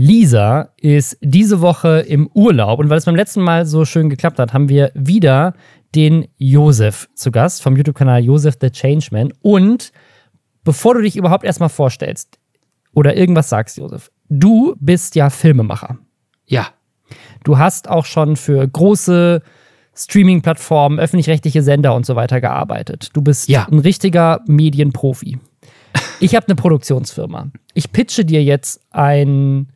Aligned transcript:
Lisa 0.00 0.68
ist 0.76 1.18
diese 1.20 1.60
Woche 1.60 1.98
im 2.06 2.28
Urlaub 2.32 2.78
und 2.78 2.88
weil 2.88 2.98
es 2.98 3.04
beim 3.04 3.16
letzten 3.16 3.40
Mal 3.42 3.66
so 3.66 3.84
schön 3.84 4.08
geklappt 4.08 4.38
hat, 4.38 4.52
haben 4.52 4.68
wir 4.68 4.92
wieder 4.94 5.54
den 5.96 6.28
Josef 6.36 7.08
zu 7.16 7.32
Gast 7.32 7.64
vom 7.64 7.76
YouTube-Kanal 7.76 8.22
Josef 8.22 8.54
the 8.60 8.70
Changeman. 8.70 9.32
Und 9.42 9.90
bevor 10.62 10.94
du 10.94 11.00
dich 11.02 11.16
überhaupt 11.16 11.42
erstmal 11.44 11.68
vorstellst 11.68 12.38
oder 12.94 13.16
irgendwas 13.16 13.48
sagst, 13.48 13.76
Josef, 13.76 14.12
du 14.28 14.76
bist 14.78 15.16
ja 15.16 15.30
Filmemacher. 15.30 15.98
Ja. 16.46 16.68
Du 17.42 17.58
hast 17.58 17.88
auch 17.88 18.04
schon 18.04 18.36
für 18.36 18.68
große 18.68 19.42
Streaming-Plattformen, 19.96 21.00
öffentlich-rechtliche 21.00 21.64
Sender 21.64 21.96
und 21.96 22.06
so 22.06 22.14
weiter 22.14 22.40
gearbeitet. 22.40 23.10
Du 23.14 23.20
bist 23.20 23.48
Ja. 23.48 23.66
ein 23.68 23.80
richtiger 23.80 24.42
Medienprofi. 24.46 25.38
Ich 26.20 26.36
habe 26.36 26.46
eine 26.46 26.54
Produktionsfirma. 26.54 27.48
Ich 27.74 27.90
pitche 27.90 28.24
dir 28.24 28.44
jetzt 28.44 28.80
ein 28.92 29.72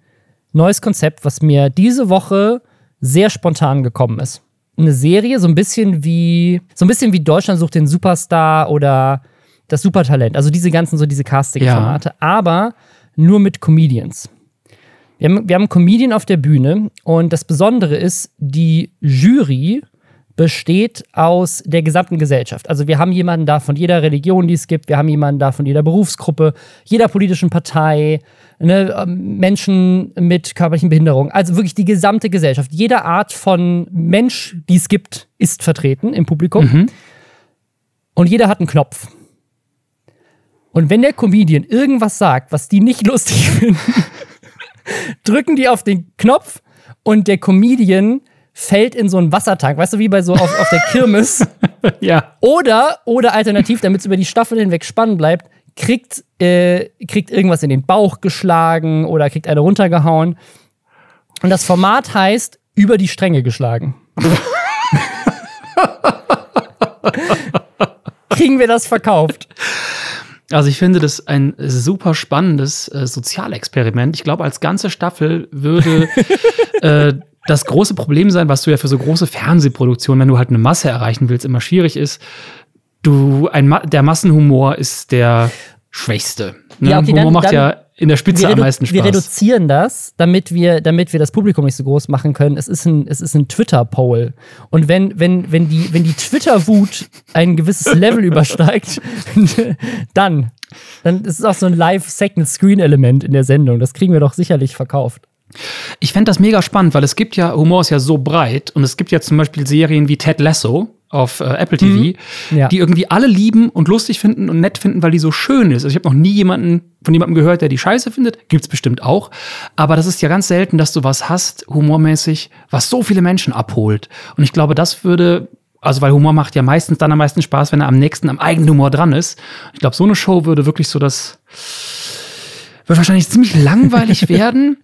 neues 0.52 0.80
Konzept, 0.80 1.24
was 1.24 1.42
mir 1.42 1.70
diese 1.70 2.08
Woche 2.08 2.62
sehr 3.00 3.30
spontan 3.30 3.82
gekommen 3.82 4.18
ist. 4.20 4.42
Eine 4.76 4.92
Serie, 4.92 5.38
so 5.38 5.48
ein 5.48 5.54
bisschen 5.54 6.04
wie, 6.04 6.60
so 6.74 6.84
ein 6.84 6.88
bisschen 6.88 7.12
wie 7.12 7.20
Deutschland 7.20 7.60
sucht 7.60 7.74
den 7.74 7.86
Superstar 7.86 8.70
oder 8.70 9.22
das 9.68 9.82
Supertalent. 9.82 10.36
Also 10.36 10.50
diese 10.50 10.70
ganzen, 10.70 10.98
so 10.98 11.06
diese 11.06 11.24
Casting-Formate, 11.24 12.14
aber 12.20 12.74
nur 13.16 13.40
mit 13.40 13.60
Comedians. 13.60 14.28
Wir 15.18 15.28
haben, 15.28 15.48
wir 15.48 15.54
haben 15.54 15.62
einen 15.62 15.68
Comedian 15.68 16.12
auf 16.12 16.26
der 16.26 16.36
Bühne 16.36 16.90
und 17.04 17.32
das 17.32 17.44
Besondere 17.44 17.96
ist, 17.96 18.30
die 18.38 18.92
Jury 19.00 19.82
besteht 20.42 21.04
aus 21.12 21.62
der 21.64 21.82
gesamten 21.82 22.18
Gesellschaft. 22.18 22.68
Also 22.68 22.88
wir 22.88 22.98
haben 22.98 23.12
jemanden 23.12 23.46
da 23.46 23.60
von 23.60 23.76
jeder 23.76 24.02
Religion, 24.02 24.48
die 24.48 24.54
es 24.54 24.66
gibt, 24.66 24.88
wir 24.88 24.96
haben 24.96 25.08
jemanden 25.08 25.38
da 25.38 25.52
von 25.52 25.66
jeder 25.66 25.84
Berufsgruppe, 25.84 26.54
jeder 26.84 27.06
politischen 27.06 27.48
Partei, 27.48 28.18
ne, 28.58 28.92
ähm, 28.98 29.36
Menschen 29.38 30.12
mit 30.18 30.56
körperlichen 30.56 30.88
Behinderungen. 30.88 31.30
Also 31.30 31.54
wirklich 31.54 31.76
die 31.76 31.84
gesamte 31.84 32.28
Gesellschaft. 32.28 32.72
Jede 32.72 33.04
Art 33.04 33.32
von 33.32 33.86
Mensch, 33.92 34.56
die 34.68 34.74
es 34.74 34.88
gibt, 34.88 35.28
ist 35.38 35.62
vertreten 35.62 36.12
im 36.12 36.26
Publikum. 36.26 36.88
Und 38.14 38.26
jeder 38.28 38.48
hat 38.48 38.58
einen 38.58 38.66
Knopf. 38.66 39.06
Und 40.72 40.90
wenn 40.90 41.02
der 41.02 41.12
Comedian 41.12 41.62
irgendwas 41.62 42.18
sagt, 42.18 42.50
was 42.50 42.68
die 42.68 42.80
nicht 42.80 43.06
lustig 43.06 43.48
finden, 43.48 43.78
drücken 45.22 45.54
die 45.54 45.68
auf 45.68 45.84
den 45.84 46.10
Knopf 46.16 46.62
und 47.04 47.28
der 47.28 47.38
Comedian 47.38 48.22
fällt 48.52 48.94
in 48.94 49.08
so 49.08 49.18
einen 49.18 49.32
Wassertank, 49.32 49.78
weißt 49.78 49.94
du, 49.94 49.98
wie 49.98 50.08
bei 50.08 50.22
so 50.22 50.34
auf, 50.34 50.60
auf 50.60 50.68
der 50.70 50.80
Kirmes. 50.90 51.46
Ja. 52.00 52.36
Oder, 52.40 52.98
oder 53.04 53.34
alternativ, 53.34 53.80
damit 53.80 54.00
es 54.00 54.06
über 54.06 54.16
die 54.16 54.24
Staffel 54.24 54.58
hinweg 54.58 54.84
spannend 54.84 55.18
bleibt, 55.18 55.48
kriegt, 55.76 56.24
äh, 56.38 56.90
kriegt 57.08 57.30
irgendwas 57.30 57.62
in 57.62 57.70
den 57.70 57.84
Bauch 57.84 58.20
geschlagen 58.20 59.06
oder 59.06 59.30
kriegt 59.30 59.48
eine 59.48 59.60
runtergehauen. 59.60 60.36
Und 61.42 61.50
das 61.50 61.64
Format 61.64 62.14
heißt 62.14 62.58
über 62.74 62.98
die 62.98 63.08
Stränge 63.08 63.42
geschlagen. 63.42 63.94
Kriegen 68.30 68.58
wir 68.58 68.66
das 68.66 68.86
verkauft? 68.86 69.48
Also 70.50 70.68
ich 70.68 70.78
finde 70.78 71.00
das 71.00 71.26
ein 71.26 71.54
super 71.58 72.14
spannendes 72.14 72.88
äh, 72.88 73.06
Sozialexperiment. 73.06 74.16
Ich 74.16 74.24
glaube, 74.24 74.44
als 74.44 74.60
ganze 74.60 74.90
Staffel 74.90 75.48
würde 75.50 76.08
äh, 76.82 77.14
das 77.46 77.64
große 77.64 77.94
Problem 77.94 78.30
sein, 78.30 78.48
was 78.48 78.62
du 78.62 78.70
ja 78.70 78.76
für 78.76 78.88
so 78.88 78.98
große 78.98 79.26
Fernsehproduktionen, 79.26 80.20
wenn 80.20 80.28
du 80.28 80.38
halt 80.38 80.48
eine 80.50 80.58
Masse 80.58 80.88
erreichen 80.88 81.28
willst, 81.28 81.44
immer 81.44 81.60
schwierig 81.60 81.96
ist. 81.96 82.20
Du, 83.02 83.48
ein 83.48 83.66
Ma 83.68 83.80
der 83.80 84.02
Massenhumor 84.02 84.76
ist 84.78 85.10
der 85.10 85.50
schwächste. 85.90 86.54
Ne? 86.78 86.90
Ja, 86.90 86.98
okay, 87.00 87.08
Humor 87.12 87.24
dann- 87.24 87.32
macht 87.32 87.46
dann- 87.46 87.54
ja 87.54 87.76
in 87.94 88.08
der 88.08 88.16
Spitze 88.16 88.42
wir, 88.48 88.54
am 88.54 88.58
meisten 88.58 88.84
wir 88.90 89.00
Spaß. 89.00 89.06
reduzieren 89.06 89.68
das, 89.68 90.14
damit 90.16 90.52
wir, 90.52 90.80
damit 90.80 91.12
wir 91.12 91.20
das 91.20 91.30
Publikum 91.30 91.64
nicht 91.66 91.76
so 91.76 91.84
groß 91.84 92.08
machen 92.08 92.32
können. 92.32 92.56
Es 92.56 92.66
ist 92.66 92.84
ein, 92.86 93.06
es 93.06 93.20
ist 93.20 93.34
ein 93.36 93.46
Twitter-Poll. 93.48 94.32
Und 94.70 94.88
wenn, 94.88 95.20
wenn, 95.20 95.52
wenn 95.52 95.68
die, 95.68 95.92
wenn 95.92 96.02
die 96.02 96.14
Twitter-Wut 96.14 97.06
ein 97.34 97.54
gewisses 97.54 97.94
Level 97.94 98.24
übersteigt, 98.24 99.00
dann, 100.14 100.50
dann 101.04 101.22
ist 101.24 101.38
es 101.38 101.44
auch 101.44 101.54
so 101.54 101.66
ein 101.66 101.76
Live-Second-Screen-Element 101.76 103.24
in 103.24 103.32
der 103.32 103.44
Sendung. 103.44 103.78
Das 103.78 103.92
kriegen 103.94 104.12
wir 104.12 104.20
doch 104.20 104.32
sicherlich 104.32 104.74
verkauft. 104.74 105.28
Ich 106.00 106.12
fände 106.12 106.30
das 106.30 106.38
mega 106.38 106.62
spannend, 106.62 106.94
weil 106.94 107.04
es 107.04 107.16
gibt 107.16 107.36
ja, 107.36 107.54
Humor 107.54 107.80
ist 107.82 107.90
ja 107.90 107.98
so 108.00 108.18
breit 108.18 108.70
und 108.72 108.82
es 108.84 108.96
gibt 108.96 109.10
ja 109.10 109.20
zum 109.20 109.36
Beispiel 109.36 109.66
Serien 109.66 110.08
wie 110.08 110.16
Ted 110.16 110.40
Lasso 110.40 110.88
auf 111.08 111.40
äh, 111.40 111.44
Apple 111.44 111.76
TV, 111.76 112.16
Mhm. 112.50 112.58
Ja. 112.58 112.68
die 112.68 112.78
irgendwie 112.78 113.10
alle 113.10 113.26
lieben 113.26 113.68
und 113.68 113.86
lustig 113.88 114.18
finden 114.18 114.48
und 114.48 114.60
nett 114.60 114.78
finden, 114.78 115.02
weil 115.02 115.10
die 115.10 115.18
so 115.18 115.30
schön 115.30 115.70
ist. 115.70 115.84
Also 115.84 115.88
ich 115.88 115.96
habe 115.96 116.08
noch 116.08 116.14
nie 116.18 116.30
jemanden 116.30 116.80
von 117.04 117.12
jemandem 117.12 117.34
gehört, 117.34 117.60
der 117.60 117.68
die 117.68 117.76
scheiße 117.76 118.10
findet. 118.10 118.48
Gibt's 118.48 118.66
bestimmt 118.68 119.02
auch. 119.02 119.30
Aber 119.76 119.94
das 119.96 120.06
ist 120.06 120.22
ja 120.22 120.30
ganz 120.30 120.48
selten, 120.48 120.78
dass 120.78 120.92
du 120.94 121.04
was 121.04 121.28
hast, 121.28 121.66
humormäßig, 121.68 122.48
was 122.70 122.88
so 122.88 123.02
viele 123.02 123.20
Menschen 123.20 123.52
abholt. 123.52 124.08
Und 124.38 124.44
ich 124.44 124.52
glaube, 124.54 124.74
das 124.74 125.04
würde 125.04 125.48
also 125.84 126.00
weil 126.00 126.12
Humor 126.12 126.32
macht 126.32 126.54
ja 126.54 126.62
meistens 126.62 126.98
dann 126.98 127.10
am 127.10 127.18
meisten 127.18 127.42
Spaß, 127.42 127.72
wenn 127.72 127.80
er 127.80 127.88
am 127.88 127.98
nächsten 127.98 128.28
am 128.28 128.38
eigenen 128.38 128.70
Humor 128.70 128.88
dran 128.90 129.12
ist. 129.12 129.36
Ich 129.74 129.80
glaube, 129.80 129.96
so 129.96 130.04
eine 130.04 130.14
Show 130.14 130.44
würde 130.44 130.64
wirklich 130.64 130.86
so 130.86 131.00
das 131.00 131.40
wird 132.86 132.96
wahrscheinlich 132.96 133.28
ziemlich 133.28 133.54
langweilig 133.54 134.28
werden. 134.28 134.78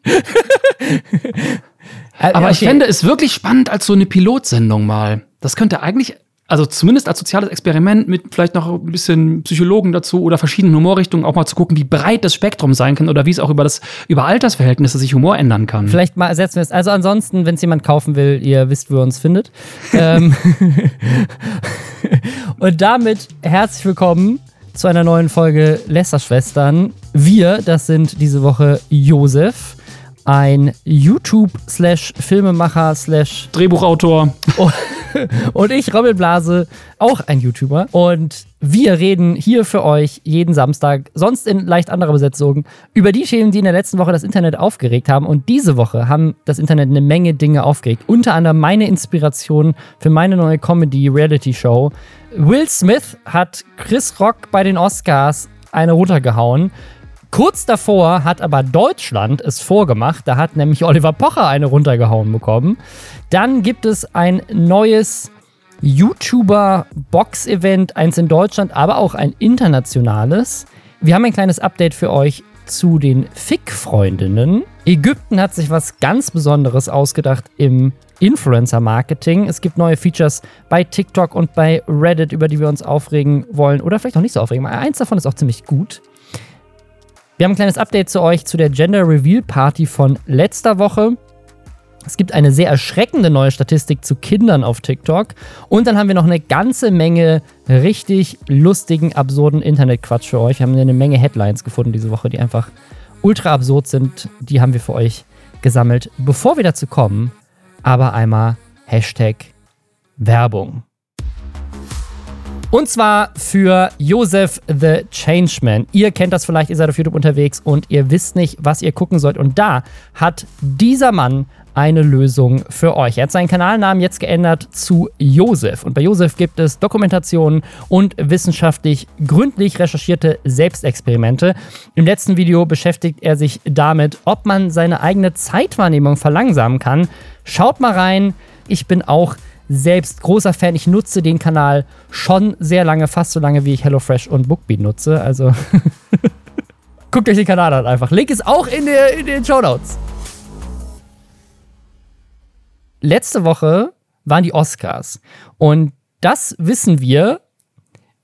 Aber 2.18 2.50
ich 2.50 2.58
fände 2.58 2.86
es 2.86 3.04
wirklich 3.04 3.32
spannend 3.32 3.70
als 3.70 3.86
so 3.86 3.92
eine 3.92 4.06
Pilotsendung 4.06 4.86
mal. 4.86 5.22
Das 5.40 5.54
könnte 5.54 5.82
eigentlich, 5.82 6.16
also 6.48 6.66
zumindest 6.66 7.08
als 7.08 7.18
soziales 7.20 7.48
Experiment 7.48 8.08
mit 8.08 8.34
vielleicht 8.34 8.54
noch 8.54 8.72
ein 8.72 8.86
bisschen 8.86 9.42
Psychologen 9.44 9.92
dazu 9.92 10.22
oder 10.22 10.36
verschiedenen 10.36 10.74
Humorrichtungen 10.74 11.24
auch 11.24 11.36
mal 11.36 11.46
zu 11.46 11.54
gucken, 11.54 11.76
wie 11.76 11.84
breit 11.84 12.24
das 12.24 12.34
Spektrum 12.34 12.74
sein 12.74 12.96
kann 12.96 13.08
oder 13.08 13.24
wie 13.24 13.30
es 13.30 13.38
auch 13.38 13.50
über 13.50 13.62
das, 13.62 13.80
über 14.08 14.24
Altersverhältnisse 14.24 14.98
sich 14.98 15.14
Humor 15.14 15.38
ändern 15.38 15.66
kann. 15.66 15.86
Vielleicht 15.88 16.16
mal 16.16 16.26
ersetzen 16.26 16.56
wir 16.56 16.62
es. 16.62 16.72
Also 16.72 16.90
ansonsten, 16.90 17.46
wenn 17.46 17.54
es 17.54 17.60
jemand 17.60 17.84
kaufen 17.84 18.16
will, 18.16 18.40
ihr 18.42 18.68
wisst, 18.68 18.90
wo 18.90 18.96
ihr 18.96 19.02
uns 19.02 19.18
findet. 19.18 19.52
ähm 19.92 20.34
Und 22.58 22.80
damit 22.80 23.28
herzlich 23.42 23.84
willkommen 23.84 24.40
zu 24.74 24.88
einer 24.88 25.04
neuen 25.04 25.28
Folge 25.28 25.80
Lästerschwestern. 25.86 26.92
Wir, 27.20 27.62
das 27.64 27.88
sind 27.88 28.20
diese 28.20 28.44
Woche 28.44 28.80
Josef, 28.90 29.74
ein 30.24 30.70
YouTube-Slash-Filmemacher 30.84 32.94
slash 32.94 33.48
Drehbuchautor. 33.50 34.32
und 35.52 35.72
ich, 35.72 35.92
Robin 35.92 36.16
Blase, 36.16 36.68
auch 37.00 37.20
ein 37.26 37.40
YouTuber. 37.40 37.88
Und 37.90 38.46
wir 38.60 39.00
reden 39.00 39.34
hier 39.34 39.64
für 39.64 39.84
euch 39.84 40.20
jeden 40.22 40.54
Samstag, 40.54 41.10
sonst 41.12 41.48
in 41.48 41.66
leicht 41.66 41.90
anderer 41.90 42.12
Besetzung, 42.12 42.64
über 42.94 43.10
die 43.10 43.24
Themen, 43.24 43.50
die 43.50 43.58
in 43.58 43.64
der 43.64 43.72
letzten 43.72 43.98
Woche 43.98 44.12
das 44.12 44.22
Internet 44.22 44.56
aufgeregt 44.56 45.08
haben. 45.08 45.26
Und 45.26 45.48
diese 45.48 45.76
Woche 45.76 46.06
haben 46.08 46.36
das 46.44 46.60
Internet 46.60 46.88
eine 46.88 47.00
Menge 47.00 47.34
Dinge 47.34 47.64
aufgeregt. 47.64 48.04
Unter 48.06 48.34
anderem 48.34 48.60
meine 48.60 48.86
Inspiration 48.86 49.74
für 49.98 50.10
meine 50.10 50.36
neue 50.36 50.58
Comedy-Reality-Show. 50.58 51.90
Will 52.36 52.68
Smith 52.68 53.16
hat 53.24 53.64
Chris 53.76 54.20
Rock 54.20 54.52
bei 54.52 54.62
den 54.62 54.78
Oscars 54.78 55.48
eine 55.72 55.92
runtergehauen. 55.92 56.70
Kurz 57.30 57.66
davor 57.66 58.24
hat 58.24 58.40
aber 58.40 58.62
Deutschland 58.62 59.42
es 59.42 59.60
vorgemacht. 59.60 60.26
Da 60.26 60.36
hat 60.36 60.56
nämlich 60.56 60.84
Oliver 60.84 61.12
Pocher 61.12 61.46
eine 61.46 61.66
runtergehauen 61.66 62.32
bekommen. 62.32 62.78
Dann 63.30 63.62
gibt 63.62 63.84
es 63.84 64.14
ein 64.14 64.42
neues 64.52 65.30
YouTuber-Box-Event, 65.82 67.96
eins 67.96 68.18
in 68.18 68.28
Deutschland, 68.28 68.74
aber 68.74 68.96
auch 68.96 69.14
ein 69.14 69.34
internationales. 69.38 70.66
Wir 71.00 71.14
haben 71.14 71.24
ein 71.24 71.32
kleines 71.32 71.60
Update 71.60 71.94
für 71.94 72.12
euch 72.12 72.42
zu 72.66 72.98
den 72.98 73.28
Fick-Freundinnen. 73.32 74.64
Ägypten 74.84 75.40
hat 75.40 75.54
sich 75.54 75.70
was 75.70 76.00
ganz 76.00 76.30
Besonderes 76.30 76.88
ausgedacht 76.88 77.44
im 77.56 77.92
Influencer-Marketing. 78.20 79.48
Es 79.48 79.60
gibt 79.60 79.78
neue 79.78 79.96
Features 79.96 80.42
bei 80.68 80.84
TikTok 80.84 81.34
und 81.34 81.54
bei 81.54 81.82
Reddit, 81.86 82.32
über 82.32 82.48
die 82.48 82.58
wir 82.58 82.68
uns 82.68 82.82
aufregen 82.82 83.46
wollen. 83.50 83.80
Oder 83.80 83.98
vielleicht 83.98 84.16
auch 84.16 84.22
nicht 84.22 84.32
so 84.32 84.40
aufregen. 84.40 84.66
Eins 84.66 84.98
davon 84.98 85.18
ist 85.18 85.26
auch 85.26 85.34
ziemlich 85.34 85.64
gut. 85.64 86.02
Wir 87.38 87.44
haben 87.44 87.52
ein 87.52 87.56
kleines 87.56 87.78
Update 87.78 88.10
zu 88.10 88.20
euch 88.20 88.46
zu 88.46 88.56
der 88.56 88.68
Gender 88.68 89.06
Reveal 89.06 89.42
Party 89.42 89.86
von 89.86 90.18
letzter 90.26 90.80
Woche. 90.80 91.16
Es 92.04 92.16
gibt 92.16 92.34
eine 92.34 92.50
sehr 92.50 92.68
erschreckende 92.68 93.30
neue 93.30 93.52
Statistik 93.52 94.04
zu 94.04 94.16
Kindern 94.16 94.64
auf 94.64 94.80
TikTok. 94.80 95.28
Und 95.68 95.86
dann 95.86 95.96
haben 95.96 96.08
wir 96.08 96.16
noch 96.16 96.24
eine 96.24 96.40
ganze 96.40 96.90
Menge 96.90 97.42
richtig 97.68 98.38
lustigen, 98.48 99.12
absurden 99.12 99.62
Internetquatsch 99.62 100.28
für 100.28 100.40
euch. 100.40 100.58
Wir 100.58 100.66
haben 100.66 100.76
eine 100.76 100.92
Menge 100.92 101.16
Headlines 101.16 101.62
gefunden 101.62 101.92
diese 101.92 102.10
Woche, 102.10 102.28
die 102.28 102.40
einfach 102.40 102.70
ultra 103.22 103.52
absurd 103.54 103.86
sind. 103.86 104.28
Die 104.40 104.60
haben 104.60 104.72
wir 104.72 104.80
für 104.80 104.94
euch 104.94 105.24
gesammelt. 105.62 106.10
Bevor 106.18 106.56
wir 106.56 106.64
dazu 106.64 106.88
kommen, 106.88 107.30
aber 107.84 108.14
einmal 108.14 108.56
Hashtag 108.86 109.36
Werbung. 110.16 110.82
Und 112.70 112.86
zwar 112.86 113.30
für 113.34 113.90
Joseph 113.96 114.60
the 114.68 115.06
Changeman. 115.10 115.86
Ihr 115.92 116.10
kennt 116.10 116.34
das 116.34 116.44
vielleicht, 116.44 116.68
ihr 116.68 116.76
seid 116.76 116.90
auf 116.90 116.98
YouTube 116.98 117.14
unterwegs 117.14 117.62
und 117.64 117.86
ihr 117.88 118.10
wisst 118.10 118.36
nicht, 118.36 118.58
was 118.60 118.82
ihr 118.82 118.92
gucken 118.92 119.18
sollt. 119.18 119.38
Und 119.38 119.58
da 119.58 119.82
hat 120.14 120.46
dieser 120.60 121.10
Mann 121.10 121.46
eine 121.72 122.02
Lösung 122.02 122.64
für 122.68 122.94
euch. 122.94 123.16
Er 123.16 123.22
hat 123.22 123.30
seinen 123.30 123.48
Kanalnamen 123.48 124.02
jetzt 124.02 124.20
geändert 124.20 124.68
zu 124.70 125.08
Josef. 125.16 125.82
Und 125.82 125.94
bei 125.94 126.02
Josef 126.02 126.36
gibt 126.36 126.60
es 126.60 126.78
Dokumentationen 126.78 127.62
und 127.88 128.14
wissenschaftlich 128.18 129.06
gründlich 129.26 129.78
recherchierte 129.78 130.38
Selbstexperimente. 130.44 131.54
Im 131.94 132.04
letzten 132.04 132.36
Video 132.36 132.66
beschäftigt 132.66 133.20
er 133.22 133.36
sich 133.36 133.60
damit, 133.64 134.18
ob 134.26 134.44
man 134.44 134.70
seine 134.70 135.00
eigene 135.00 135.32
Zeitwahrnehmung 135.32 136.18
verlangsamen 136.18 136.80
kann. 136.80 137.08
Schaut 137.44 137.80
mal 137.80 137.92
rein. 137.92 138.34
Ich 138.66 138.86
bin 138.86 139.00
auch 139.00 139.36
selbst 139.68 140.22
großer 140.22 140.52
Fan. 140.52 140.74
Ich 140.74 140.86
nutze 140.86 141.22
den 141.22 141.38
Kanal 141.38 141.84
schon 142.10 142.56
sehr 142.58 142.84
lange, 142.84 143.08
fast 143.08 143.32
so 143.32 143.40
lange, 143.40 143.64
wie 143.64 143.74
ich 143.74 143.84
HelloFresh 143.84 144.28
und 144.28 144.48
Bookbeat 144.48 144.80
nutze. 144.80 145.20
Also 145.20 145.52
guckt 147.10 147.28
euch 147.28 147.36
den 147.36 147.46
Kanal 147.46 147.72
an 147.72 147.86
einfach. 147.86 148.10
Link 148.10 148.30
ist 148.30 148.46
auch 148.46 148.66
in, 148.66 148.86
der, 148.86 149.18
in 149.18 149.26
den 149.26 149.44
Show 149.44 149.60
Notes 149.60 149.98
letzte 153.00 153.44
Woche 153.44 153.92
waren 154.24 154.44
die 154.44 154.54
Oscars. 154.54 155.20
Und 155.56 155.92
das 156.20 156.54
wissen 156.58 157.00
wir, 157.00 157.40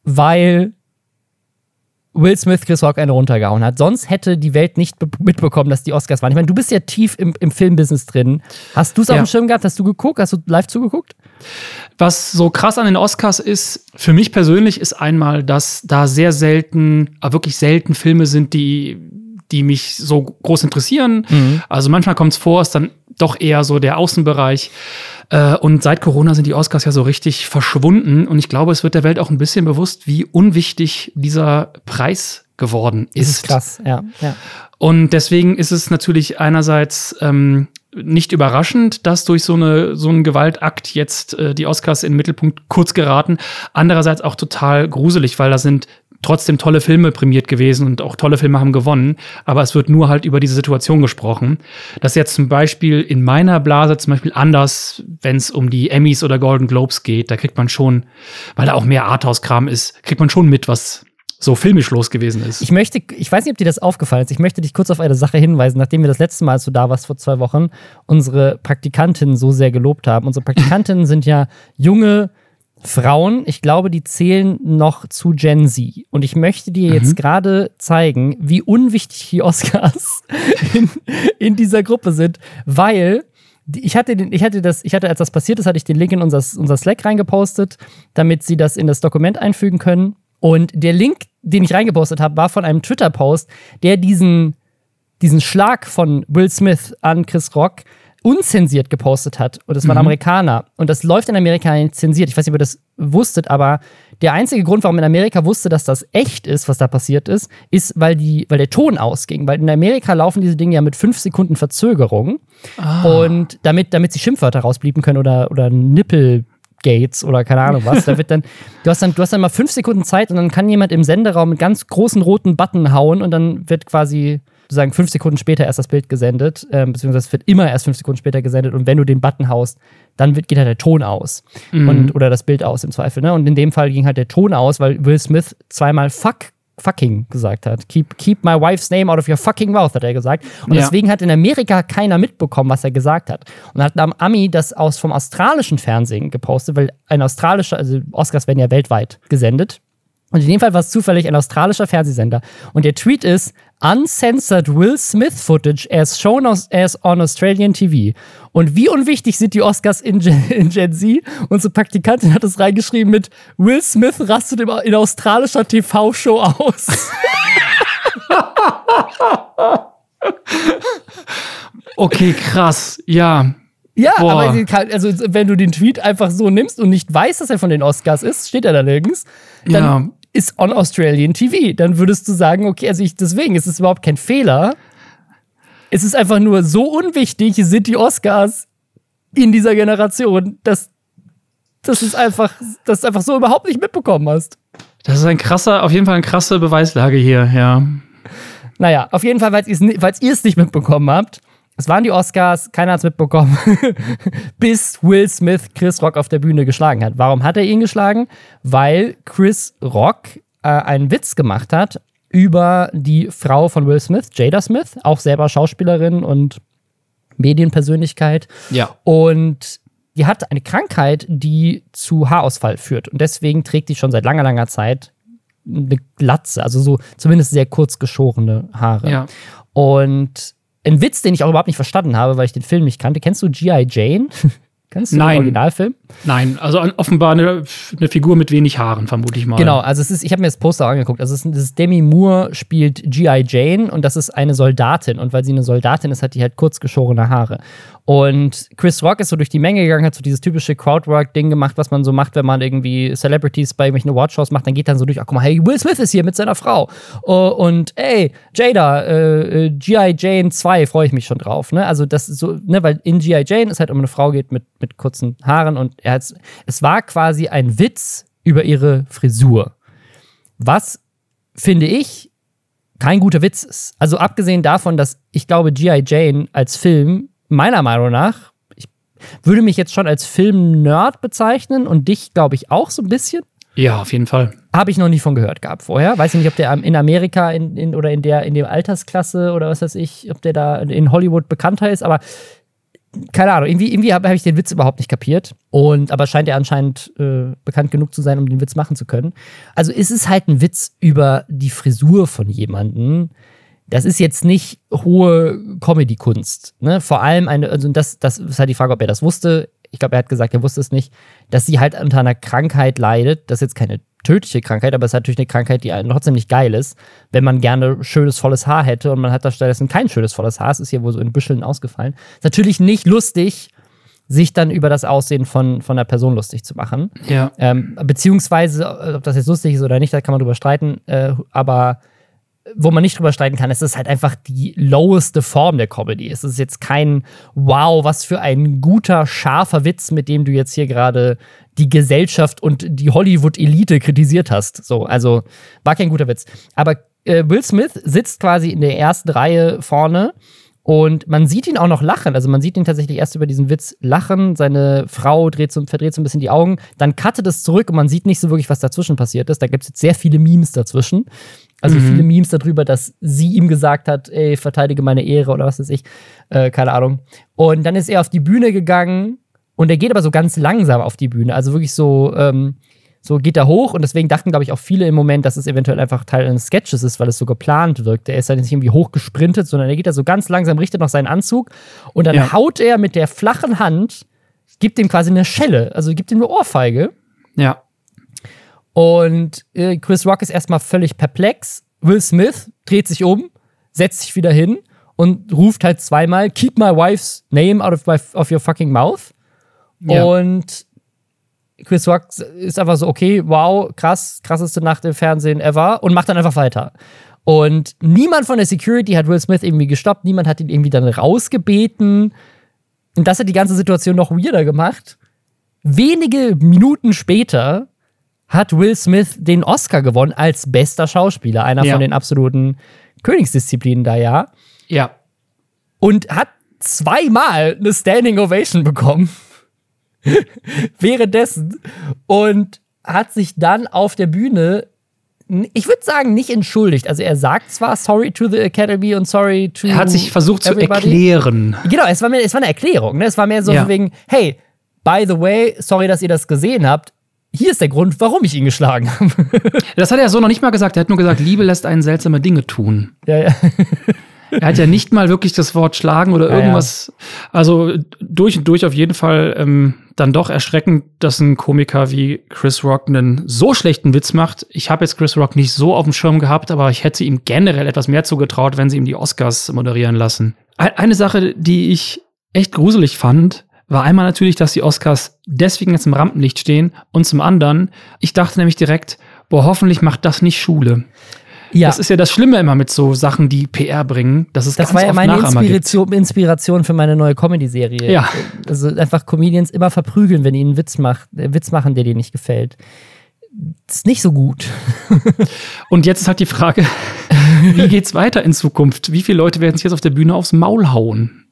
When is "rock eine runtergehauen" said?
2.83-3.65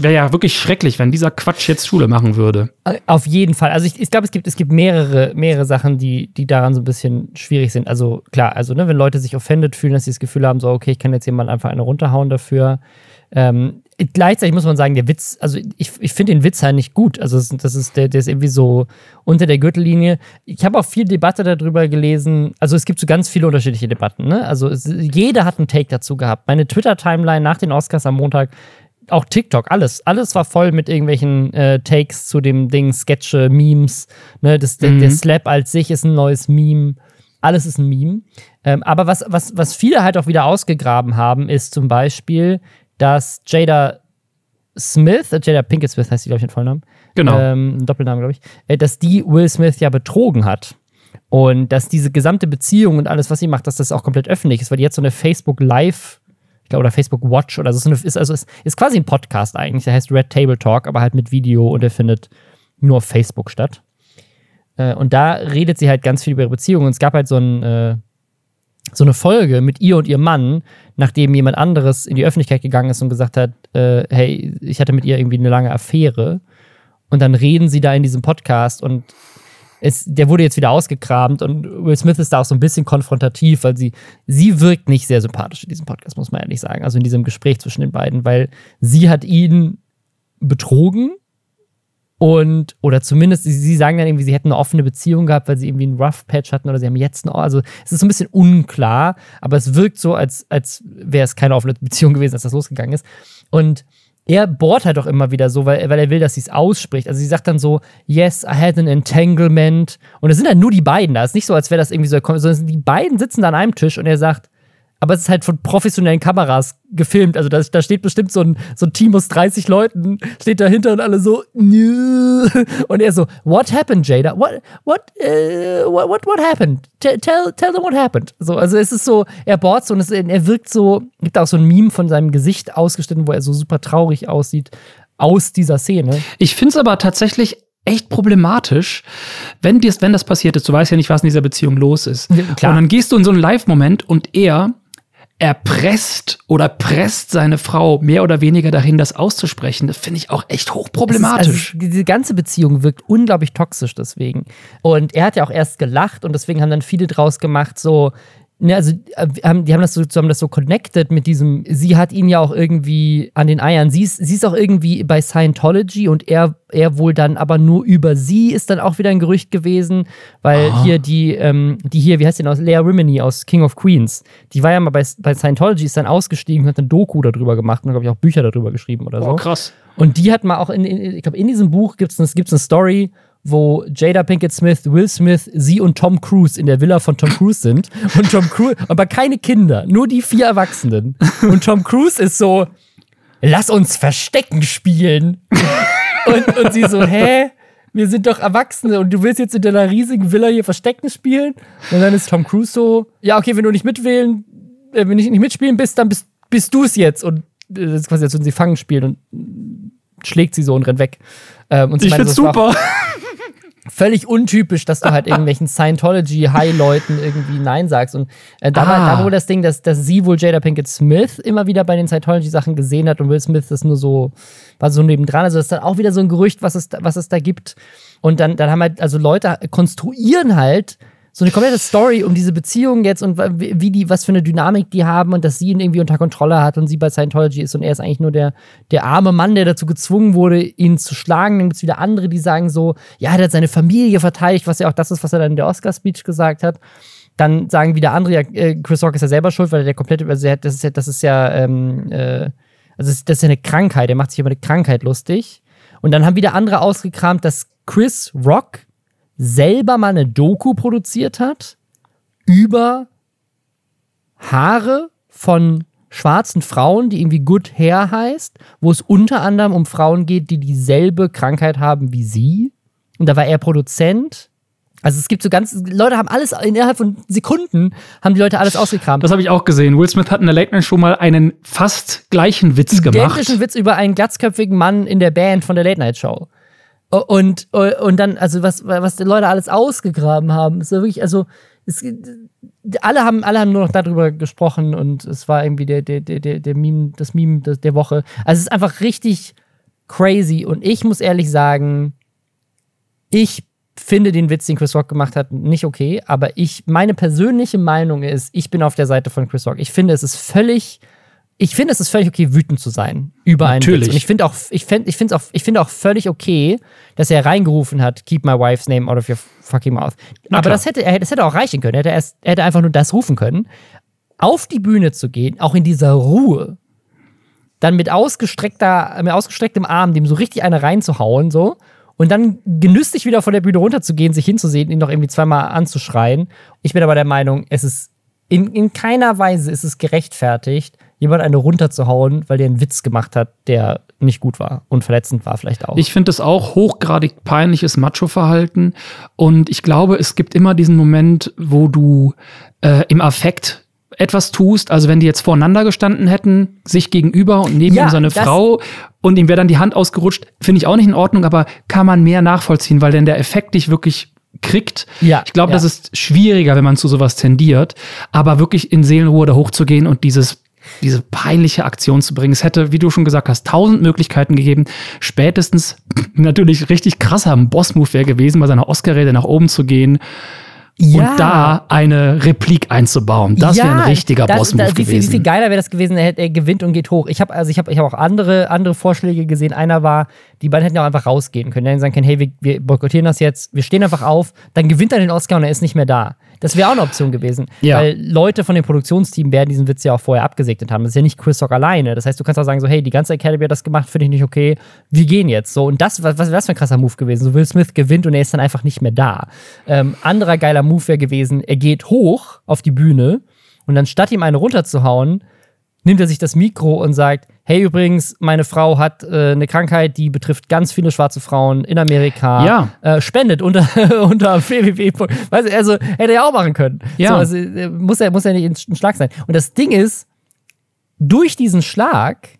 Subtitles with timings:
[0.00, 2.70] Wäre ja wirklich schrecklich, wenn dieser Quatsch jetzt Schule machen würde.
[3.06, 3.70] Auf jeden Fall.
[3.70, 6.80] Also ich, ich glaube, es gibt, es gibt mehrere, mehrere Sachen, die, die daran so
[6.80, 7.86] ein bisschen schwierig sind.
[7.86, 10.70] Also klar, also ne, wenn Leute sich offended fühlen, dass sie das Gefühl haben, so,
[10.70, 12.80] okay, ich kann jetzt jemand einfach eine runterhauen dafür.
[13.32, 16.94] Ähm, gleichzeitig muss man sagen, der Witz, also ich, ich finde den Witz halt nicht
[16.94, 17.20] gut.
[17.20, 18.86] Also das, das ist, der, der ist irgendwie so
[19.24, 20.18] unter der Gürtellinie.
[20.44, 22.54] Ich habe auch viel Debatte darüber gelesen.
[22.60, 24.26] Also es gibt so ganz viele unterschiedliche Debatten.
[24.28, 24.46] Ne?
[24.46, 26.46] Also es, jeder hat einen Take dazu gehabt.
[26.46, 28.50] Meine Twitter-Timeline nach den Oscars am Montag
[29.10, 30.06] auch TikTok, alles.
[30.06, 34.06] Alles war voll mit irgendwelchen äh, Takes zu dem Ding, Sketche, Memes.
[34.40, 34.58] Ne?
[34.58, 34.98] Das, der, Mhm.
[35.00, 36.94] der Slap als sich ist ein neues Meme.
[37.40, 38.22] Alles ist ein Meme.
[38.64, 42.60] Ähm, aber was, was, was viele halt auch wieder ausgegraben haben, ist zum Beispiel,
[42.98, 44.00] dass Jada
[44.78, 46.82] Smith, äh, Jada Pinkett Smith heißt sie, glaube ich, mit Vollnamen.
[47.14, 47.38] Genau.
[47.38, 48.40] Ähm, ein Doppelnamen, glaube ich.
[48.68, 50.76] Äh, dass die Will Smith ja betrogen hat.
[51.28, 54.60] Und dass diese gesamte Beziehung und alles, was sie macht, dass das auch komplett öffentlich
[54.60, 56.20] ist, weil die jetzt so eine Facebook Live,
[56.66, 59.84] ich glaube, oder Facebook Watch oder so, ist, also ist, ist quasi ein Podcast eigentlich,
[59.84, 62.28] der heißt Red Table Talk, aber halt mit Video und der findet
[62.80, 63.82] nur auf Facebook statt.
[64.76, 67.28] Äh, und da redet sie halt ganz viel über ihre Beziehung und es gab halt
[67.28, 67.96] so ein, äh,
[68.92, 70.64] so eine Folge mit ihr und ihrem Mann,
[70.96, 74.92] nachdem jemand anderes in die Öffentlichkeit gegangen ist und gesagt hat, äh, hey, ich hatte
[74.92, 76.40] mit ihr irgendwie eine lange Affäre.
[77.10, 79.04] Und dann reden sie da in diesem Podcast und
[79.80, 82.84] es, der wurde jetzt wieder ausgekramt und Will Smith ist da auch so ein bisschen
[82.84, 83.92] konfrontativ, weil sie,
[84.26, 86.84] sie wirkt nicht sehr sympathisch in diesem Podcast, muss man ehrlich sagen.
[86.84, 88.48] Also in diesem Gespräch zwischen den beiden, weil
[88.80, 89.78] sie hat ihn
[90.40, 91.12] betrogen
[92.18, 95.68] und, oder zumindest, sie, sagen dann irgendwie, sie hätten eine offene Beziehung gehabt, weil sie
[95.68, 98.08] irgendwie einen Rough Patch hatten oder sie haben jetzt eine, also es ist so ein
[98.08, 102.42] bisschen unklar, aber es wirkt so, als, als wäre es keine offene Beziehung gewesen, als
[102.42, 103.04] das losgegangen ist.
[103.50, 103.84] Und
[104.26, 107.06] er bohrt halt auch immer wieder so, weil, weil er will, dass sie es ausspricht.
[107.06, 109.98] Also sie sagt dann so, yes, I had an entanglement.
[110.20, 111.22] Und es sind halt nur die beiden da.
[111.22, 113.54] Es ist nicht so, als wäre das irgendwie so, sondern die beiden sitzen da an
[113.54, 114.50] einem Tisch und er sagt,
[115.00, 117.36] aber es ist halt von professionellen Kameras gefilmt.
[117.36, 120.92] Also da, da steht bestimmt so ein, so ein Team aus 30 Leuten, steht dahinter
[120.92, 122.48] und alle so, "Nö."
[122.88, 124.38] und er so, what happened, Jada?
[124.38, 126.80] What, what, äh, what, what, what happened?
[127.00, 128.34] Tell, tell, tell them what happened.
[128.38, 131.46] So, also es ist so, er bohrt so und es, er wirkt so, gibt auch
[131.46, 134.70] so ein Meme von seinem Gesicht ausgeschnitten, wo er so super traurig aussieht
[135.18, 136.22] aus dieser Szene.
[136.38, 139.02] Ich finde es aber tatsächlich echt problematisch,
[139.62, 140.68] wenn, dies, wenn das passiert ist.
[140.68, 142.30] Du weißt ja nicht, was in dieser Beziehung los ist.
[142.30, 142.72] Ja, klar.
[142.72, 144.74] Und dann gehst du in so einen Live-Moment und er
[145.38, 149.86] erpresst oder presst seine Frau mehr oder weniger dahin, das auszusprechen.
[149.86, 151.74] Das finde ich auch echt hochproblematisch.
[151.74, 154.46] Also, diese ganze Beziehung wirkt unglaublich toxisch deswegen.
[154.82, 158.12] Und er hat ja auch erst gelacht und deswegen haben dann viele draus gemacht, so,
[158.58, 161.96] ne, also äh, haben, die haben das so, haben das so connected mit diesem, sie
[161.96, 163.90] hat ihn ja auch irgendwie an den Eiern.
[163.90, 167.84] Sie ist, sie ist auch irgendwie bei Scientology und er, er wohl dann aber nur
[167.84, 170.04] über sie ist dann auch wieder ein Gerücht gewesen,
[170.42, 170.82] weil Ah.
[170.84, 173.76] hier die, ähm, die hier, wie heißt die denn aus, Lea Rimini aus King of
[173.76, 177.22] Queens, die war ja mal bei, bei Scientology, ist dann ausgestiegen und hat eine Doku
[177.22, 179.30] darüber gemacht und glaube ich auch Bücher darüber geschrieben oder so.
[179.30, 179.72] oh, krass.
[179.96, 182.52] Und die hat mal auch in, in ich glaube, in diesem Buch gibt es gibt's
[182.52, 183.12] eine Story,
[183.48, 187.30] wo Jada Pinkett Smith, Will Smith, sie und Tom Cruise in der Villa von Tom
[187.30, 187.88] Cruise sind.
[188.16, 191.16] Und Tom Cruise, aber keine Kinder, nur die vier Erwachsenen.
[191.42, 192.66] Und Tom Cruise ist so,
[193.40, 195.42] lass uns Verstecken spielen.
[196.26, 197.50] Und, und sie so, hä?
[197.92, 201.54] Wir sind doch Erwachsene und du willst jetzt in deiner riesigen Villa hier Verstecken spielen?
[201.90, 204.44] Und dann ist Tom Cruise so, ja, okay, wenn du nicht mitwählen,
[204.92, 207.24] äh, wenn du nicht mitspielen bist, dann bist, bist du es jetzt.
[207.24, 207.38] Und
[207.70, 209.92] äh, das ist quasi, als würden sie fangen spielen und
[210.24, 211.18] schlägt sie so und rennt weg.
[211.70, 212.74] Ähm, und sie Ich find's auch super.
[213.88, 218.14] Völlig untypisch, dass du halt irgendwelchen Scientology-High-Leuten irgendwie Nein sagst.
[218.14, 218.28] Und
[218.60, 219.16] äh, da, war, Ah.
[219.18, 222.08] da wohl das Ding, dass, dass sie wohl Jada Pinkett Smith immer wieder bei den
[222.08, 224.32] Scientology-Sachen gesehen hat und Will Smith das nur so,
[224.78, 225.44] war so nebendran.
[225.44, 227.38] Also das ist dann auch wieder so ein Gerücht, was es, da- was es da
[227.38, 227.76] gibt.
[228.20, 230.98] Und dann, dann haben halt, also Leute konstruieren halt
[231.38, 234.90] so eine komplette Story um diese Beziehung jetzt und wie die, was für eine Dynamik
[234.90, 237.74] die haben und dass sie ihn irgendwie unter Kontrolle hat und sie bei Scientology ist
[237.74, 238.54] und er ist eigentlich nur der,
[238.90, 241.58] der arme Mann, der dazu gezwungen wurde, ihn zu schlagen.
[241.58, 244.78] Dann gibt es wieder andere, die sagen so, ja, er hat seine Familie verteidigt, was
[244.78, 246.80] ja auch das ist, was er dann in der Oscar-Speech gesagt hat.
[247.36, 250.26] Dann sagen wieder andere, ja, äh, Chris Rock ist ja selber schuld, weil der komplette,
[250.26, 252.48] also er das ist ja, das ist ja, ähm, äh,
[252.96, 255.62] also das ist ja eine Krankheit, er macht sich über eine Krankheit lustig.
[256.00, 258.85] Und dann haben wieder andere ausgekramt, dass Chris Rock
[259.36, 261.76] selber mal eine Doku produziert hat
[262.46, 263.08] über
[264.38, 270.26] Haare von schwarzen Frauen, die irgendwie Good Hair heißt, wo es unter anderem um Frauen
[270.26, 272.72] geht, die dieselbe Krankheit haben wie sie.
[273.18, 274.50] Und da war er Produzent.
[275.02, 278.76] Also es gibt so ganz, Leute haben alles, innerhalb von Sekunden haben die Leute alles
[278.76, 279.22] ausgekramt.
[279.22, 279.98] Das habe ich auch gesehen.
[279.98, 283.32] Will Smith hat in der Late Night Show mal einen fast gleichen Witz gemacht.
[283.32, 286.48] identischen Witz über einen glatzköpfigen Mann in der Band von der Late Night Show.
[287.10, 291.46] Und, und dann, also was, was die Leute alles ausgegraben haben, ist ja wirklich, also
[291.86, 292.04] es,
[293.00, 296.60] alle, haben, alle haben nur noch darüber gesprochen und es war irgendwie der, der, der,
[296.60, 298.24] der, Meme, das Meme der, der Woche.
[298.44, 299.54] Also es ist einfach richtig
[300.08, 302.14] crazy und ich muss ehrlich sagen,
[303.30, 303.64] ich
[303.98, 308.22] finde den Witz, den Chris Rock gemacht hat, nicht okay, aber ich, meine persönliche Meinung
[308.22, 309.78] ist, ich bin auf der Seite von Chris Rock.
[309.78, 311.00] Ich finde, es ist völlig,
[311.58, 314.02] ich finde, es ist völlig okay, wütend zu sein über einen Natürlich.
[314.02, 314.10] Witz.
[314.10, 316.78] Und ich finde auch, ich finde, ich finde auch, ich finde auch völlig okay,
[317.14, 320.14] dass er reingerufen hat, keep my wife's name out of your fucking mouth.
[320.50, 320.74] Na aber klar.
[320.74, 321.94] das hätte, er, das hätte auch reichen können.
[321.94, 323.68] Er hätte, erst, er hätte einfach nur das rufen können.
[324.38, 326.76] Auf die Bühne zu gehen, auch in dieser Ruhe,
[327.80, 331.76] dann mit ausgestreckter, mit ausgestrecktem Arm dem so richtig eine reinzuhauen, so.
[332.18, 336.48] Und dann genüsslich wieder von der Bühne runterzugehen, sich hinzusehen, ihn noch irgendwie zweimal anzuschreien.
[336.82, 338.10] Ich bin aber der Meinung, es ist
[338.48, 343.36] in, in keiner Weise ist es gerechtfertigt, jemand eine runterzuhauen, weil der einen Witz gemacht
[343.36, 345.96] hat, der nicht gut war und verletzend war vielleicht auch.
[345.96, 348.94] Ich finde es auch hochgradig peinliches Macho-Verhalten.
[349.36, 352.34] Und ich glaube, es gibt immer diesen Moment, wo du
[352.80, 353.84] äh, im Affekt
[354.18, 358.10] etwas tust, also wenn die jetzt voreinander gestanden hätten, sich gegenüber und neben Ja, ihm
[358.10, 358.80] seine das- Frau
[359.20, 362.06] und ihm wäre dann die Hand ausgerutscht, finde ich auch nicht in Ordnung, aber kann
[362.06, 365.06] man mehr nachvollziehen, weil denn der Effekt dich wirklich kriegt.
[365.20, 365.76] Ja, ich glaube, ja.
[365.76, 367.94] das ist schwieriger, wenn man zu sowas tendiert,
[368.32, 370.62] aber wirklich in Seelenruhe da hochzugehen und dieses
[371.02, 372.52] diese peinliche Aktion zu bringen.
[372.52, 374.84] Es hätte, wie du schon gesagt hast, tausend Möglichkeiten gegeben.
[375.20, 375.96] Spätestens
[376.34, 380.18] natürlich richtig krasser Boss-Move wäre gewesen, bei seiner Oscar-Rede nach oben zu gehen
[380.98, 381.30] Ja.
[381.32, 383.56] und da eine Replik einzubauen.
[383.56, 385.30] Das wäre ein richtiger Boss-Move das- wie, viel, wie gewesen.
[385.32, 387.26] viel geiler wäre das gewesen, er, er gewinnt und geht hoch.
[387.26, 389.72] Ich habe also ich habe ich hab auch andere, andere Vorschläge gesehen.
[389.74, 390.28] Einer war,
[390.62, 391.84] die beiden hätten ja auch einfach rausgehen können.
[391.84, 394.88] Die hätten sagen können, hey, wir, wir boykottieren das jetzt, wir stehen einfach auf, dann
[394.88, 396.36] gewinnt er den Oscar und er ist nicht mehr da.
[396.60, 397.66] Das wäre auch eine Option gewesen.
[397.80, 397.98] Ja.
[397.98, 401.04] Weil Leute von dem Produktionsteam werden diesen Witz ja auch vorher abgesegnet haben.
[401.04, 402.14] Das ist ja nicht Chris Rock alleine.
[402.14, 404.24] Das heißt, du kannst auch sagen, so, hey, die ganze Academy hat das gemacht, finde
[404.24, 404.76] ich nicht okay.
[405.10, 405.72] Wir gehen jetzt.
[405.72, 407.44] So, und das, was, was wäre das für ein krasser Move gewesen?
[407.44, 409.48] So, Will Smith gewinnt und er ist dann einfach nicht mehr da.
[409.86, 413.40] Ähm, anderer geiler Move wäre gewesen, er geht hoch auf die Bühne
[413.86, 415.42] und dann statt ihm eine runterzuhauen,
[416.06, 420.16] nimmt er sich das Mikro und sagt, hey übrigens, meine Frau hat äh, eine Krankheit,
[420.16, 422.64] die betrifft ganz viele schwarze Frauen in Amerika.
[422.64, 422.88] Ja.
[423.02, 423.88] Äh, spendet unter,
[424.22, 425.12] unter www.
[425.50, 427.00] Weißt du, also hätte er ja auch machen können.
[427.18, 427.30] Ja.
[427.30, 429.30] So, also, äh, muss, er, muss er nicht ein Schlag sein.
[429.48, 430.28] Und das Ding ist,
[431.18, 432.50] durch diesen Schlag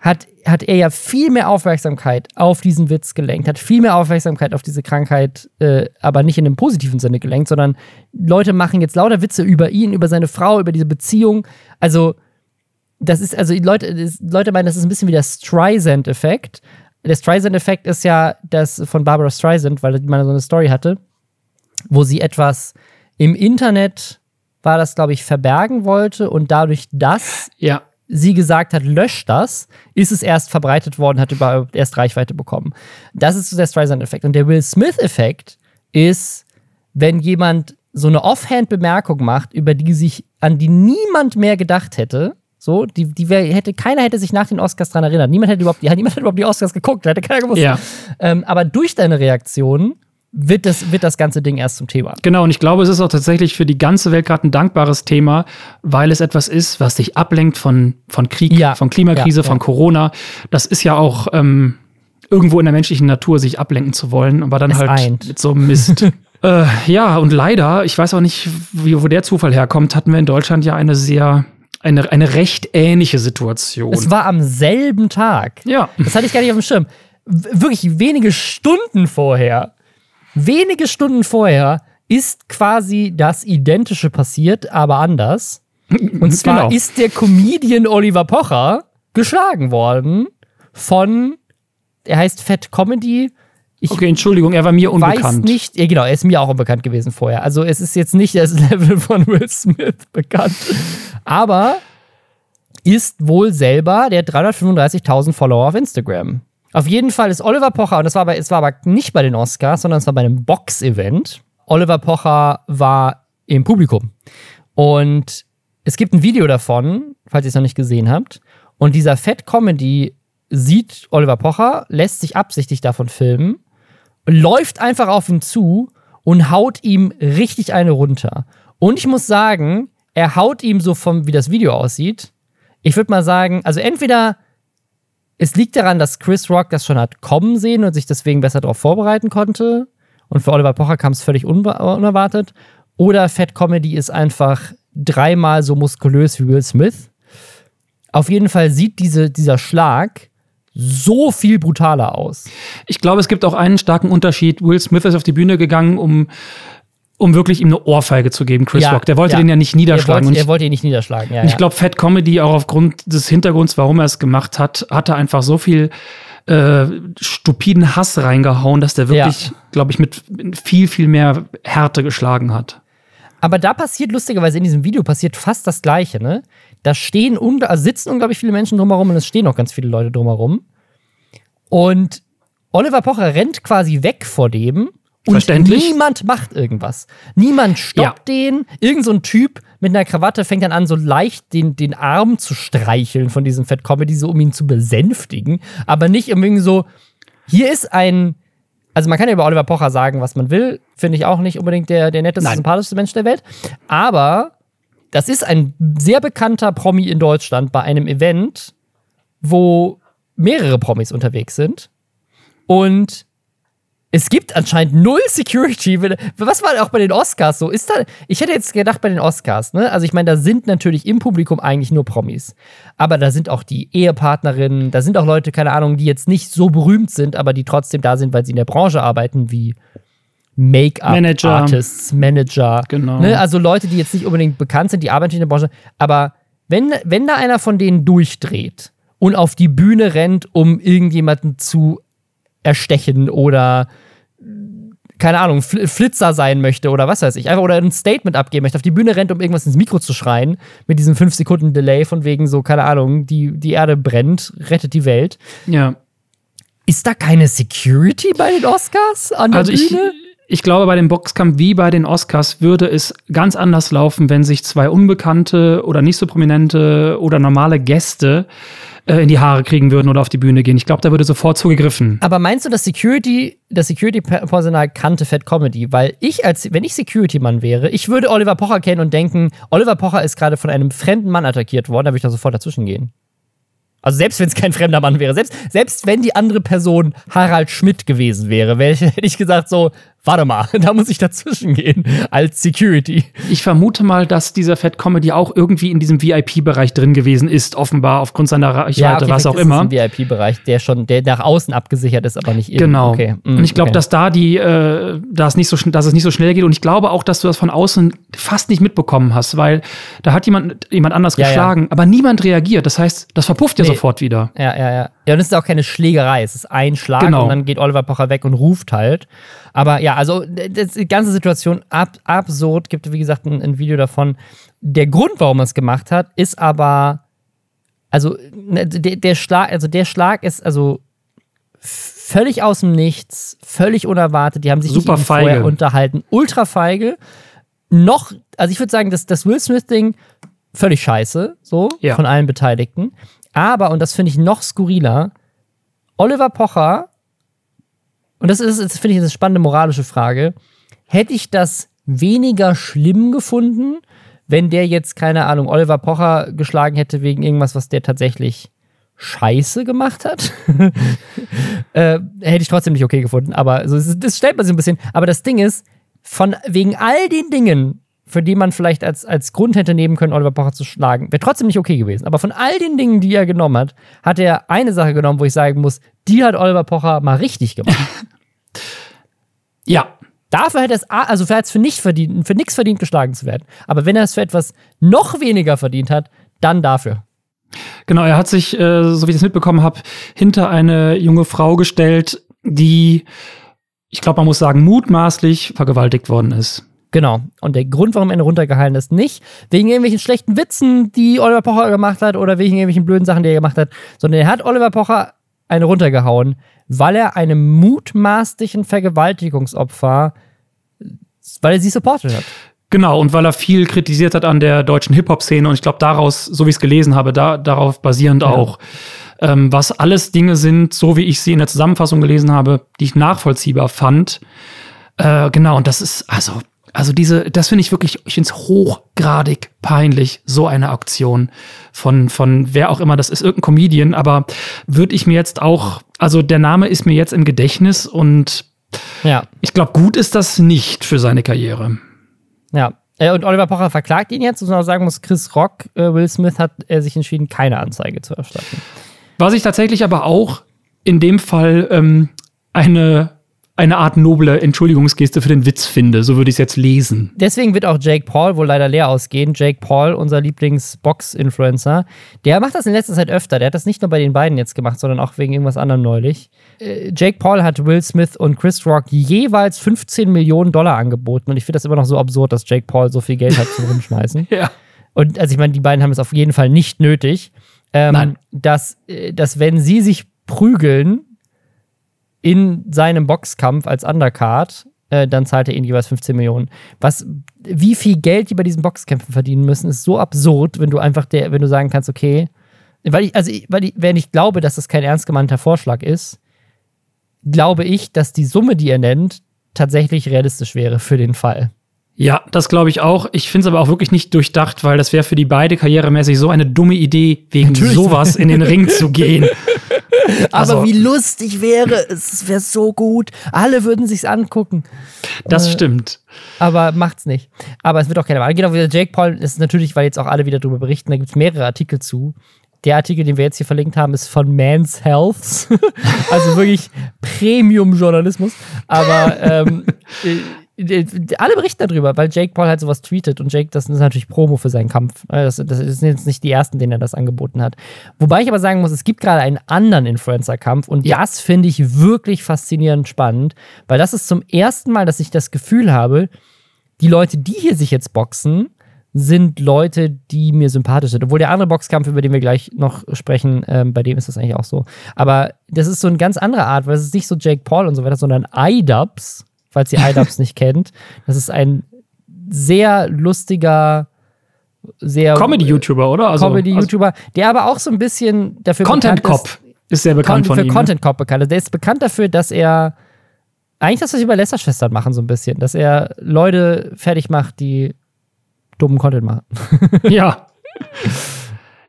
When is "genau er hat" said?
388.06-388.48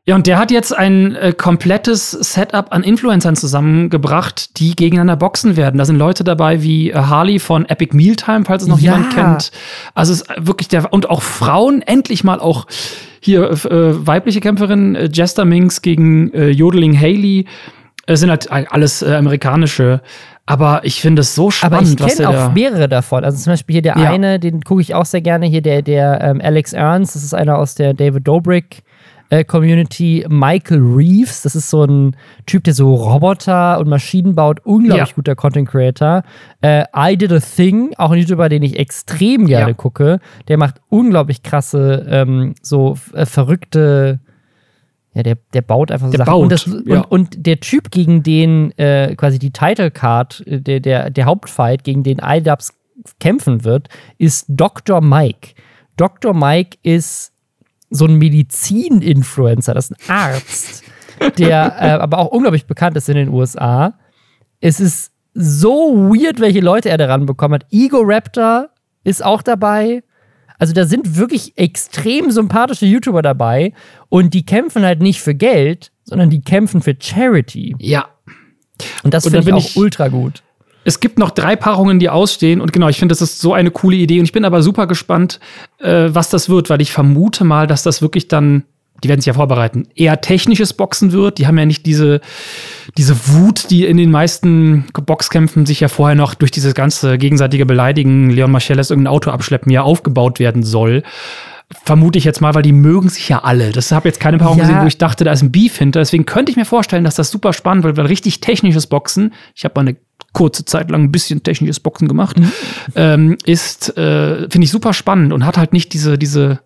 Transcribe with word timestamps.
Ja, 0.07 0.15
und 0.15 0.25
der 0.25 0.39
hat 0.39 0.49
jetzt 0.49 0.75
ein 0.75 1.15
äh, 1.15 1.31
komplettes 1.31 2.09
Setup 2.09 2.71
an 2.71 2.83
Influencern 2.83 3.35
zusammengebracht, 3.35 4.59
die 4.59 4.75
gegeneinander 4.75 5.15
boxen 5.15 5.55
werden. 5.55 5.77
Da 5.77 5.85
sind 5.85 5.97
Leute 5.97 6.23
dabei 6.23 6.63
wie 6.63 6.89
äh, 6.89 6.95
Harley 6.95 7.37
von 7.37 7.69
Epic 7.69 7.95
Mealtime, 7.95 8.45
falls 8.45 8.63
es 8.63 8.69
noch 8.69 8.79
ja. 8.79 8.93
jemand 8.93 9.13
kennt. 9.13 9.51
Also 9.93 10.13
es 10.13 10.21
ist 10.21 10.47
wirklich 10.47 10.69
der 10.69 10.91
und 10.91 11.07
auch 11.11 11.21
Frauen 11.21 11.83
endlich 11.83 12.23
mal 12.23 12.39
auch 12.39 12.65
hier 13.19 13.51
äh, 13.51 14.07
weibliche 14.07 14.39
Kämpferin 14.39 14.95
äh, 14.95 15.09
Jester 15.13 15.45
Minx 15.45 15.83
gegen 15.83 16.33
äh, 16.33 16.49
Jodeling 16.49 16.99
Haley. 16.99 17.45
Es 18.07 18.21
sind 18.21 18.31
halt 18.31 18.51
alles 18.51 19.03
äh, 19.03 19.13
amerikanische 19.13 20.01
aber 20.47 20.81
ich 20.83 20.99
finde 20.99 21.21
es 21.21 21.33
so 21.35 21.49
spannend, 21.51 22.01
Aber 22.01 22.09
ich 22.09 22.17
kenne 22.17 22.27
auch 22.27 22.51
mehrere 22.51 22.89
davon. 22.89 23.23
Also 23.23 23.37
zum 23.37 23.53
Beispiel 23.53 23.75
hier 23.75 23.81
der 23.83 23.95
ja. 23.97 24.09
eine, 24.09 24.39
den 24.39 24.61
gucke 24.61 24.81
ich 24.81 24.95
auch 24.95 25.05
sehr 25.05 25.21
gerne. 25.21 25.45
Hier 25.45 25.61
der, 25.61 25.81
der 25.81 26.19
ähm, 26.19 26.41
Alex 26.43 26.73
Ernst, 26.73 27.15
das 27.15 27.23
ist 27.23 27.33
einer 27.33 27.57
aus 27.57 27.75
der 27.75 27.93
David 27.93 28.27
Dobrik 28.27 28.83
Community. 29.43 30.25
Michael 30.29 30.81
Reeves, 30.81 31.41
das 31.41 31.55
ist 31.55 31.69
so 31.69 31.83
ein 31.83 32.15
Typ, 32.45 32.63
der 32.63 32.73
so 32.73 32.93
Roboter 32.93 33.79
und 33.79 33.87
Maschinen 33.87 34.35
baut. 34.35 34.59
Unglaublich 34.65 35.09
ja. 35.09 35.15
guter 35.15 35.35
Content 35.35 35.69
Creator. 35.69 36.23
Äh, 36.61 36.83
I 36.95 37.17
Did 37.17 37.31
a 37.31 37.39
Thing, 37.39 37.93
auch 37.97 38.11
ein 38.11 38.19
YouTuber, 38.19 38.49
den 38.49 38.63
ich 38.63 38.77
extrem 38.77 39.45
gerne 39.45 39.71
ja. 39.71 39.73
gucke. 39.73 40.19
Der 40.47 40.57
macht 40.57 40.81
unglaublich 40.89 41.43
krasse, 41.43 42.05
ähm, 42.09 42.55
so 42.61 42.97
äh, 43.13 43.25
verrückte 43.25 44.19
ja, 45.13 45.23
der, 45.23 45.37
der 45.53 45.61
baut 45.61 45.91
einfach 45.91 46.07
so 46.07 46.11
der 46.11 46.19
Sachen. 46.19 46.31
Baut, 46.31 46.43
und, 46.43 46.51
das, 46.51 46.67
und, 46.67 46.87
ja. 46.87 47.01
und, 47.01 47.45
der 47.45 47.59
Typ, 47.59 47.91
gegen 47.91 48.23
den 48.23 48.71
äh, 48.77 49.15
quasi 49.15 49.39
die 49.39 49.51
Title 49.51 49.91
Card, 49.91 50.43
äh, 50.47 50.61
der, 50.61 50.79
der, 50.79 51.09
der 51.09 51.25
Hauptfight, 51.25 51.83
gegen 51.83 52.03
den 52.03 52.19
IDubs 52.23 52.73
kämpfen 53.19 53.63
wird, 53.63 53.89
ist 54.17 54.45
Dr. 54.47 55.01
Mike. 55.01 55.53
Dr. 55.97 56.33
Mike 56.33 56.77
ist 56.83 57.30
so 57.91 58.05
ein 58.05 58.15
Medizin-Influencer, 58.15 59.73
das 59.75 59.91
ist 59.91 60.09
ein 60.09 60.09
Arzt, 60.09 60.83
der 61.37 61.75
äh, 61.79 61.89
aber 61.91 62.17
auch 62.17 62.27
unglaublich 62.27 62.65
bekannt 62.65 62.97
ist 62.97 63.09
in 63.09 63.15
den 63.15 63.29
USA. 63.29 63.93
Es 64.61 64.79
ist 64.79 65.11
so 65.33 66.09
weird, 66.09 66.39
welche 66.39 66.61
Leute 66.61 66.89
er 66.89 66.97
daran 66.97 67.25
bekommen 67.25 67.55
hat. 67.55 67.65
Ego 67.71 68.01
Raptor 68.01 68.69
ist 69.03 69.23
auch 69.23 69.41
dabei. 69.41 70.03
Also 70.57 70.73
da 70.73 70.85
sind 70.85 71.17
wirklich 71.17 71.57
extrem 71.57 72.31
sympathische 72.31 72.85
YouTuber 72.85 73.21
dabei 73.21 73.73
und 74.09 74.33
die 74.33 74.45
kämpfen 74.45 74.83
halt 74.83 75.01
nicht 75.01 75.21
für 75.21 75.33
Geld, 75.33 75.91
sondern 76.03 76.29
die 76.29 76.41
kämpfen 76.41 76.81
für 76.81 76.95
Charity. 76.99 77.75
Ja. 77.79 78.09
Und 79.03 79.13
das 79.13 79.23
finde 79.23 79.39
ich 79.39 79.53
auch 79.53 79.57
ich, 79.57 79.77
ultra 79.77 80.07
gut. 80.07 80.43
Es 80.83 80.99
gibt 80.99 81.19
noch 81.19 81.31
drei 81.31 81.55
Paarungen, 81.55 81.99
die 81.99 82.09
ausstehen. 82.09 82.61
Und 82.61 82.73
genau, 82.73 82.87
ich 82.87 82.97
finde, 82.97 83.13
das 83.13 83.21
ist 83.21 83.39
so 83.39 83.53
eine 83.53 83.71
coole 83.71 83.97
Idee. 83.97 84.19
Und 84.19 84.25
ich 84.25 84.31
bin 84.31 84.45
aber 84.45 84.63
super 84.63 84.87
gespannt, 84.87 85.39
äh, 85.79 86.09
was 86.09 86.29
das 86.29 86.49
wird, 86.49 86.69
weil 86.69 86.81
ich 86.81 86.91
vermute 86.91 87.43
mal, 87.43 87.67
dass 87.67 87.83
das 87.83 88.01
wirklich 88.01 88.27
dann 88.27 88.63
die 89.03 89.09
werden 89.09 89.21
sich 89.21 89.27
ja 89.27 89.33
vorbereiten, 89.33 89.87
eher 89.95 90.21
technisches 90.21 90.73
Boxen 90.73 91.11
wird. 91.11 91.39
Die 91.39 91.47
haben 91.47 91.57
ja 91.57 91.65
nicht 91.65 91.85
diese, 91.85 92.21
diese 92.97 93.15
Wut, 93.27 93.69
die 93.71 93.85
in 93.85 93.97
den 93.97 94.11
meisten 94.11 94.85
Boxkämpfen 94.93 95.65
sich 95.65 95.79
ja 95.79 95.87
vorher 95.87 96.15
noch 96.15 96.35
durch 96.35 96.51
dieses 96.51 96.75
ganze 96.75 97.17
gegenseitige 97.17 97.65
Beleidigen, 97.65 98.29
Leon 98.29 98.51
Marcellus 98.51 98.91
irgendein 98.91 99.13
Auto 99.13 99.31
abschleppen, 99.31 99.71
ja 99.71 99.81
aufgebaut 99.81 100.39
werden 100.39 100.63
soll. 100.63 101.03
Vermute 101.83 102.19
ich 102.19 102.25
jetzt 102.25 102.41
mal, 102.41 102.53
weil 102.53 102.63
die 102.63 102.73
mögen 102.73 103.09
sich 103.09 103.29
ja 103.29 103.39
alle. 103.39 103.71
Das 103.71 103.91
habe 103.91 104.07
jetzt 104.07 104.19
keine 104.19 104.37
Paarung 104.37 104.57
ja. 104.57 104.65
gesehen, 104.65 104.81
wo 104.81 104.87
ich 104.87 104.97
dachte, 104.97 105.23
da 105.23 105.31
ist 105.31 105.41
ein 105.41 105.53
Beef 105.53 105.77
hinter. 105.77 106.01
Deswegen 106.01 106.25
könnte 106.25 106.51
ich 106.51 106.57
mir 106.57 106.65
vorstellen, 106.65 107.05
dass 107.05 107.15
das 107.15 107.31
super 107.31 107.53
spannend 107.53 107.85
wird, 107.85 107.97
weil 107.97 108.07
richtig 108.07 108.41
technisches 108.41 108.87
Boxen, 108.87 109.33
ich 109.55 109.63
habe 109.63 109.73
mal 109.77 109.87
eine 109.87 109.97
kurze 110.33 110.65
Zeit 110.65 110.89
lang 110.89 111.03
ein 111.03 111.11
bisschen 111.11 111.43
technisches 111.43 111.79
Boxen 111.79 112.07
gemacht, 112.07 112.39
mhm. 112.39 112.51
ähm, 112.95 113.37
ist, 113.45 113.97
äh, 113.97 114.49
finde 114.49 114.63
ich 114.63 114.71
super 114.71 114.93
spannend 114.93 115.33
und 115.33 115.45
hat 115.45 115.57
halt 115.57 115.73
nicht 115.73 115.93
diese, 115.93 116.17
diese 116.17 116.59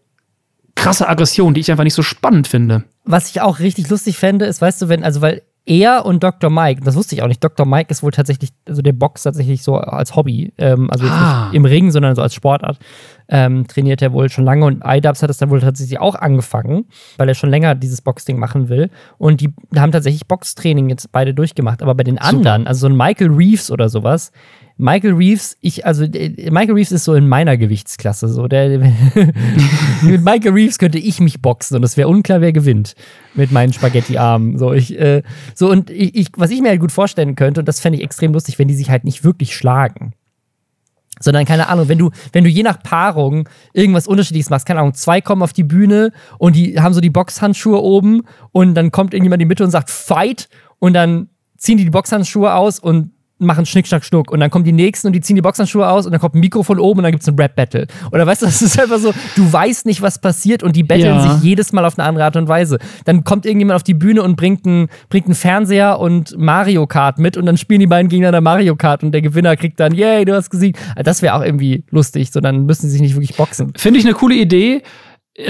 krasse 0.76 1.08
Aggression, 1.08 1.54
die 1.54 1.62
ich 1.62 1.72
einfach 1.72 1.84
nicht 1.84 1.94
so 1.94 2.04
spannend 2.04 2.48
finde. 2.48 2.84
Was 3.06 3.30
ich 3.30 3.42
auch 3.42 3.60
richtig 3.60 3.90
lustig 3.90 4.18
fände, 4.18 4.46
ist, 4.46 4.62
weißt 4.62 4.82
du, 4.82 4.90
wenn, 4.90 5.04
also 5.04 5.22
weil 5.22 5.42
er 5.66 6.06
und 6.06 6.24
Dr. 6.24 6.50
Mike, 6.50 6.82
das 6.84 6.96
wusste 6.96 7.16
ich 7.16 7.24
auch 7.24 7.28
nicht, 7.28 7.44
Dr. 7.44 7.66
Mike 7.66 7.90
ist 7.90 8.04
wohl 8.04 8.12
tatsächlich, 8.12 8.52
also 8.68 8.82
der 8.82 8.94
Box 8.94 9.24
tatsächlich 9.24 9.64
so 9.64 9.78
als 9.78 10.16
Hobby, 10.16 10.54
ähm, 10.58 10.90
also 10.92 11.08
ah. 11.08 11.46
nicht 11.46 11.56
im 11.56 11.66
Ring, 11.66 11.92
sondern 11.92 12.16
so 12.16 12.22
als 12.22 12.36
Sportart, 12.36 12.78
ähm, 13.28 13.68
trainiert 13.68 14.02
er 14.02 14.14
wohl 14.14 14.30
schon 14.30 14.46
lange 14.46 14.66
und 14.66 14.84
iDubbbz 14.86 15.24
hat 15.24 15.30
es 15.30 15.38
dann 15.38 15.50
wohl 15.50 15.62
tatsächlich 15.62 16.00
auch 16.00 16.16
angefangen, 16.16 16.86
weil 17.18 17.28
er 17.28 17.36
schon 17.36 17.50
länger 17.50 17.76
dieses 17.76 18.02
Boxding 18.02 18.38
machen 18.38 18.70
will 18.70 18.90
und 19.18 19.42
die 19.42 19.54
haben 19.76 19.92
tatsächlich 19.92 20.28
Boxtraining 20.28 20.90
jetzt 20.90 21.12
beide 21.12 21.34
durchgemacht, 21.34 21.82
aber 21.82 21.96
bei 21.96 22.04
den 22.04 22.16
Super. 22.16 22.28
anderen, 22.28 22.68
also 22.68 22.82
so 22.82 22.88
ein 22.88 22.98
Michael 22.98 23.32
Reeves 23.32 23.72
oder 23.72 23.90
sowas, 23.90 24.32
Michael 24.78 25.14
Reeves, 25.14 25.58
ich, 25.62 25.86
also 25.86 26.04
Michael 26.04 26.74
Reeves 26.74 26.92
ist 26.92 27.06
so 27.06 27.14
in 27.14 27.30
meiner 27.30 27.56
Gewichtsklasse. 27.56 28.28
So, 28.28 28.48
der, 28.48 28.80
mit 30.02 30.24
Michael 30.24 30.52
Reeves 30.52 30.78
könnte 30.78 30.98
ich 30.98 31.22
mich 31.22 31.42
boxen 31.42 31.78
und 31.78 31.84
es 31.84 31.96
wäre 31.96 32.10
unklar, 32.10 32.42
wer 32.42 32.52
gewinnt 32.52 32.96
mit 33.36 33.52
meinen 33.52 33.72
Spaghetti-Armen. 33.72 34.58
So, 34.58 34.74
ich, 34.74 35.00
äh, 35.00 35.24
so, 35.54 35.70
und 35.72 35.90
ich, 35.90 36.16
ich, 36.16 36.28
was 36.36 36.52
ich 36.52 36.62
mir 36.62 36.70
halt 36.70 36.82
gut 36.82 36.92
vorstellen 36.92 37.36
könnte, 37.36 37.62
und 37.62 37.68
das 37.68 37.80
fände 37.80 37.98
ich 37.98 38.04
extrem 38.04 38.34
lustig, 38.34 38.60
wenn 38.60 38.68
die 38.68 38.76
sich 38.76 38.90
halt 38.90 39.06
nicht 39.06 39.24
wirklich 39.24 39.56
schlagen. 39.56 40.14
Sondern, 41.20 41.46
keine 41.46 41.70
Ahnung, 41.70 41.88
wenn 41.88 41.98
du, 41.98 42.12
wenn 42.34 42.44
du 42.44 42.50
je 42.50 42.64
nach 42.64 42.82
Paarung 42.84 43.48
irgendwas 43.74 44.08
Unterschiedliches 44.08 44.50
machst, 44.50 44.66
keine 44.66 44.82
Ahnung, 44.82 44.94
zwei 44.94 45.22
kommen 45.22 45.42
auf 45.42 45.54
die 45.54 45.64
Bühne 45.64 46.12
und 46.38 46.56
die 46.56 46.80
haben 46.80 46.94
so 46.94 47.02
die 47.02 47.10
Boxhandschuhe 47.10 47.82
oben 47.82 48.24
und 48.52 48.76
dann 48.76 48.92
kommt 48.92 49.14
irgendjemand 49.14 49.42
in 49.42 49.48
die 49.48 49.50
Mitte 49.50 49.64
und 49.64 49.72
sagt 49.72 49.90
Fight! 49.90 50.50
Und 50.80 50.94
dann 50.94 51.30
ziehen 51.58 51.78
die 51.78 51.86
die 51.86 51.90
Boxhandschuhe 51.90 52.54
aus 52.54 52.80
und 52.80 53.12
machen 53.46 53.66
Schnick, 53.66 53.88
Schnack, 53.88 54.04
Schnuck 54.04 54.32
und 54.32 54.40
dann 54.40 54.50
kommen 54.50 54.66
die 54.66 54.72
nächsten 54.72 55.08
und 55.08 55.14
die 55.14 55.22
ziehen 55.22 55.36
die 55.36 55.42
Boxhandschuhe 55.42 55.88
aus 55.88 56.06
und 56.06 56.12
dann 56.12 56.22
kommt 56.22 56.36
ein 56.36 56.40
Mikrofon 56.40 56.80
oben 56.80 57.00
und 57.00 57.04
dann 57.04 57.12
gibt 57.12 57.24
es 57.24 57.30
ein 57.30 57.36
Rap-Battle. 57.36 57.88
Oder 58.12 58.26
weißt 58.26 58.42
du, 58.42 58.46
das 58.46 58.62
ist 58.62 58.80
einfach 58.80 59.00
so, 59.00 59.14
du 59.36 59.52
weißt 59.52 59.86
nicht, 59.86 60.02
was 60.02 60.20
passiert 60.20 60.64
und 60.64 60.76
die 60.76 60.84
battlen 60.84 61.16
ja. 61.16 61.34
sich 61.34 61.44
jedes 61.44 61.74
Mal 61.74 61.86
auf 61.86 61.98
eine 61.98 62.08
andere 62.08 62.26
Art 62.26 62.36
und 62.36 62.48
Weise. 62.48 62.80
Dann 63.06 63.24
kommt 63.24 63.46
irgendjemand 63.46 63.76
auf 63.76 63.84
die 63.84 63.94
Bühne 63.94 64.24
und 64.24 64.36
bringt 64.36 64.66
einen, 64.66 64.88
bringt 65.10 65.26
einen 65.26 65.36
Fernseher 65.36 66.00
und 66.00 66.38
Mario 66.38 66.88
Kart 66.88 67.20
mit 67.20 67.38
und 67.38 67.46
dann 67.46 67.58
spielen 67.58 67.80
die 67.80 67.88
beiden 67.88 68.10
gegeneinander 68.10 68.42
Mario 68.42 68.76
Kart 68.76 69.04
und 69.04 69.12
der 69.12 69.22
Gewinner 69.22 69.56
kriegt 69.56 69.80
dann, 69.80 69.94
yay, 69.94 70.26
du 70.26 70.34
hast 70.34 70.50
gesiegt. 70.50 70.80
Das 70.96 71.22
wäre 71.22 71.36
auch 71.36 71.44
irgendwie 71.44 71.84
lustig, 71.90 72.32
so 72.32 72.40
dann 72.40 72.66
müssen 72.66 72.84
sie 72.84 72.94
sich 72.94 73.02
nicht 73.02 73.16
wirklich 73.16 73.36
boxen. 73.36 73.74
Finde 73.78 74.00
ich 74.00 74.06
eine 74.06 74.14
coole 74.14 74.36
Idee. 74.36 74.82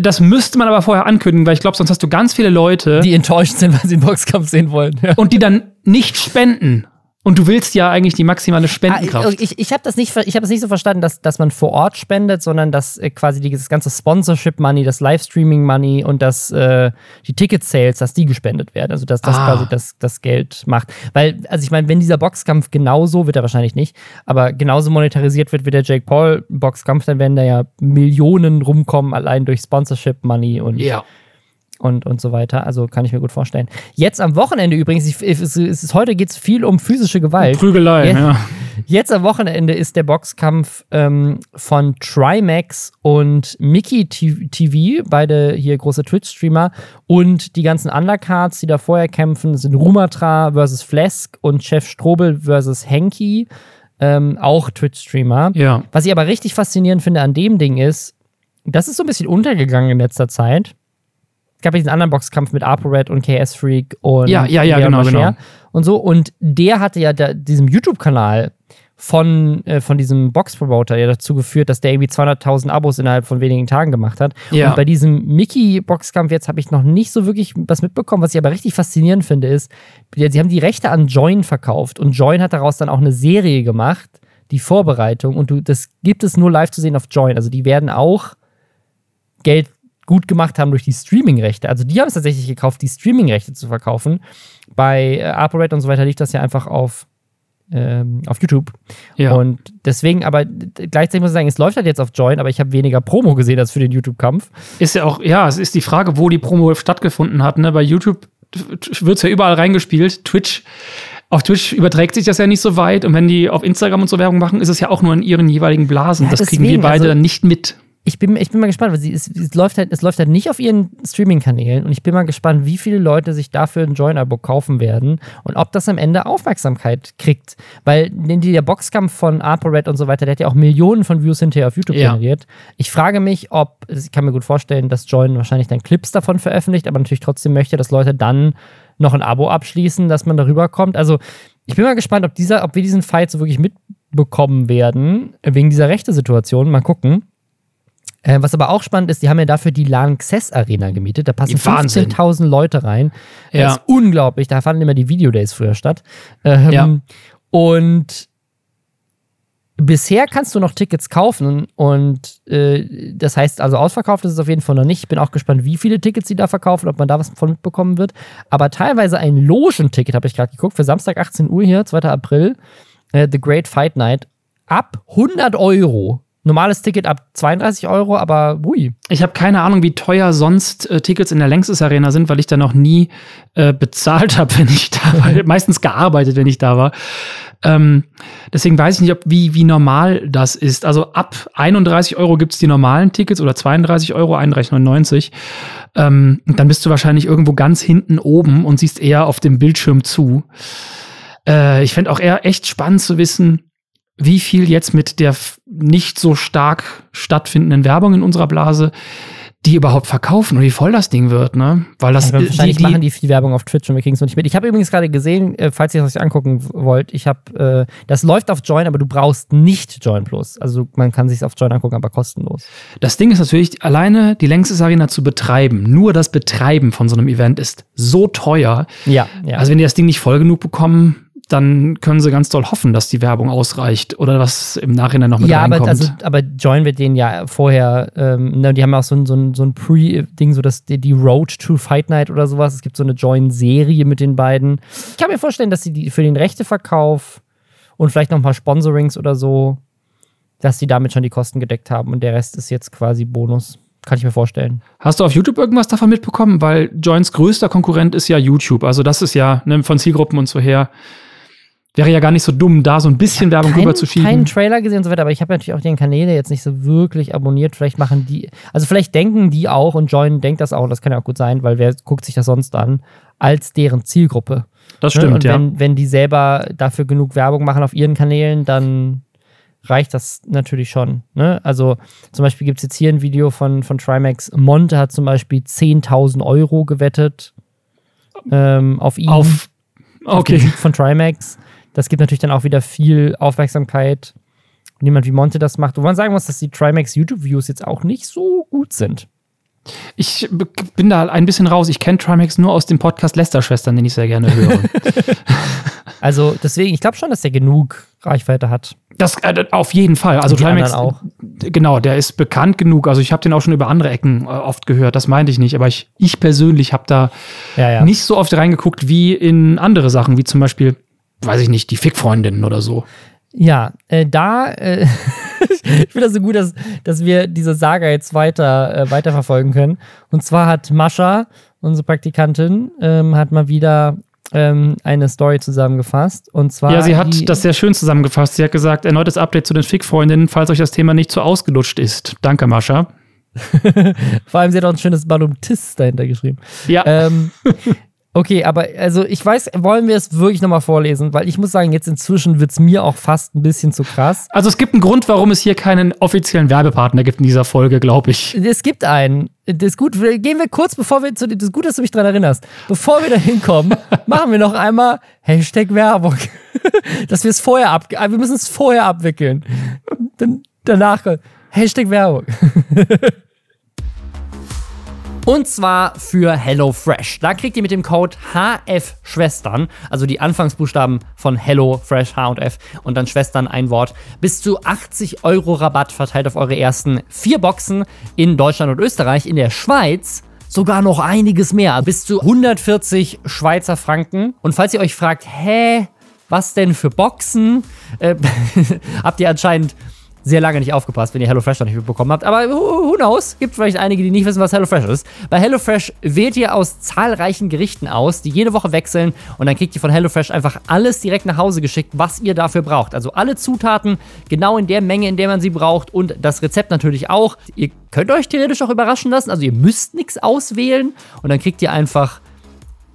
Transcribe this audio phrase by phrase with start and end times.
[0.01, 3.01] Das müsste man aber vorher ankündigen, weil ich glaube, sonst hast du ganz viele Leute,
[3.01, 4.99] die enttäuscht sind, weil sie einen Boxkampf sehen wollen.
[5.03, 5.13] Ja.
[5.15, 6.88] Und die dann nicht spenden
[7.25, 9.27] Und du willst ja eigentlich die maximale Spendenkraft.
[9.27, 11.49] Ah, ich ich habe das, nicht, ich hab das nicht so verstanden, dass, dass man
[11.49, 16.91] vor Ort spendet, sondern dass äh, quasi dieses ganze Sponsorship-Money, das Livestreaming-Money und das, äh,
[17.26, 18.91] die Ticket-Sales, dass die gespendet werden.
[18.91, 19.45] Also dass das Ah.
[19.47, 20.93] quasi das, das Geld macht.
[21.13, 23.97] Weil, also ich meine, wenn dieser Boxkampf genauso, wird er wahrscheinlich nicht,
[24.28, 29.45] aber genauso monetarisiert wird wie der Jake Paul-Boxkampf, dann werden da ja Millionen rumkommen, allein
[29.45, 31.03] durch Sponsorship-Money und ja.
[31.80, 32.65] Und, und so weiter.
[32.65, 33.67] Also kann ich mir gut vorstellen.
[33.93, 37.57] Jetzt am Wochenende übrigens, ich, es, ist- heute geht es viel um physische Gewalt.
[37.59, 38.19] Prügelei, Ja.
[38.19, 38.38] ja.
[38.88, 46.03] Jetzt am Wochenende ist der Boxkampf ähm, von Trimax und Mickey TV, beide hier große
[46.03, 46.71] Twitch-Streamer.
[47.07, 52.41] Und die ganzen Undercards, die da vorher kämpfen, sind Rumatra versus Flesk und Chef Strobel
[52.41, 53.47] versus Henky,
[54.01, 55.51] ähm, auch Twitch-Streamer.
[55.55, 55.84] Ja.
[55.93, 58.13] Was ich aber richtig faszinierend finde an dem Ding ist,
[58.65, 60.76] das ist so ein bisschen untergegangen in letzter Zeit.
[61.66, 64.91] Gab ja diesen anderen Boxkampf mit ApoRed und KS Freak und Ja, ja, ja, Leon
[64.91, 65.38] genau, Mascher genau.
[65.72, 65.95] und so.
[65.95, 68.51] Und der hatte ja da, diesem YouTube-Kanal
[68.95, 73.39] von, äh, von diesem Box-Promoter ja dazu geführt, dass der irgendwie 200.000 Abos innerhalb von
[73.39, 74.36] wenigen Tagen gemacht hat.
[74.51, 74.70] Ja.
[74.70, 78.22] Und bei diesem Mickey-Boxkampf jetzt habe ich noch nicht so wirklich was mitbekommen.
[78.22, 79.72] Was ich aber richtig faszinierend finde, ist,
[80.16, 83.63] sie haben die Rechte an Join verkauft und Join hat daraus dann auch eine Serie
[83.63, 84.09] gemacht,
[84.51, 85.36] die Vorbereitung.
[85.36, 87.38] Und du, das gibt es nur live zu sehen auf Join.
[87.38, 88.36] Also die werden auch
[89.41, 89.70] Geld
[90.06, 91.70] gut gemacht haben durch die Streaming-Rechte.
[91.70, 94.20] Also die haben es tatsächlich gekauft, die Streaming-Rechte zu verkaufen.
[94.76, 97.08] Bei äh, ApoRed und so weiter liegt das ja einfach auf,
[97.72, 98.72] ähm, auf YouTube.
[99.16, 99.34] Ja.
[99.34, 102.60] Und deswegen, aber gleichzeitig muss ich sagen, es läuft halt jetzt auf Join, aber ich
[102.60, 104.51] habe weniger Promo gesehen als für den YouTube-Kampf.
[104.80, 107.58] Ist ja auch, ja, es ist die Frage, wo die Promo stattgefunden hat.
[107.58, 107.72] Ne?
[107.72, 110.24] Bei YouTube wird es ja überall reingespielt.
[110.26, 110.64] Twitch,
[111.30, 113.03] auf Twitch überträgt sich das ja nicht so weit.
[113.03, 115.24] Und wenn die auf Instagram und so Werbung machen, ist es ja auch nur in
[115.24, 116.26] ihren jeweiligen Blasen.
[116.28, 117.78] Ja, das kriegen wir deswegen, beide also- dann nicht mit.
[118.08, 120.30] Ich bin, ich bin mal gespannt, weil sie, es, es, läuft halt, es läuft halt
[120.30, 123.95] nicht auf ihren Streaming-Kanälen und ich bin mal gespannt, wie viele Leute sich dafür ein
[123.95, 127.58] Join-Abo kaufen werden und ob das am Ende Aufmerksamkeit kriegt.
[127.84, 131.39] Weil der Boxkampf von ApoRed und so weiter, der hat ja auch Millionen von Views
[131.39, 132.12] hinterher auf YouTube Ja.
[132.12, 132.45] generiert.
[132.78, 136.38] Ich frage mich, ob, ich kann mir gut vorstellen, dass Join wahrscheinlich dann Clips davon
[136.38, 138.53] veröffentlicht, aber natürlich trotzdem möchte, dass Leute dann
[138.99, 140.95] noch ein Abo abschließen, dass man darüber kommt.
[140.95, 141.18] Also
[141.66, 145.70] ich bin mal gespannt, ob, dieser, ob wir diesen Fight so wirklich mitbekommen werden, wegen
[145.72, 146.70] dieser rechte Situation.
[146.70, 147.26] Mal gucken.
[148.28, 151.28] Äh, was aber auch spannend ist, die haben ja dafür die Lanxess Arena gemietet.
[151.28, 152.09] Da passen Wahnsinn.
[152.09, 153.11] 15.000 Leute rein.
[153.51, 153.67] Das Ja.
[153.76, 154.47] ist unglaublich.
[154.47, 156.01] Da fanden immer die Videodays früher statt.
[156.43, 156.89] Ähm, Ja.
[157.51, 158.28] Und
[159.78, 164.47] bisher kannst du noch Tickets kaufen und äh, das heißt also ausverkauft ist es auf
[164.47, 164.99] jeden Fall noch nicht.
[165.03, 167.49] Ich bin auch gespannt, wie viele Tickets sie da verkaufen, ob man da was von
[167.51, 168.13] mitbekommen wird.
[168.49, 171.99] Aber teilweise ein Logenticket, habe ich gerade geguckt, für Samstag 18 Uhr hier, 2.
[172.09, 172.55] April,
[173.11, 174.28] äh, The Great Fight Night,
[174.65, 176.21] ab 100 Euro.
[176.45, 178.93] Normales Ticket ab 32 Euro, aber ui.
[179.09, 182.39] Ich habe keine Ahnung, wie teuer sonst äh, Tickets in der Längstes Arena sind, weil
[182.39, 183.09] ich da noch nie
[183.55, 185.43] äh, bezahlt habe, wenn ich da war.
[185.45, 186.91] Meistens gearbeitet, wenn ich da war.
[187.63, 188.03] Ähm,
[188.53, 190.85] deswegen weiß ich nicht, ob, wie, wie normal das ist.
[190.85, 195.31] Also ab 31 Euro gibt's die normalen Tickets oder 32 Euro, 31,99.
[195.95, 200.03] Ähm, dann bist du wahrscheinlich irgendwo ganz hinten oben und siehst eher auf dem Bildschirm
[200.03, 200.43] zu.
[201.47, 203.63] Äh, ich fände auch eher echt spannend zu wissen,
[204.18, 205.36] wie viel jetzt mit der
[205.66, 208.91] nicht so stark stattfindenden Werbung in unserer Blase
[209.66, 211.86] die überhaupt verkaufen und wie voll das Ding wird, ne?
[211.97, 214.28] Weil das äh, wahrscheinlich machen die viel Werbung auf Twitch und wir kriegen es noch
[214.28, 214.45] nicht mit.
[214.45, 217.91] Ich habe übrigens gerade gesehen, äh, falls ihr es euch angucken wollt, ich habe, äh,
[218.05, 220.59] das läuft auf Join, aber du brauchst nicht Join Plus.
[220.59, 222.68] Also man kann sich auf Join angucken, aber kostenlos.
[222.99, 227.16] Das Ding ist natürlich, alleine die Längstes Arena zu betreiben, nur das Betreiben von so
[227.16, 228.86] einem Event ist so teuer.
[229.05, 229.57] Ja, ja.
[229.57, 232.91] Also wenn die das Ding nicht voll genug bekommen, dann können sie ganz doll hoffen,
[232.91, 235.89] dass die Werbung ausreicht oder was im Nachhinein noch mit ja, aber, reinkommt.
[235.89, 239.25] also, aber Join wird denen ja vorher, ähm, ne, die haben ja auch so ein,
[239.25, 242.73] so ein, so ein Pre-Ding, so dass die, die Road to Fight Night oder sowas.
[242.73, 244.81] Es gibt so eine Join-Serie mit den beiden.
[245.11, 247.41] Ich kann mir vorstellen, dass sie die für den Rechteverkauf
[247.97, 249.77] und vielleicht noch ein paar Sponsorings oder so,
[250.61, 253.77] dass sie damit schon die Kosten gedeckt haben und der Rest ist jetzt quasi Bonus.
[254.05, 254.81] Kann ich mir vorstellen.
[254.99, 256.61] Hast du auf YouTube irgendwas davon mitbekommen?
[256.61, 258.83] Weil Joins größter Konkurrent ist ja YouTube.
[258.83, 260.89] Also das ist ja ne, von Zielgruppen und so her.
[261.95, 264.27] Wäre ja gar nicht so dumm, da so ein bisschen Werbung Kein, rüberzuschieben.
[264.27, 266.61] keinen Trailer gesehen und so weiter, aber ich habe natürlich auch deren Kanäle jetzt nicht
[266.61, 267.75] so wirklich abonniert.
[267.75, 271.01] Vielleicht machen die, also vielleicht denken die auch und Join denkt das auch, und das
[271.01, 273.01] kann ja auch gut sein, weil wer guckt sich das sonst an,
[273.39, 274.65] als deren Zielgruppe.
[274.99, 275.21] Das Ne?
[275.21, 275.53] stimmt, und ja.
[275.53, 279.21] wenn, wenn die selber dafür genug Werbung machen auf ihren Kanälen, dann
[279.85, 281.21] reicht das natürlich schon.
[281.33, 281.59] Ne?
[281.63, 281.95] Also
[282.31, 284.51] zum Beispiel gibt es jetzt hier ein Video von, von Trimax.
[284.55, 287.53] Monte hat zum Beispiel 10.000 Euro gewettet
[288.51, 289.29] ähm, auf ihn.
[289.29, 289.69] Auf.
[290.25, 290.57] auf den Okay.
[290.57, 291.57] Sieg von Trimax.
[291.95, 294.35] Das gibt natürlich dann auch wieder viel Aufmerksamkeit.
[294.99, 295.97] Und jemand wie Monte das macht.
[295.97, 299.27] Wo man sagen muss, dass die Trimax YouTube-Views jetzt auch nicht so gut sind.
[300.15, 300.49] Ich
[300.95, 301.89] bin da ein bisschen raus.
[301.89, 304.79] Ich kenne Trimax nur aus dem Podcast Lästerschwestern, den ich sehr gerne höre.
[306.21, 308.95] Also deswegen, ich glaube schon, dass er genug Reichweite hat.
[309.15, 310.39] Das äh, auf jeden Fall.
[310.39, 311.21] Also Trimax, auch.
[311.39, 313.07] genau, der ist bekannt genug.
[313.07, 315.15] Also ich habe den auch schon über andere Ecken äh, oft gehört.
[315.15, 315.75] Das meinte ich nicht.
[315.75, 317.29] Aber ich, ich persönlich habe da
[317.77, 318.03] Ja, ja.
[318.03, 320.95] nicht so oft reingeguckt wie in andere Sachen, wie zum Beispiel,
[321.41, 323.03] weiß ich nicht, die Fickfreundinnen oder so.
[323.53, 325.05] Ja, äh, da, äh,
[325.83, 326.73] ich finde das so gut, dass,
[327.03, 329.97] dass wir diese Saga jetzt weiter, äh, weiterverfolgen können.
[330.31, 331.47] Und zwar hat Mascha,
[331.81, 334.17] unsere Praktikantin, ähm, hat mal wieder
[334.51, 336.53] ähm, eine Story zusammengefasst.
[336.53, 336.91] Und zwar.
[336.91, 338.55] Ja, sie hat das sehr schön zusammengefasst.
[338.55, 341.99] Sie hat gesagt, erneutes Update zu den Fickfreundinnen, falls euch das Thema nicht zu ausgelutscht
[341.99, 342.36] ist.
[342.41, 343.07] Danke, Mascha.
[344.45, 346.57] Vor allem, sie hat auch ein schönes Balumtis dahinter geschrieben.
[346.88, 347.03] Ja.
[347.05, 347.51] Ähm,
[348.36, 351.33] okay, aber also ich weiß, wollen wir es wirklich nochmal vorlesen?
[351.33, 354.47] Weil ich muss sagen, jetzt inzwischen wird es mir auch fast ein bisschen zu krass.
[354.51, 357.99] Also es gibt einen Grund, warum es hier keinen offiziellen Werbepartner gibt in dieser Folge,
[357.99, 358.55] glaube ich.
[358.55, 359.49] Es gibt einen.
[359.65, 360.13] Das ist gut.
[360.13, 361.47] Gehen wir kurz, bevor wir zu.
[361.47, 362.67] Das ist gut, dass du mich daran erinnerst.
[362.88, 363.95] Bevor wir da hinkommen,
[364.27, 366.36] machen wir noch einmal Hashtag Werbung.
[367.29, 368.09] dass wir es vorher ab.
[368.11, 369.65] Wir müssen es vorher abwickeln.
[370.38, 371.23] Dann, danach.
[371.69, 372.45] Hashtag Werbung.
[375.45, 377.39] Und zwar für HelloFresh.
[377.39, 382.57] Da kriegt ihr mit dem Code HF Schwestern, also die Anfangsbuchstaben von HelloFresh H und
[382.57, 387.21] F und dann Schwestern ein Wort, bis zu 80 Euro Rabatt verteilt auf eure ersten
[387.29, 389.45] vier Boxen in Deutschland und Österreich.
[389.45, 394.55] In der Schweiz sogar noch einiges mehr, bis zu 140 Schweizer Franken.
[394.63, 396.07] Und falls ihr euch fragt, hä,
[396.49, 397.83] was denn für Boxen,
[398.17, 398.33] äh,
[399.23, 399.95] habt ihr anscheinend
[400.45, 402.43] sehr lange nicht aufgepasst, wenn ihr HelloFresh noch nicht mitbekommen habt.
[402.43, 403.57] Aber who, knows?
[403.59, 405.27] Gibt vielleicht einige, die nicht wissen, was HelloFresh ist.
[405.49, 409.33] Bei HelloFresh wählt ihr aus zahlreichen Gerichten aus, die jede Woche wechseln.
[409.57, 412.83] Und dann kriegt ihr von HelloFresh einfach alles direkt nach Hause geschickt, was ihr dafür
[412.83, 413.15] braucht.
[413.15, 416.13] Also alle Zutaten genau in der Menge, in der man sie braucht.
[416.13, 417.57] Und das Rezept natürlich auch.
[417.75, 419.49] Ihr könnt euch theoretisch auch überraschen lassen.
[419.49, 421.13] Also ihr müsst nichts auswählen.
[421.41, 422.39] Und dann kriegt ihr einfach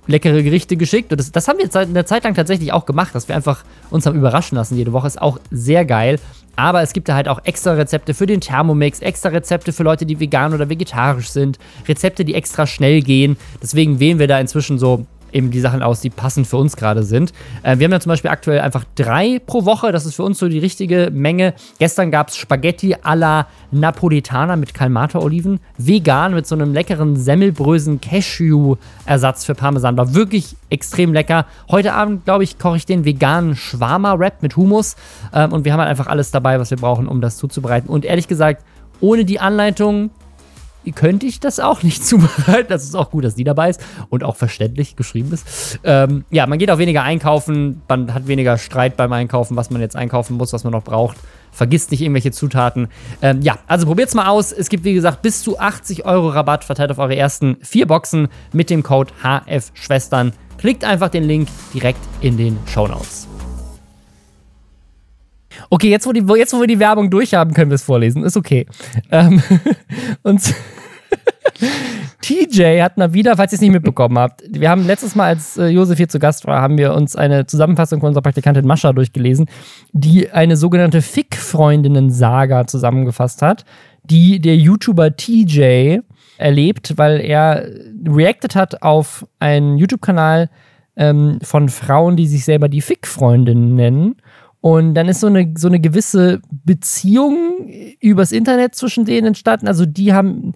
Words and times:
leckere 0.08 0.42
Gerichte 0.42 0.76
geschickt. 0.76 1.12
Und 1.12 1.20
das, 1.20 1.30
das 1.30 1.46
haben 1.46 1.58
wir 1.58 1.74
einer 1.74 2.06
Zeit 2.06 2.24
lang 2.24 2.34
tatsächlich 2.34 2.72
auch 2.72 2.86
gemacht, 2.86 3.14
dass 3.14 3.28
wir 3.28 3.36
einfach 3.36 3.62
uns 3.90 4.04
haben 4.06 4.16
überraschen 4.16 4.56
lassen 4.56 4.76
jede 4.76 4.92
Woche. 4.92 5.06
Ist 5.06 5.22
auch 5.22 5.38
sehr 5.52 5.84
geil. 5.84 6.18
Aber 6.60 6.82
es 6.82 6.92
gibt 6.92 7.08
da 7.08 7.14
halt 7.14 7.26
auch 7.26 7.40
extra 7.44 7.72
Rezepte 7.72 8.12
für 8.12 8.26
den 8.26 8.42
Thermomix, 8.42 9.00
extra 9.00 9.30
Rezepte 9.30 9.72
für 9.72 9.82
Leute, 9.82 10.04
die 10.04 10.20
vegan 10.20 10.52
oder 10.52 10.68
vegetarisch 10.68 11.30
sind, 11.30 11.58
Rezepte, 11.88 12.22
die 12.22 12.34
extra 12.34 12.66
schnell 12.66 13.00
gehen. 13.00 13.38
Deswegen 13.62 13.98
wählen 13.98 14.18
wir 14.18 14.28
da 14.28 14.38
inzwischen 14.38 14.78
so 14.78 15.06
eben 15.32 15.50
die 15.50 15.60
Sachen 15.60 15.82
aus, 15.82 16.00
die 16.00 16.10
passend 16.10 16.46
für 16.46 16.56
uns 16.56 16.76
gerade 16.76 17.02
sind. 17.02 17.32
Äh, 17.62 17.78
wir 17.78 17.84
haben 17.84 17.92
ja 17.92 18.00
zum 18.00 18.10
Beispiel 18.10 18.30
aktuell 18.30 18.60
einfach 18.60 18.84
drei 18.94 19.40
pro 19.44 19.64
Woche. 19.64 19.92
Das 19.92 20.06
ist 20.06 20.14
für 20.14 20.22
uns 20.22 20.38
so 20.38 20.48
die 20.48 20.58
richtige 20.58 21.10
Menge. 21.12 21.54
Gestern 21.78 22.10
gab 22.10 22.28
es 22.28 22.36
Spaghetti 22.36 22.96
alla 23.02 23.46
Napolitana 23.70 24.56
mit 24.56 24.74
Kalmata-Oliven. 24.74 25.60
Vegan 25.78 26.34
mit 26.34 26.46
so 26.46 26.54
einem 26.54 26.72
leckeren 26.72 27.16
Semmelbrösen 27.16 28.00
Cashew-Ersatz 28.00 29.44
für 29.44 29.54
Parmesan. 29.54 29.96
War 29.96 30.14
wirklich 30.14 30.56
extrem 30.70 31.12
lecker. 31.12 31.46
Heute 31.70 31.92
Abend, 31.92 32.24
glaube 32.24 32.44
ich, 32.44 32.58
koche 32.58 32.76
ich 32.76 32.86
den 32.86 33.04
veganen 33.04 33.56
Schwarma-Wrap 33.56 34.42
mit 34.42 34.56
Hummus. 34.56 34.96
Ähm, 35.32 35.52
und 35.52 35.64
wir 35.64 35.72
haben 35.72 35.80
halt 35.80 35.90
einfach 35.90 36.06
alles 36.06 36.30
dabei, 36.30 36.58
was 36.60 36.70
wir 36.70 36.78
brauchen, 36.78 37.06
um 37.08 37.20
das 37.20 37.36
zuzubereiten. 37.36 37.88
Und 37.88 38.04
ehrlich 38.04 38.28
gesagt, 38.28 38.64
ohne 39.00 39.24
die 39.24 39.40
Anleitung 39.40 40.10
könnte 40.94 41.26
ich 41.26 41.40
das 41.40 41.60
auch 41.60 41.82
nicht 41.82 42.04
zubereiten. 42.06 42.68
Das 42.68 42.84
ist 42.84 42.94
auch 42.94 43.10
gut, 43.10 43.24
dass 43.24 43.34
die 43.34 43.44
dabei 43.44 43.70
ist 43.70 43.80
und 44.08 44.24
auch 44.24 44.36
verständlich 44.36 44.96
geschrieben 44.96 45.32
ist. 45.32 45.78
Ähm, 45.84 46.24
ja, 46.30 46.46
man 46.46 46.58
geht 46.58 46.70
auch 46.70 46.78
weniger 46.78 47.02
einkaufen, 47.02 47.82
man 47.88 48.12
hat 48.12 48.26
weniger 48.26 48.58
Streit 48.58 48.96
beim 48.96 49.12
Einkaufen, 49.12 49.56
was 49.56 49.70
man 49.70 49.80
jetzt 49.80 49.96
einkaufen 49.96 50.36
muss, 50.36 50.52
was 50.52 50.64
man 50.64 50.72
noch 50.72 50.84
braucht. 50.84 51.16
Vergisst 51.52 51.90
nicht 51.90 52.00
irgendwelche 52.00 52.30
Zutaten. 52.30 52.88
Ähm, 53.22 53.42
ja, 53.42 53.58
also 53.66 53.86
probiert's 53.86 54.14
mal 54.14 54.28
aus. 54.28 54.52
Es 54.52 54.68
gibt, 54.68 54.84
wie 54.84 54.94
gesagt, 54.94 55.22
bis 55.22 55.42
zu 55.42 55.58
80 55.58 56.04
Euro 56.04 56.28
Rabatt 56.28 56.64
verteilt 56.64 56.90
auf 56.90 56.98
eure 56.98 57.16
ersten 57.16 57.56
vier 57.60 57.86
Boxen 57.86 58.28
mit 58.52 58.70
dem 58.70 58.82
Code 58.82 59.12
HF 59.22 59.72
Schwestern. 59.74 60.32
Klickt 60.58 60.84
einfach 60.84 61.08
den 61.08 61.24
Link 61.24 61.48
direkt 61.74 62.00
in 62.20 62.36
den 62.36 62.58
Show 62.66 62.86
Notes. 62.86 63.29
Okay, 65.70 65.88
jetzt 65.88 66.06
wo, 66.06 66.12
die, 66.12 66.24
jetzt, 66.36 66.52
wo 66.52 66.60
wir 66.60 66.66
die 66.66 66.80
Werbung 66.80 67.10
durchhaben, 67.10 67.54
können 67.54 67.70
wir 67.70 67.76
es 67.76 67.84
vorlesen. 67.84 68.24
Ist 68.24 68.36
okay. 68.36 68.66
Ähm, 69.10 69.40
und 70.22 70.42
TJ 72.22 72.80
hat 72.82 72.98
mal 72.98 73.12
wieder, 73.14 73.36
falls 73.36 73.52
ihr 73.52 73.56
es 73.56 73.60
nicht 73.60 73.70
mitbekommen 73.70 74.18
habt, 74.18 74.42
wir 74.48 74.68
haben 74.68 74.84
letztes 74.84 75.14
Mal, 75.14 75.26
als 75.26 75.56
äh, 75.56 75.66
Josef 75.66 75.96
hier 75.96 76.08
zu 76.08 76.18
Gast 76.18 76.46
war, 76.46 76.60
haben 76.60 76.76
wir 76.76 76.92
uns 76.94 77.14
eine 77.16 77.46
Zusammenfassung 77.46 78.00
von 78.00 78.08
unserer 78.08 78.22
Praktikantin 78.22 78.66
Mascha 78.66 78.92
durchgelesen, 78.92 79.46
die 79.92 80.30
eine 80.30 80.56
sogenannte 80.56 81.02
Fick-Freundinnen-Saga 81.02 82.66
zusammengefasst 82.66 83.40
hat, 83.40 83.64
die 84.02 84.40
der 84.40 84.56
YouTuber 84.56 85.16
TJ 85.16 86.00
erlebt, 86.36 86.94
weil 86.96 87.20
er 87.20 87.68
reacted 88.06 88.56
hat 88.56 88.82
auf 88.82 89.26
einen 89.38 89.78
YouTube-Kanal 89.78 90.50
ähm, 90.96 91.38
von 91.42 91.68
Frauen, 91.68 92.16
die 92.16 92.26
sich 92.26 92.44
selber 92.44 92.68
die 92.68 92.80
Fick-Freundinnen 92.80 93.74
nennen. 93.74 94.16
Und 94.60 94.94
dann 94.94 95.08
ist 95.08 95.20
so 95.20 95.26
eine, 95.26 95.54
so 95.56 95.68
eine 95.68 95.80
gewisse 95.80 96.40
Beziehung 96.50 97.68
übers 98.00 98.32
Internet 98.32 98.74
zwischen 98.74 99.04
denen 99.04 99.28
entstanden. 99.28 99.68
Also 99.68 99.86
die 99.86 100.12
haben, 100.12 100.52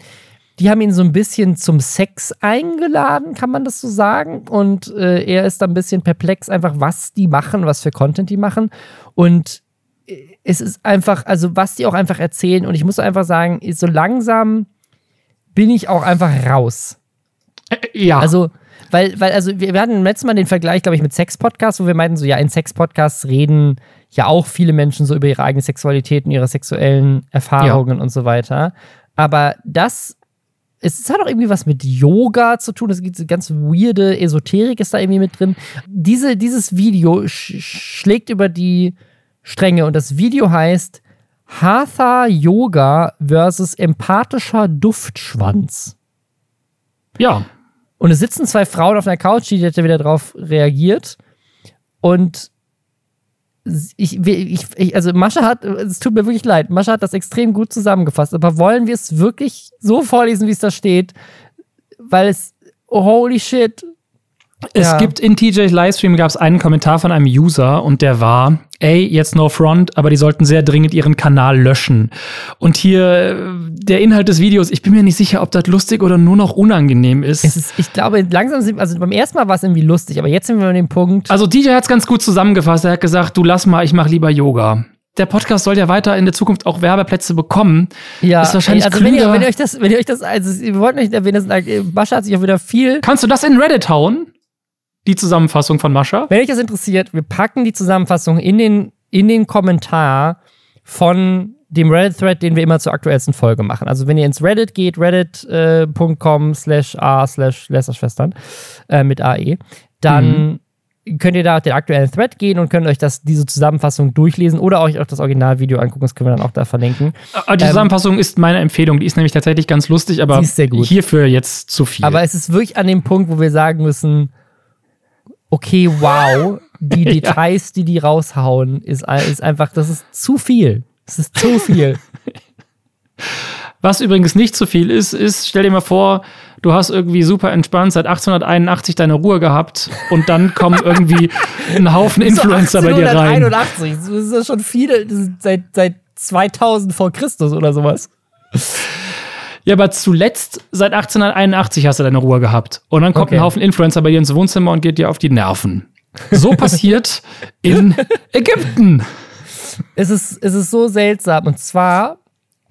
die 0.59 0.71
haben 0.71 0.83
ihn 0.83 0.93
so 0.93 1.03
ein 1.03 1.13
bisschen 1.13 1.57
zum 1.57 1.81
Sex 1.81 2.33
eingeladen, 2.41 3.35
kann 3.35 3.51
man 3.51 3.65
das 3.65 3.81
so 3.81 3.89
sagen. 3.89 4.47
Und 4.49 4.95
äh, 4.95 5.25
er 5.25 5.47
ist 5.47 5.63
da 5.63 5.67
ein 5.67 5.75
bisschen 5.75 6.03
perplex, 6.03 6.51
einfach 6.51 6.75
was 6.77 7.15
die 7.15 7.29
machen, 7.29 7.65
was 7.65 7.83
für 7.83 7.91
Content 7.91 8.29
die 8.29 8.37
machen. 8.37 8.71
Und 9.15 9.63
äh, 10.07 10.37
es 10.45 10.61
ist 10.61 10.85
einfach, 10.85 11.25
also 11.25 11.57
was 11.57 11.75
die 11.75 11.87
auch 11.87 11.95
einfach 11.95 12.19
erzählen. 12.19 12.67
Und 12.67 12.75
ich 12.75 12.85
muss 12.85 12.99
einfach 12.99 13.25
sagen, 13.25 13.61
so 13.73 13.87
langsam 13.87 14.67
bin 15.55 15.71
ich 15.71 15.89
auch 15.89 16.03
einfach 16.03 16.47
raus. 16.47 16.99
Äh, 17.71 17.77
ja. 17.93 18.19
Also, 18.19 18.51
weil, 18.91 19.19
weil, 19.21 19.33
also 19.33 19.59
wir, 19.59 19.73
wir 19.73 19.81
hatten 19.81 20.03
letztes 20.03 20.27
Mal 20.27 20.35
den 20.35 20.47
Vergleich, 20.47 20.83
glaube 20.83 20.97
ich, 20.97 21.03
mit 21.03 21.13
Sex-Podcasts, 21.13 21.81
wo 21.81 21.87
wir 21.87 21.95
meinten, 21.95 22.17
so 22.17 22.25
ja, 22.25 22.37
in 22.37 22.49
Sex-Podcasts 22.49 23.27
reden 23.27 23.77
ja 24.11 24.27
auch 24.27 24.47
viele 24.47 24.73
Menschen 24.73 25.07
so 25.07 25.15
über 25.15 25.27
ihre 25.27 25.43
eigene 25.43 25.63
Sexualität 25.63 26.25
und 26.25 26.31
ihre 26.31 26.47
sexuellen 26.47 27.27
Erfahrungen 27.31 28.01
und 28.01 28.11
so 28.11 28.25
weiter. 28.25 28.73
Aber 29.17 29.57
das, 29.65 30.17
es, 30.81 31.09
hat 31.11 31.21
auch 31.21 31.27
irgendwie 31.27 31.49
was 31.49 31.67
mit 31.67 31.85
Yoga 31.85 32.59
zu 32.59 32.73
tun. 32.73 32.91
Es 32.91 33.03
gibt 33.03 33.27
ganz 33.27 33.51
weirde 33.51 34.19
Esoterik 34.19 34.81
ist 34.81 34.95
da 34.95 34.99
irgendwie 34.99 35.19
mit 35.19 35.39
drin. 35.39 35.57
Diese, 35.87 36.37
dieses 36.37 36.77
Video 36.77 37.27
sch 37.27 37.55
schlägt 37.59 38.31
über 38.31 38.49
die 38.49 38.95
Stränge 39.43 39.87
und 39.87 39.95
das 39.95 40.17
Video 40.17 40.51
heißt 40.51 41.03
Hatha 41.47 42.27
Yoga 42.27 43.15
versus 43.25 43.75
empathischer 43.75 44.69
Duftschwanz. 44.69 45.97
Ja. 47.19 47.45
Und 47.99 48.11
es 48.11 48.19
sitzen 48.19 48.47
zwei 48.47 48.67
Frauen 48.67 48.97
auf 48.97 49.07
einer 49.07 49.17
Couch, 49.17 49.51
die 49.51 49.57
ja 49.57 49.75
wieder 49.77 49.99
drauf 49.99 50.35
reagiert. 50.37 51.17
Und 52.01 52.51
ich, 53.97 54.19
ich, 54.27 54.67
ich, 54.77 54.95
also 54.95 55.13
Mascha 55.15 55.43
hat, 55.43 55.65
es 55.65 55.99
tut 56.01 56.13
mir 56.13 56.27
wirklich 56.27 56.45
leid, 56.45 56.69
Mascha 56.69 56.93
hat 56.93 57.03
das 57.03 57.15
extrem 57.15 57.55
gut 57.55 57.73
zusammengefasst. 57.73 58.35
Aber 58.35 58.59
wollen 58.59 58.87
wir 58.87 58.95
es 58.95 59.17
wirklich 59.19 59.71
so 59.79 60.03
vorlesen, 60.03 60.47
wie 60.47 60.53
es 60.53 60.59
da 60.59 60.71
steht? 60.71 61.15
Weil 61.99 62.29
es, 62.29 62.55
holy 62.91 63.41
shit. 63.41 63.85
Es 64.73 64.93
Ja. 64.93 64.99
gibt 64.99 65.21
in 65.21 65.37
TJs 65.37 65.71
Livestream 65.73 66.17
gab 66.17 66.29
es 66.31 66.37
einen 66.37 66.59
Kommentar 66.59 66.99
von 66.99 67.13
einem 67.13 67.27
User 67.27 67.83
und 67.85 68.03
der 68.03 68.21
war, 68.21 68.59
ey, 68.81 69.05
jetzt 69.07 69.37
no 69.37 69.49
front, 69.49 69.97
aber 69.97 70.11
die 70.11 70.17
sollten 70.17 70.45
sehr 70.45 70.63
dringend 70.63 70.95
ihren 70.95 71.17
Kanal 71.17 71.59
löschen. 71.61 72.11
Und 72.59 72.77
hier 72.77 73.11
äh, 73.13 73.37
der 73.71 74.01
Inhalt 74.01 74.29
des 74.29 74.41
Videos, 74.41 74.71
ich 74.71 74.83
bin 74.83 74.93
mir 74.95 75.03
nicht 75.03 75.17
sicher, 75.17 75.43
ob 75.43 75.51
das 75.51 75.67
lustig 75.67 76.03
oder 76.03 76.19
nur 76.19 76.37
noch 76.37 76.53
unangenehm 76.53 77.23
ist. 77.23 77.45
Es 77.45 77.57
ist, 77.57 77.75
ich 77.77 77.93
glaube, 77.93 78.27
langsam 78.31 78.61
sind, 78.63 78.81
also 78.81 78.99
beim 78.99 79.13
ersten 79.13 79.39
Mal 79.39 79.49
war 79.49 79.57
es 79.57 79.63
irgendwie 79.63 79.83
lustig, 79.83 80.19
aber 80.19 80.29
jetzt 80.29 80.47
sind 80.47 80.59
wir 80.61 80.67
an 80.69 80.75
dem 80.75 80.89
Punkt. 80.89 81.31
Also 81.31 81.47
DJ 81.47 81.71
hat 81.71 81.83
es 81.85 81.89
ganz 81.89 82.07
gut 82.07 82.23
zusammengefasst. 82.23 82.85
Er 82.85 82.93
hat 82.93 83.01
gesagt, 83.01 83.37
du 83.37 83.45
lass 83.45 83.67
mal, 83.67 83.85
ich 83.85 83.93
mach 83.93 84.09
lieber 84.09 84.31
Yoga. 84.31 84.85
Der 85.17 85.27
Podcast 85.27 85.63
soll 85.63 85.79
ja 85.79 85.87
weiter 85.87 86.17
in 86.17 86.25
der 86.25 86.35
Zukunft 86.35 86.67
auch 86.67 86.83
Werbeplätze 86.83 87.35
bekommen. 87.35 87.89
Ja, 88.21 88.43
ist 88.43 88.53
wahrscheinlich 88.53 88.85
also 88.85 89.05
wenn 89.05 89.15
ihr, 89.15 89.31
wenn 89.33 89.43
ihr 89.43 89.47
euch 89.49 89.55
das, 89.55 89.81
wenn 89.81 89.93
ihr 89.93 89.99
euch 89.99 90.05
das, 90.07 90.23
also 90.23 90.61
wir 90.61 90.75
wollten 90.81 90.99
euch 90.99 91.13
erwähnen, 91.13 91.47
dass 91.47 91.63
Mascha 91.95 92.17
hat 92.17 92.25
sich 92.25 92.37
auch 92.37 92.43
wieder 92.43 92.59
viel. 92.59 93.01
Kannst 93.01 93.23
du 93.23 93.29
das 93.29 93.45
in 93.45 93.57
Reddit 93.61 93.89
hauen? 93.89 94.27
Die 95.07 95.17
Zusammenfassung 95.17 95.79
von 95.79 95.93
Mascha? 95.93 96.27
Wenn 96.29 96.41
euch 96.41 96.47
das 96.47 96.59
interessiert, 96.59 97.13
wir 97.13 97.23
packen 97.23 97.65
die 97.65 97.73
Zusammenfassung 97.73 98.39
in 98.39 98.59
den, 98.59 98.93
in 99.11 99.29
den 99.29 99.47
Kommentar 99.47 100.41
von 100.83 101.55
dem 101.69 101.91
Reddit-Thread, 101.91 102.41
den 102.43 102.57
wir 102.57 102.63
immer 102.63 102.79
zur 102.79 102.93
aktuellsten 102.93 103.35
Folge 103.35 103.63
machen. 103.63 103.89
Also 103.89 104.07
wenn 104.07 104.17
ihr 104.17 104.27
ins 104.27 104.43
Reddit 104.43 104.75
geht, 104.75 104.97
reddit.com 104.99 106.55
slash 106.55 106.97
a 106.99 107.27
slash 107.27 107.69
Lästerschwestern 107.69 108.35
äh, 108.89 109.03
mit 109.03 109.21
AE, 109.21 109.59
dann 110.01 110.61
könnt 111.19 111.37
ihr 111.37 111.43
da 111.43 111.57
auf 111.57 111.63
den 111.63 111.73
aktuellen 111.73 112.11
Thread 112.11 112.39
gehen 112.39 112.59
und 112.59 112.71
könnt 112.71 112.87
euch 112.87 112.97
das, 112.97 113.23
diese 113.23 113.45
Zusammenfassung 113.45 114.15
durchlesen 114.15 114.59
oder 114.59 114.81
euch 114.81 114.99
auch 114.99 115.07
das 115.07 115.21
Originalvideo 115.21 115.79
angucken. 115.79 116.01
Das 116.01 116.15
können 116.15 116.31
wir 116.31 116.37
dann 116.37 116.47
auch 116.47 116.53
da 116.53 116.65
verlinken. 116.65 117.13
Ah, 117.47 117.57
Die 117.57 117.67
Zusammenfassung 117.67 118.19
ist 118.19 118.39
meine 118.39 118.59
Empfehlung. 118.59 119.01
Die 119.01 119.07
ist 119.07 119.17
nämlich 119.17 119.33
tatsächlich 119.33 119.67
ganz 119.67 119.89
lustig, 119.89 120.23
aber 120.23 120.41
hierfür 120.41 121.27
jetzt 121.27 121.71
zu 121.71 121.85
viel. 121.85 122.05
Aber 122.05 122.23
es 122.23 122.35
ist 122.35 122.53
wirklich 122.53 122.77
an 122.77 122.87
dem 122.87 123.03
Punkt, 123.03 123.31
wo 123.31 123.39
wir 123.39 123.51
sagen 123.51 123.83
müssen, 123.83 124.33
okay, 125.51 125.91
wow, 126.01 126.61
die 126.81 127.05
Details, 127.21 127.73
die 127.73 127.85
die 127.85 127.99
raushauen, 127.99 128.83
ist, 128.83 129.05
ist 129.09 129.43
einfach, 129.43 129.73
das 129.73 129.89
ist 129.89 130.05
zu 130.13 130.39
viel. 130.39 130.85
Es 131.07 131.19
ist 131.19 131.37
zu 131.39 131.59
viel. 131.59 131.99
Was 133.81 134.01
übrigens 134.01 134.35
nicht 134.35 134.57
zu 134.57 134.67
viel 134.67 134.91
ist, 134.91 135.13
ist, 135.13 135.47
stell 135.47 135.63
dir 135.63 135.71
mal 135.71 135.83
vor, 135.83 136.23
du 136.63 136.73
hast 136.73 136.89
irgendwie 136.89 137.23
super 137.23 137.53
entspannt 137.53 137.93
seit 137.93 138.07
1881 138.07 138.95
deine 138.95 139.13
Ruhe 139.13 139.41
gehabt 139.41 139.91
und 140.09 140.27
dann 140.29 140.55
kommen 140.55 140.81
irgendwie 140.83 141.29
ein 141.77 141.93
Haufen 141.93 142.23
Influencer 142.23 142.81
bei 142.81 142.95
dir 142.95 143.09
rein. 143.09 143.45
1881, 143.45 143.93
das 143.93 144.09
ist 144.09 144.33
ja 144.33 144.45
schon 144.45 144.61
viele, 144.61 145.07
seit, 145.39 145.65
seit 145.75 145.97
2000 146.15 146.95
vor 146.95 147.13
Christus 147.13 147.53
oder 147.53 147.75
sowas. 147.75 148.09
Ja, 149.65 149.75
aber 149.75 149.91
zuletzt 149.91 150.63
seit 150.73 150.93
1881 150.93 151.87
hast 151.87 151.99
du 151.99 152.03
deine 152.05 152.19
Ruhe 152.19 152.39
gehabt. 152.41 152.83
Und 152.89 153.03
dann 153.03 153.13
kommt 153.15 153.29
Okay. 153.29 153.37
ein 153.37 153.43
Haufen 153.43 153.63
Influencer 153.63 154.03
bei 154.03 154.11
dir 154.11 154.19
ins 154.19 154.35
Wohnzimmer 154.35 154.71
und 154.73 154.81
geht 154.83 154.99
dir 154.99 155.09
auf 155.11 155.19
die 155.19 155.31
Nerven. 155.31 155.89
So 156.31 156.51
passiert 156.51 157.23
in 157.63 157.95
Ägypten. 158.33 159.03
Es 159.97 160.11
ist, 160.11 160.39
es 160.43 160.55
ist 160.55 160.71
so 160.71 160.87
seltsam. 160.89 161.47
Und 161.47 161.59
zwar 161.59 162.19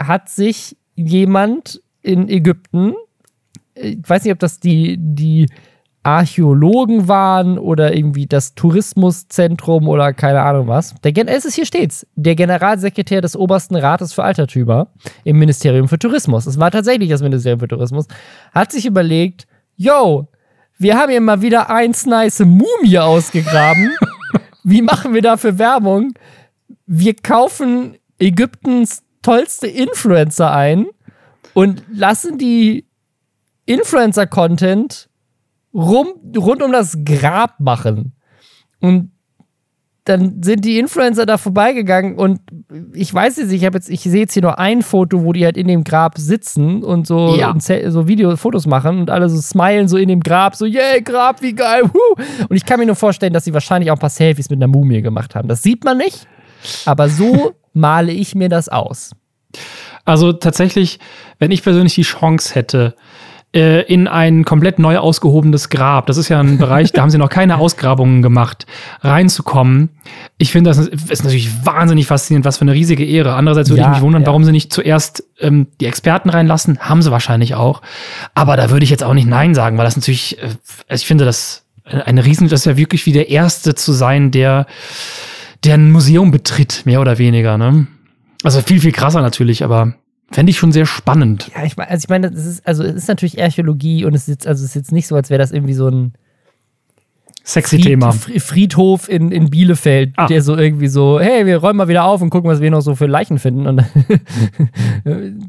hat 0.01 0.29
sich 0.29 0.77
jemand 0.95 1.81
in 2.03 2.29
Ägypten, 2.29 2.93
ich 3.75 3.97
weiß 4.07 4.23
nicht, 4.23 4.33
ob 4.33 4.39
das 4.39 4.59
die, 4.59 4.97
die 4.99 5.49
Archäologen 6.03 7.07
waren 7.07 7.57
oder 7.57 7.95
irgendwie 7.95 8.27
das 8.27 8.55
Tourismuszentrum 8.55 9.87
oder 9.87 10.13
keine 10.13 10.41
Ahnung 10.41 10.67
was. 10.67 10.95
Der, 11.03 11.13
Gen- 11.13 11.27
es 11.27 11.45
ist 11.45 11.55
hier 11.55 11.65
stets. 11.65 12.05
Der 12.15 12.35
Generalsekretär 12.35 13.21
des 13.21 13.35
obersten 13.35 13.75
Rates 13.75 14.13
für 14.13 14.23
Altertümer 14.23 14.87
im 15.23 15.39
Ministerium 15.39 15.87
für 15.87 15.97
Tourismus. 15.99 16.45
Es 16.45 16.59
war 16.59 16.71
tatsächlich 16.71 17.09
das 17.09 17.21
Ministerium 17.21 17.59
für 17.59 17.67
Tourismus. 17.69 18.07
Hat 18.53 18.71
sich 18.71 18.85
überlegt, 18.85 19.47
yo, 19.77 20.27
wir 20.77 20.97
haben 20.97 21.09
hier 21.11 21.21
mal 21.21 21.41
wieder 21.41 21.69
eins 21.69 22.05
nice 22.05 22.39
Mumie 22.39 22.99
ausgegraben. 22.99 23.91
Wie 24.63 24.81
machen 24.81 25.13
wir 25.13 25.21
dafür 25.21 25.57
Werbung? 25.57 26.13
wir 26.85 27.15
kaufen 27.15 27.95
Ägyptens 28.19 29.03
tollste 29.21 29.67
Influencer 29.67 30.51
ein 30.51 30.87
und 31.53 31.81
lassen 31.91 32.37
die 32.37 32.85
Influencer-Content 33.65 35.09
rum, 35.73 36.07
rund 36.37 36.61
um 36.61 36.71
das 36.71 36.97
Grab 37.05 37.59
machen. 37.59 38.13
Und 38.79 39.11
dann 40.05 40.43
sind 40.43 40.65
die 40.65 40.79
Influencer 40.79 41.25
da 41.25 41.37
vorbeigegangen 41.37 42.15
und 42.17 42.41
ich 42.93 43.13
weiß 43.13 43.37
jetzt, 43.37 43.47
nicht, 43.51 43.61
ich 43.61 43.65
habe 43.65 43.77
jetzt, 43.77 43.89
ich 43.89 44.01
sehe 44.01 44.19
jetzt 44.21 44.33
hier 44.33 44.41
nur 44.41 44.59
ein 44.59 44.81
Foto, 44.81 45.23
wo 45.23 45.31
die 45.31 45.45
halt 45.45 45.55
in 45.55 45.69
dem 45.69 45.85
Grab 45.85 46.17
sitzen 46.17 46.83
und 46.83 47.07
so, 47.07 47.35
Ja. 47.37 47.55
so 47.87 48.05
Video, 48.05 48.35
Fotos 48.35 48.65
machen 48.67 48.99
und 48.99 49.09
alle 49.09 49.29
so 49.29 49.39
smilen 49.39 49.87
so 49.87 49.95
in 49.95 50.09
dem 50.09 50.19
Grab, 50.19 50.57
so, 50.57 50.65
yay, 50.65 51.01
Grab, 51.01 51.41
wie 51.41 51.53
geil, 51.53 51.83
huh. 51.83 52.23
Und 52.49 52.55
ich 52.57 52.65
kann 52.65 52.81
mir 52.81 52.85
nur 52.85 52.97
vorstellen, 52.97 53.31
dass 53.31 53.45
sie 53.45 53.53
wahrscheinlich 53.53 53.91
auch 53.91 53.95
ein 53.95 53.99
paar 53.99 54.09
Selfies 54.09 54.49
mit 54.49 54.57
einer 54.57 54.67
Mumie 54.67 55.01
gemacht 55.01 55.35
haben. 55.35 55.47
Das 55.47 55.63
sieht 55.63 55.85
man 55.85 55.97
nicht, 55.99 56.27
aber 56.85 57.07
so 57.07 57.53
male 57.73 58.11
ich 58.11 58.35
mir 58.35 58.49
das 58.49 58.67
aus. 58.67 59.11
Also 60.03 60.33
tatsächlich, 60.33 60.99
wenn 61.39 61.51
ich 61.51 61.63
persönlich 61.63 61.95
die 61.95 62.01
Chance 62.01 62.55
hätte, 62.55 62.93
äh, 63.53 63.81
in 63.81 64.07
ein 64.07 64.45
komplett 64.45 64.79
neu 64.79 64.97
ausgehobenes 64.97 65.69
Grab, 65.69 66.07
das 66.07 66.17
ist 66.17 66.29
ja 66.29 66.39
ein 66.39 66.57
Bereich, 66.59 66.91
da 66.91 67.01
haben 67.01 67.09
sie 67.09 67.17
noch 67.17 67.29
keine 67.29 67.57
Ausgrabungen 67.57 68.21
gemacht, 68.21 68.65
reinzukommen. 69.01 69.89
Ich 70.37 70.51
finde, 70.51 70.71
das 70.71 70.79
ist 70.87 71.23
natürlich 71.23 71.65
wahnsinnig 71.65 72.07
faszinierend, 72.07 72.45
was 72.45 72.57
für 72.57 72.63
eine 72.63 72.73
riesige 72.73 73.05
Ehre. 73.05 73.35
Andererseits 73.35 73.69
würde 73.69 73.81
Ja, 73.81 73.89
ich 73.89 73.93
mich 73.95 74.01
wundern, 74.01 74.23
ja. 74.23 74.27
warum 74.27 74.43
sie 74.43 74.51
nicht 74.51 74.73
zuerst 74.73 75.23
ähm, 75.39 75.67
die 75.79 75.85
Experten 75.85 76.29
reinlassen. 76.29 76.79
Haben 76.79 77.01
sie 77.01 77.11
wahrscheinlich 77.11 77.55
auch. 77.55 77.81
Aber 78.33 78.57
da 78.57 78.69
würde 78.69 78.83
ich 78.83 78.89
jetzt 78.89 79.03
auch 79.03 79.13
nicht 79.13 79.27
Nein 79.27 79.53
sagen, 79.53 79.77
weil 79.77 79.85
das 79.85 79.95
natürlich, 79.95 80.39
äh, 80.39 80.49
also 80.87 81.01
ich 81.01 81.05
finde, 81.05 81.25
das 81.25 81.65
eine 81.85 82.25
riesen, 82.25 82.47
das 82.47 82.61
ist 82.61 82.65
ja 82.65 82.77
wirklich 82.77 83.05
wie 83.05 83.11
der 83.11 83.29
Erste 83.29 83.75
zu 83.75 83.91
sein, 83.91 84.31
der, 84.31 84.65
der 85.63 85.75
ein 85.75 85.91
Museum 85.91 86.31
betritt, 86.31 86.83
mehr 86.85 87.01
oder 87.01 87.17
weniger, 87.17 87.57
ne? 87.57 87.87
Also 88.43 88.61
viel, 88.61 88.79
viel 88.79 88.91
krasser 88.91 89.21
natürlich, 89.21 89.63
aber 89.63 89.93
fände 90.33 90.49
ich 90.49 90.57
schon 90.57 90.71
sehr 90.73 90.85
spannend. 90.85 91.49
Ja, 91.55 91.63
ich 91.63 91.77
meine, 91.77 91.89
also 91.89 92.03
ich 92.05 92.09
meine, 92.09 92.29
das 92.31 92.45
ist, 92.45 92.67
also 92.67 92.83
es 92.83 92.95
ist 92.95 93.07
natürlich 93.07 93.41
Archäologie 93.41 94.03
und 94.05 94.13
es 94.13 94.23
ist 94.23 94.27
jetzt, 94.29 94.47
also 94.47 94.63
es 94.63 94.71
ist 94.71 94.75
jetzt 94.75 94.91
nicht 94.91 95.07
so, 95.07 95.15
als 95.15 95.29
wäre 95.29 95.39
das 95.39 95.51
irgendwie 95.51 95.73
so 95.73 95.87
ein 95.87 96.13
Sexy 97.45 97.75
Fried, 97.75 97.85
Thema. 97.85 98.09
Fri- 98.11 98.39
Friedhof 98.39 99.09
in, 99.09 99.31
in 99.33 99.49
Bielefeld, 99.49 100.13
Ah. 100.15 100.27
der 100.27 100.41
so 100.41 100.55
irgendwie 100.55 100.87
so, 100.87 101.19
hey, 101.19 101.45
wir 101.45 101.57
räumen 101.57 101.75
mal 101.77 101.89
wieder 101.89 102.05
auf 102.05 102.21
und 102.21 102.29
gucken, 102.29 102.49
was 102.49 102.61
wir 102.61 102.71
noch 102.71 102.79
so 102.81 102.95
für 102.95 103.05
Leichen 103.05 103.37
finden. 103.37 103.67
Und 103.67 103.83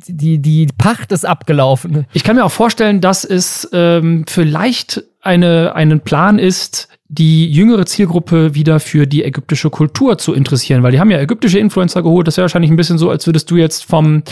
die, 0.09 0.39
die 0.41 0.67
Pacht 0.77 1.13
ist 1.13 1.25
abgelaufen. 1.25 2.07
Ich 2.13 2.25
kann 2.25 2.37
mir 2.37 2.45
auch 2.45 2.51
vorstellen, 2.53 3.01
dass 3.01 3.25
es 3.25 3.69
ähm, 3.73 4.25
vielleicht 4.29 5.05
eine, 5.21 5.75
einen 5.75 6.01
Plan 6.01 6.39
ist, 6.39 6.89
die 7.09 7.51
jüngere 7.51 7.87
Zielgruppe 7.87 8.55
wieder 8.55 8.81
für 8.81 9.07
die 9.07 9.25
ägyptische 9.25 9.71
Kultur 9.71 10.19
zu 10.19 10.33
interessieren, 10.33 10.83
weil 10.83 10.93
die 10.93 11.01
haben 11.01 11.11
ja 11.11 11.19
ägyptische 11.19 11.59
Influencer 11.59 12.03
geholt. 12.03 12.27
Das 12.27 12.37
wäre 12.37 12.45
wahrscheinlich 12.45 12.71
ein 12.71 12.77
bisschen 12.77 12.99
so, 12.99 13.11
als 13.11 13.27
würdest 13.27 13.51
du 13.51 13.57
jetzt 13.57 13.85
vom, 13.85 14.23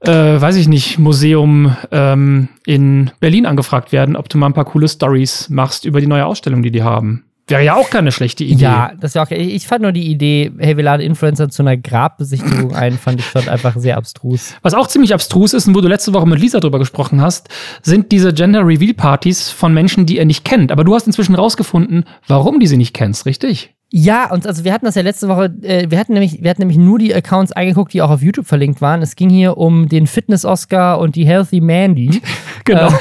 äh, 0.00 0.10
weiß 0.40 0.56
ich 0.56 0.68
nicht, 0.68 0.98
Museum 0.98 1.76
ähm, 1.90 2.48
in 2.64 3.10
Berlin 3.20 3.46
angefragt 3.46 3.92
werden, 3.92 4.16
ob 4.16 4.28
du 4.28 4.38
mal 4.38 4.46
ein 4.46 4.54
paar 4.54 4.64
coole 4.64 4.88
Stories 4.88 5.48
machst 5.48 5.84
über 5.84 6.00
die 6.00 6.06
neue 6.06 6.24
Ausstellung, 6.24 6.62
die 6.62 6.70
die 6.70 6.82
haben. 6.82 7.24
Wäre 7.48 7.64
ja 7.64 7.74
auch 7.76 7.90
keine 7.90 8.12
schlechte 8.12 8.44
Idee. 8.44 8.64
Ja, 8.64 8.92
das 9.00 9.10
ist 9.10 9.14
ja 9.14 9.22
auch, 9.24 9.30
ich 9.30 9.54
ich 9.54 9.66
fand 9.66 9.82
nur 9.82 9.92
die 9.92 10.06
Idee, 10.10 10.52
hey, 10.58 10.76
wir 10.76 10.84
laden 10.84 11.00
Influencer 11.00 11.48
zu 11.48 11.62
einer 11.62 11.76
Grabbesichtigung 11.76 12.74
ein, 12.74 12.98
fand 12.98 13.20
ich 13.20 13.26
schon 13.26 13.48
einfach 13.48 13.76
sehr 13.76 13.96
abstrus. 13.96 14.54
Was 14.62 14.74
auch 14.74 14.86
ziemlich 14.86 15.14
abstrus 15.14 15.54
ist 15.54 15.66
und 15.66 15.74
wo 15.74 15.80
du 15.80 15.88
letzte 15.88 16.12
Woche 16.12 16.26
mit 16.26 16.38
Lisa 16.38 16.60
drüber 16.60 16.78
gesprochen 16.78 17.22
hast, 17.22 17.48
sind 17.82 18.12
diese 18.12 18.32
Gender 18.32 18.66
Reveal 18.66 18.94
Partys 18.94 19.50
von 19.50 19.72
Menschen, 19.72 20.06
die 20.06 20.18
er 20.18 20.26
nicht 20.26 20.44
kennt. 20.44 20.70
Aber 20.70 20.84
du 20.84 20.94
hast 20.94 21.06
inzwischen 21.06 21.34
rausgefunden, 21.34 22.04
warum 22.26 22.60
die 22.60 22.66
sie 22.66 22.76
nicht 22.76 22.94
kennst, 22.94 23.26
richtig? 23.26 23.74
Ja, 23.90 24.30
und 24.30 24.46
also 24.46 24.64
wir 24.64 24.72
hatten 24.74 24.84
das 24.84 24.96
ja 24.96 25.02
letzte 25.02 25.28
Woche, 25.28 25.46
äh, 25.62 25.90
wir 25.90 25.98
hatten 25.98 26.12
nämlich, 26.12 26.42
wir 26.42 26.50
hatten 26.50 26.60
nämlich 26.60 26.76
nur 26.76 26.98
die 26.98 27.14
Accounts 27.14 27.52
angeguckt, 27.52 27.94
die 27.94 28.02
auch 28.02 28.10
auf 28.10 28.20
YouTube 28.20 28.46
verlinkt 28.46 28.82
waren. 28.82 29.00
Es 29.00 29.16
ging 29.16 29.30
hier 29.30 29.56
um 29.56 29.88
den 29.88 30.06
Fitness-Oscar 30.06 30.98
und 30.98 31.16
die 31.16 31.26
Healthy 31.26 31.60
Mandy. 31.60 32.20
Genau. 32.64 32.92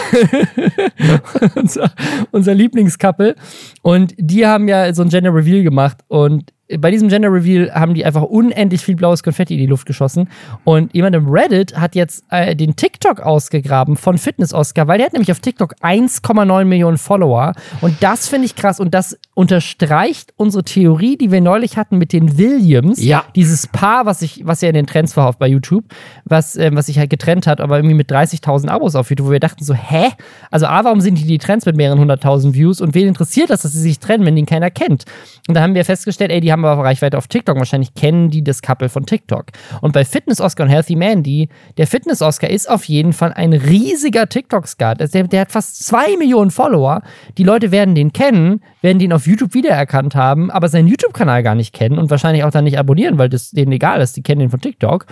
unser, 1.55 1.91
unser 2.31 2.53
Lieblingscouple. 2.53 3.35
Und 3.81 4.13
die 4.17 4.47
haben 4.47 4.69
ja 4.69 4.93
so 4.93 5.01
ein 5.01 5.09
Gender 5.09 5.33
Reveal 5.33 5.61
gemacht. 5.61 5.97
Und 6.07 6.53
bei 6.79 6.91
diesem 6.91 7.09
Gender 7.09 7.33
Reveal 7.33 7.73
haben 7.73 7.93
die 7.93 8.05
einfach 8.05 8.23
unendlich 8.23 8.81
viel 8.81 8.95
blaues 8.95 9.23
Konfetti 9.23 9.55
in 9.55 9.59
die 9.59 9.65
Luft 9.65 9.85
geschossen. 9.85 10.29
Und 10.63 10.93
jemand 10.93 11.17
im 11.17 11.27
Reddit 11.27 11.77
hat 11.77 11.95
jetzt 11.95 12.23
äh, 12.29 12.55
den 12.55 12.77
TikTok 12.77 13.19
ausgegraben 13.19 13.97
von 13.97 14.17
Fitness 14.17 14.53
Oscar, 14.53 14.87
weil 14.87 14.97
der 14.97 15.07
hat 15.07 15.13
nämlich 15.13 15.31
auf 15.31 15.39
TikTok 15.39 15.75
1,9 15.81 16.63
Millionen 16.63 16.97
Follower. 16.97 17.53
Und 17.81 17.95
das 18.01 18.27
finde 18.27 18.45
ich 18.45 18.55
krass. 18.55 18.79
Und 18.79 18.93
das 18.93 19.17
unterstreicht 19.37 20.33
unsere 20.35 20.63
Theorie, 20.63 21.15
die 21.15 21.31
wir 21.31 21.41
neulich 21.41 21.77
hatten 21.77 21.99
mit 21.99 22.11
den 22.11 22.39
Williams. 22.39 23.03
Ja. 23.03 23.23
Dieses 23.35 23.67
Paar, 23.67 24.07
was 24.07 24.23
ich, 24.23 24.41
was 24.47 24.61
ja 24.61 24.69
in 24.69 24.73
den 24.73 24.87
Trends 24.87 25.15
war 25.15 25.31
bei 25.33 25.47
YouTube, 25.47 25.83
was, 26.25 26.55
ähm, 26.55 26.75
was 26.75 26.87
sich 26.87 26.97
halt 26.97 27.11
getrennt 27.11 27.45
hat, 27.45 27.61
aber 27.61 27.77
irgendwie 27.77 27.93
mit 27.93 28.11
30.000 28.11 28.67
Abos 28.67 28.95
auf 28.95 29.11
YouTube, 29.11 29.27
wo 29.27 29.31
wir 29.31 29.39
dachten 29.39 29.63
so, 29.63 29.75
hä? 29.75 30.07
Also 30.49 30.65
A, 30.65 30.83
warum 30.83 31.01
sind 31.01 31.19
die 31.19 31.27
die 31.27 31.37
Trends 31.37 31.67
mit 31.67 31.75
mehreren 31.75 31.99
hunderttausend 31.99 32.55
Views 32.55 32.81
und 32.81 32.95
wen 32.95 33.07
interessiert 33.07 33.51
das, 33.51 33.61
dass 33.61 33.73
sie 33.73 33.81
sich 33.81 33.99
trennen, 33.99 34.25
wenn 34.25 34.35
den 34.35 34.47
keiner 34.47 34.71
kennt? 34.71 35.05
Und 35.47 35.53
da 35.53 35.61
haben 35.61 35.75
wir 35.75 35.85
festgestellt, 35.85 36.31
ey, 36.31 36.41
die 36.41 36.51
haben 36.51 36.65
aber 36.65 36.83
Reichweite 36.83 37.15
auf 37.15 37.27
TikTok. 37.27 37.59
Wahrscheinlich 37.59 37.93
kennen 37.93 38.31
die 38.31 38.43
das 38.43 38.63
Couple 38.63 38.89
von 38.89 39.05
TikTok. 39.05 39.51
Und 39.81 39.93
bei 39.93 40.03
Fitness 40.03 40.41
Oscar 40.41 40.63
und 40.63 40.71
Healthy 40.71 40.95
Mandy, 40.95 41.49
der 41.77 41.85
Fitness 41.85 42.23
Oscar 42.23 42.49
ist 42.49 42.67
auf 42.67 42.85
jeden 42.85 43.13
Fall 43.13 43.33
ein 43.33 43.53
riesiger 43.53 44.27
TikTok-Star. 44.27 44.95
Der, 44.95 45.07
der 45.07 45.41
hat 45.41 45.51
fast 45.51 45.85
zwei 45.85 46.17
Millionen 46.17 46.49
Follower. 46.49 47.03
Die 47.37 47.43
Leute 47.43 47.69
werden 47.71 47.93
den 47.93 48.13
kennen, 48.13 48.61
werden 48.81 48.97
den 48.97 49.13
auf 49.13 49.26
YouTube 49.27 49.53
wiedererkannt 49.53 50.15
haben, 50.15 50.49
aber 50.49 50.67
seinen 50.69 50.87
YouTube-Kanal 50.87 51.43
gar 51.43 51.53
nicht 51.55 51.73
kennen 51.73 51.99
und 51.99 52.09
wahrscheinlich 52.09 52.43
auch 52.43 52.51
dann 52.51 52.63
nicht 52.63 52.79
abonnieren, 52.79 53.17
weil 53.17 53.29
das 53.29 53.51
denen 53.51 53.71
egal 53.71 54.01
ist. 54.01 54.17
Die 54.17 54.23
kennen 54.23 54.39
den 54.39 54.49
von 54.49 54.59
TikTok 54.61 55.05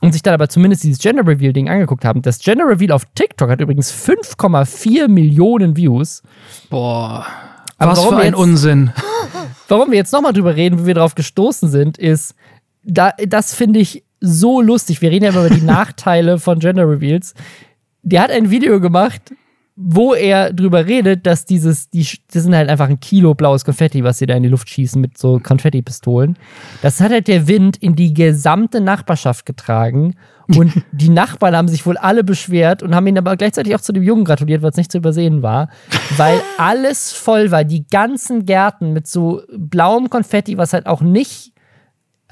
und 0.00 0.12
sich 0.12 0.22
dann 0.22 0.34
aber 0.34 0.48
zumindest 0.48 0.84
dieses 0.84 0.98
Gender 1.00 1.26
Reveal-Ding 1.26 1.68
angeguckt 1.68 2.04
haben. 2.04 2.22
Das 2.22 2.38
Gender 2.38 2.68
Reveal 2.68 2.92
auf 2.92 3.04
TikTok 3.14 3.50
hat 3.50 3.60
übrigens 3.60 3.92
5,4 3.92 5.08
Millionen 5.08 5.76
Views. 5.76 6.22
Boah. 6.70 7.26
Aber 7.78 7.92
was 7.92 7.98
warum 7.98 8.14
für 8.14 8.20
ein 8.20 8.26
jetzt- 8.26 8.38
Unsinn. 8.38 8.92
Warum 9.68 9.90
wir 9.90 9.96
jetzt 9.96 10.12
nochmal 10.12 10.34
drüber 10.34 10.54
reden, 10.54 10.80
wie 10.80 10.86
wir 10.86 10.94
drauf 10.94 11.14
gestoßen 11.14 11.70
sind, 11.70 11.96
ist, 11.96 12.34
da, 12.84 13.12
das 13.26 13.54
finde 13.54 13.80
ich 13.80 14.04
so 14.20 14.60
lustig. 14.60 15.00
Wir 15.00 15.10
reden 15.10 15.24
ja 15.24 15.30
immer 15.30 15.46
über 15.46 15.54
die 15.54 15.62
Nachteile 15.64 16.38
von 16.38 16.58
Gender 16.58 16.86
Reveals. 16.88 17.32
Der 18.02 18.20
hat 18.22 18.30
ein 18.30 18.50
Video 18.50 18.80
gemacht, 18.80 19.32
wo 19.74 20.12
er 20.12 20.52
drüber 20.52 20.86
redet, 20.86 21.26
dass 21.26 21.46
dieses, 21.46 21.88
die, 21.88 22.06
das 22.32 22.42
sind 22.42 22.54
halt 22.54 22.68
einfach 22.68 22.88
ein 22.88 23.00
Kilo 23.00 23.34
blaues 23.34 23.64
Konfetti, 23.64 24.04
was 24.04 24.18
sie 24.18 24.26
da 24.26 24.34
in 24.34 24.42
die 24.42 24.48
Luft 24.50 24.68
schießen 24.68 25.00
mit 25.00 25.16
so 25.16 25.40
Konfetti-Pistolen. 25.42 26.36
Das 26.82 27.00
hat 27.00 27.10
halt 27.10 27.26
der 27.26 27.48
Wind 27.48 27.78
in 27.78 27.96
die 27.96 28.12
gesamte 28.12 28.80
Nachbarschaft 28.80 29.46
getragen. 29.46 30.14
Und 30.54 30.72
die 30.92 31.08
Nachbarn 31.08 31.56
haben 31.56 31.68
sich 31.68 31.86
wohl 31.86 31.96
alle 31.96 32.22
beschwert 32.22 32.82
und 32.82 32.94
haben 32.94 33.06
ihn 33.06 33.16
aber 33.16 33.36
gleichzeitig 33.36 33.74
auch 33.74 33.80
zu 33.80 33.92
dem 33.92 34.02
Jungen 34.02 34.24
gratuliert, 34.24 34.62
was 34.62 34.76
nicht 34.76 34.92
zu 34.92 34.98
übersehen 34.98 35.42
war, 35.42 35.68
weil 36.18 36.42
alles 36.58 37.12
voll 37.12 37.50
war. 37.50 37.64
Die 37.64 37.86
ganzen 37.86 38.44
Gärten 38.44 38.92
mit 38.92 39.06
so 39.06 39.42
blauem 39.56 40.10
Konfetti, 40.10 40.58
was 40.58 40.74
halt 40.74 40.86
auch 40.86 41.00
nicht 41.00 41.51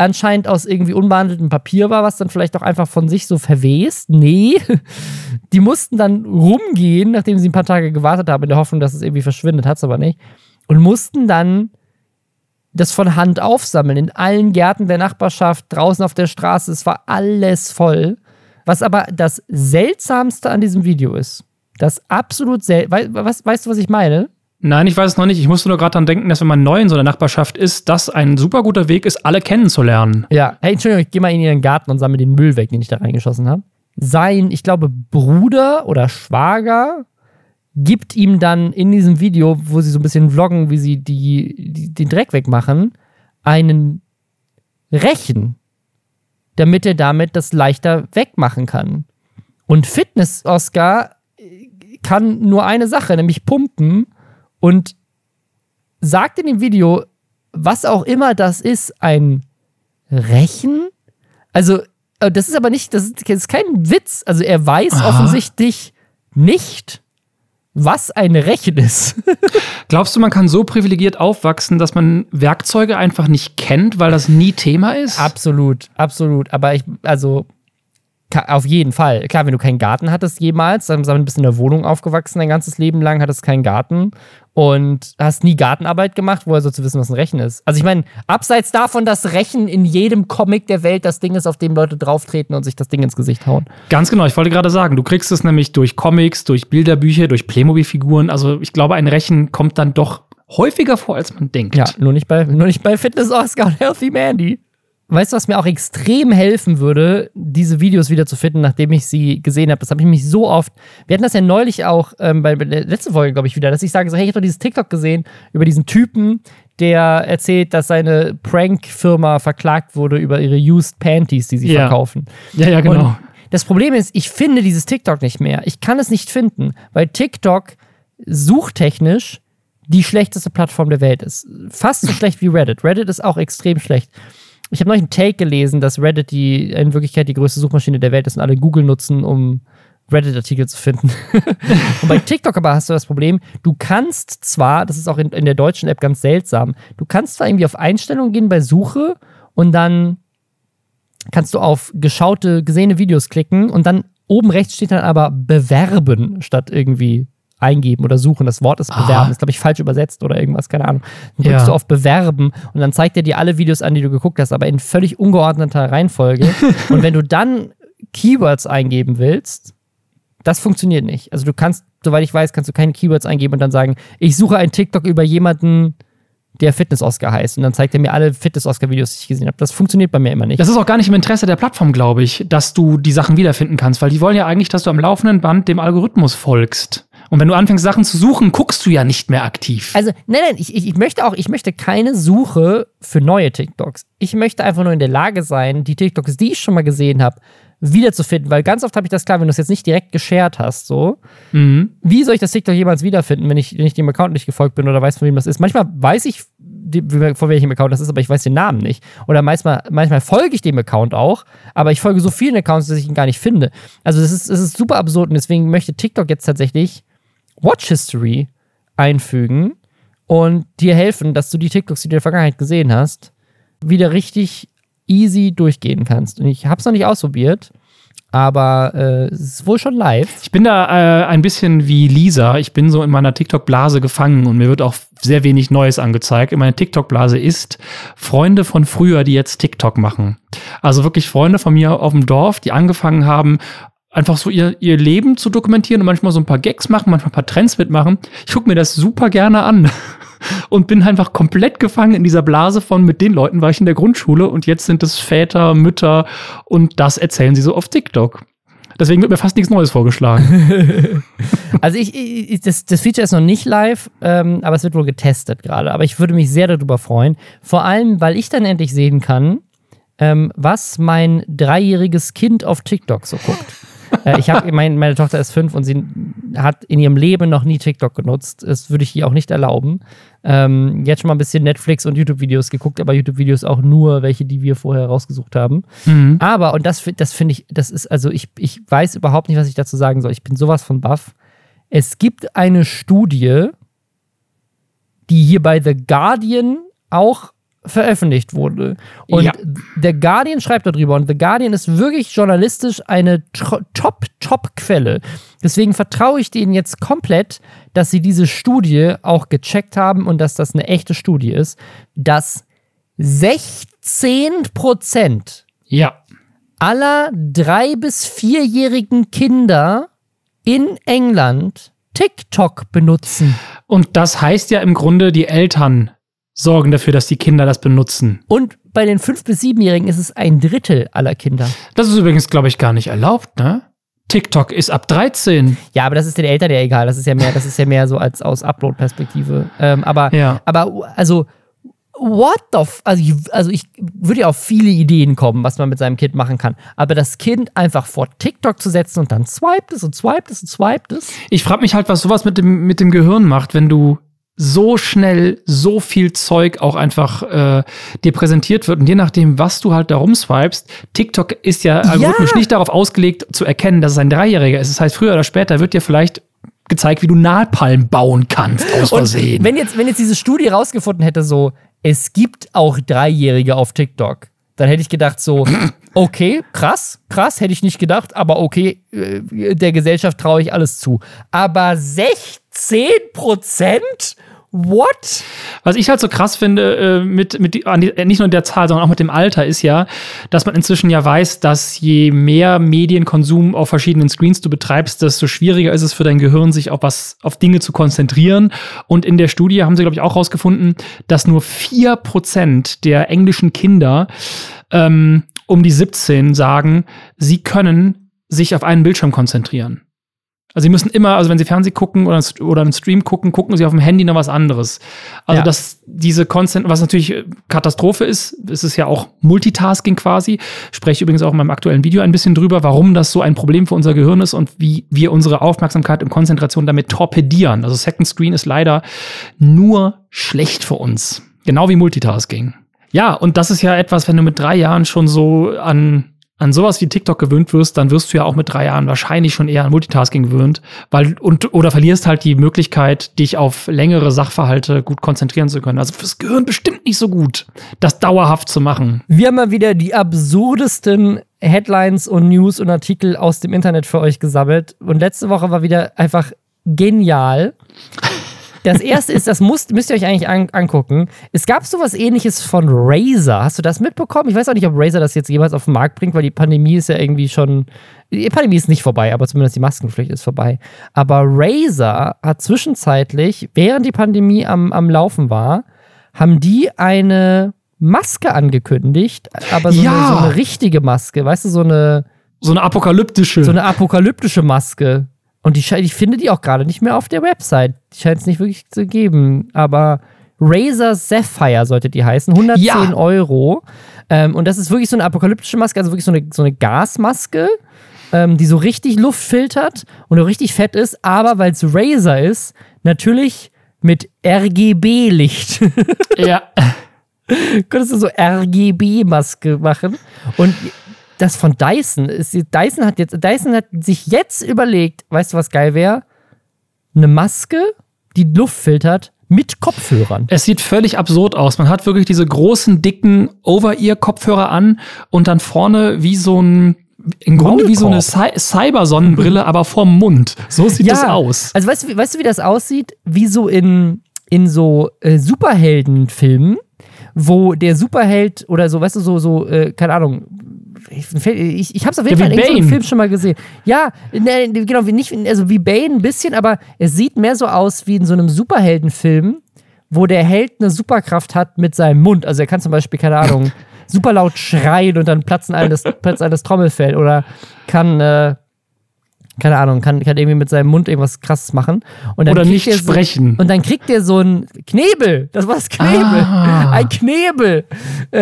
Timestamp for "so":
3.26-3.38, 26.90-26.94, 39.90-39.98, 70.48-70.64, 110.28-110.48, 114.10-114.16, 132.02-132.12, 200.88-201.18, 212.20-212.30, 232.90-233.02, 244.36-244.50, 246.32-246.40, 257.62-257.74, 273.26-273.38, 338.06-338.16, 354.62-354.98, 355.64-356.00, 371.42-371.72, 375.40-375.66, 386.20-386.28, 423.32-423.42, 435.26-435.70, 447.18-447.28, 479.92-480.02, 480.26-480.44, 481.68-481.80, 482.60-482.72, 483.64-483.70, 495.10-495.16, 496.24-496.32, 496.52-496.62, 498.66-498.76, 508.18-508.28, 526.36-526.60, 527.96-528.06, 530.70-530.88, 533.46-533.68, 534.68-535.10, 538.88-539.00, 539.20-539.38, 539.38-539.66, 547.56-547.66, 548.26-548.32, 562.98-563.12, 564.22-564.40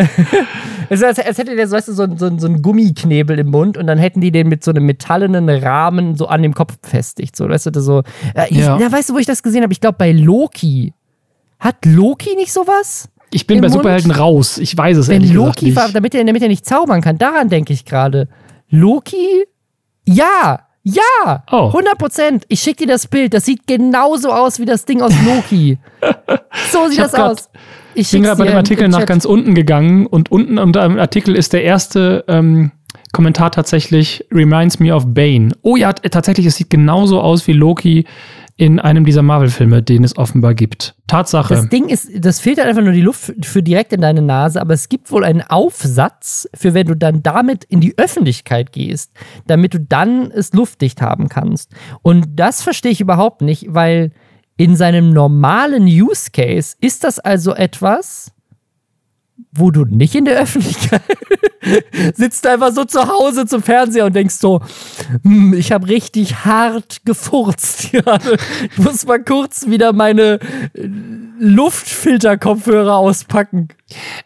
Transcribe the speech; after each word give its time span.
Es 0.90 1.00
ist, 1.00 1.04
als, 1.04 1.18
als 1.18 1.36
hätte 1.36 1.54
der 1.54 1.68
so, 1.68 1.76
weißt 1.76 1.88
du, 1.88 1.92
so, 1.92 2.04
ein- 2.04 2.16
so, 2.16 2.30
so 2.38 2.46
einen 2.46 2.62
Gummiknebel 2.62 3.38
im 3.38 3.48
Mund 3.50 3.76
und 3.76 3.86
dann 3.86 3.98
hätten 3.98 4.22
die 4.22 4.30
den 4.30 4.48
mit 4.48 4.64
so 4.64 4.70
einem 4.70 4.86
metallenen 4.86 5.46
Rahmen 5.50 6.16
so 6.16 6.28
an 6.28 6.40
dem 6.42 6.54
Kopf 6.54 6.78
befestigt. 6.78 7.36
So, 7.36 7.46
weißt 7.46 7.66
du, 7.76 7.80
so. 7.82 7.98
Äh, 8.34 8.46
ich, 8.48 8.56
Ja. 8.58 8.78
ja. 8.78 8.90
weißt 8.90 9.10
du, 9.10 9.14
wo 9.14 9.18
ich 9.18 9.26
das 9.26 9.42
gesehen 9.42 9.62
habe? 9.62 9.72
Ich 9.74 9.80
glaube, 9.82 9.96
bei 9.98 10.12
Loki. 10.12 10.94
Hat 11.60 11.84
Loki 11.84 12.34
nicht 12.36 12.52
sowas? 12.54 13.10
Ich 13.32 13.46
bin 13.46 13.56
Im 13.58 13.62
bei 13.62 13.68
Mund? 13.68 13.74
Superhelden 13.80 14.12
raus. 14.12 14.56
Ich 14.56 14.74
weiß 14.74 14.96
es 14.96 15.08
Wenn 15.08 15.16
ehrlich 15.20 15.34
Loki, 15.34 15.66
nicht. 15.66 15.76
war, 15.76 15.90
damit 15.90 16.14
er, 16.14 16.24
damit 16.24 16.40
er 16.42 16.48
nicht 16.48 16.64
zaubern 16.64 17.02
kann, 17.02 17.18
daran 17.18 17.50
denke 17.50 17.74
ich 17.74 17.84
gerade. 17.84 18.28
Loki? 18.70 19.44
Ja! 20.06 20.60
Ja! 20.94 21.44
Oh. 21.50 21.66
100 21.66 21.98
Prozent! 21.98 22.44
Ich 22.48 22.60
schicke 22.60 22.86
dir 22.86 22.92
das 22.92 23.06
Bild. 23.06 23.34
Das 23.34 23.44
sieht 23.44 23.66
genauso 23.66 24.32
aus 24.32 24.58
wie 24.58 24.64
das 24.64 24.84
Ding 24.84 25.02
aus 25.02 25.12
Loki. 25.26 25.78
so 26.72 26.88
sieht 26.88 26.98
das 27.00 27.12
grad- 27.12 27.32
aus. 27.32 27.50
Ich 27.94 28.10
bin 28.12 28.22
gerade 28.22 28.38
bei 28.38 28.46
dem 28.46 28.56
Artikel 28.56 28.84
im 28.84 28.92
nach 28.92 29.06
ganz 29.06 29.24
unten 29.24 29.54
gegangen 29.54 30.06
und 30.06 30.30
unten 30.30 30.58
unter 30.58 30.86
dem 30.86 30.98
Artikel 30.98 31.34
ist 31.34 31.52
der 31.52 31.64
erste 31.64 32.24
ähm, 32.28 32.70
Kommentar 33.12 33.50
tatsächlich 33.50 34.24
Reminds 34.30 34.78
me 34.78 34.94
of 34.94 35.04
Bane. 35.08 35.50
Oh 35.62 35.76
ja, 35.76 35.92
tatsächlich, 35.92 36.46
es 36.46 36.56
sieht 36.56 36.70
genauso 36.70 37.20
aus 37.20 37.46
wie 37.48 37.54
Loki 37.54 38.04
in 38.58 38.80
einem 38.80 39.04
dieser 39.04 39.22
Marvel-Filme, 39.22 39.84
den 39.84 40.02
es 40.02 40.18
offenbar 40.18 40.52
gibt. 40.52 40.96
Tatsache. 41.06 41.54
Das 41.54 41.68
Ding 41.68 41.88
ist, 41.88 42.10
das 42.12 42.40
filtert 42.40 42.66
einfach 42.66 42.82
nur 42.82 42.92
die 42.92 43.00
Luft 43.00 43.32
für 43.46 43.62
direkt 43.62 43.92
in 43.92 44.00
deine 44.00 44.20
Nase, 44.20 44.60
aber 44.60 44.74
es 44.74 44.88
gibt 44.88 45.12
wohl 45.12 45.24
einen 45.24 45.42
Aufsatz 45.42 46.48
für 46.54 46.74
wenn 46.74 46.88
du 46.88 46.96
dann 46.96 47.22
damit 47.22 47.62
in 47.64 47.80
die 47.80 47.96
Öffentlichkeit 47.96 48.72
gehst, 48.72 49.12
damit 49.46 49.74
du 49.74 49.80
dann 49.80 50.32
es 50.32 50.52
luftdicht 50.52 51.00
haben 51.00 51.28
kannst. 51.28 51.72
Und 52.02 52.26
das 52.34 52.60
verstehe 52.60 52.90
ich 52.90 53.00
überhaupt 53.00 53.42
nicht, 53.42 53.66
weil 53.68 54.10
in 54.56 54.74
seinem 54.74 55.12
normalen 55.12 55.84
Use 55.84 56.32
Case 56.32 56.74
ist 56.80 57.04
das 57.04 57.20
also 57.20 57.54
etwas, 57.54 58.32
wo 59.58 59.70
du 59.70 59.84
nicht 59.84 60.14
in 60.14 60.24
der 60.24 60.40
Öffentlichkeit 60.40 61.02
sitzt 62.14 62.46
einfach 62.46 62.72
so 62.72 62.84
zu 62.84 63.08
Hause 63.08 63.46
zum 63.46 63.62
Fernseher 63.62 64.06
und 64.06 64.14
denkst 64.14 64.36
so, 64.36 64.60
hm, 65.22 65.54
ich 65.54 65.72
habe 65.72 65.88
richtig 65.88 66.44
hart 66.44 67.00
gefurzt 67.04 67.92
gerade. 67.92 68.36
Ich 68.70 68.78
muss 68.78 69.06
mal 69.06 69.22
kurz 69.22 69.68
wieder 69.68 69.92
meine 69.92 70.38
äh, 70.74 70.88
Luftfilterkopfhörer 71.38 72.96
auspacken. 72.96 73.68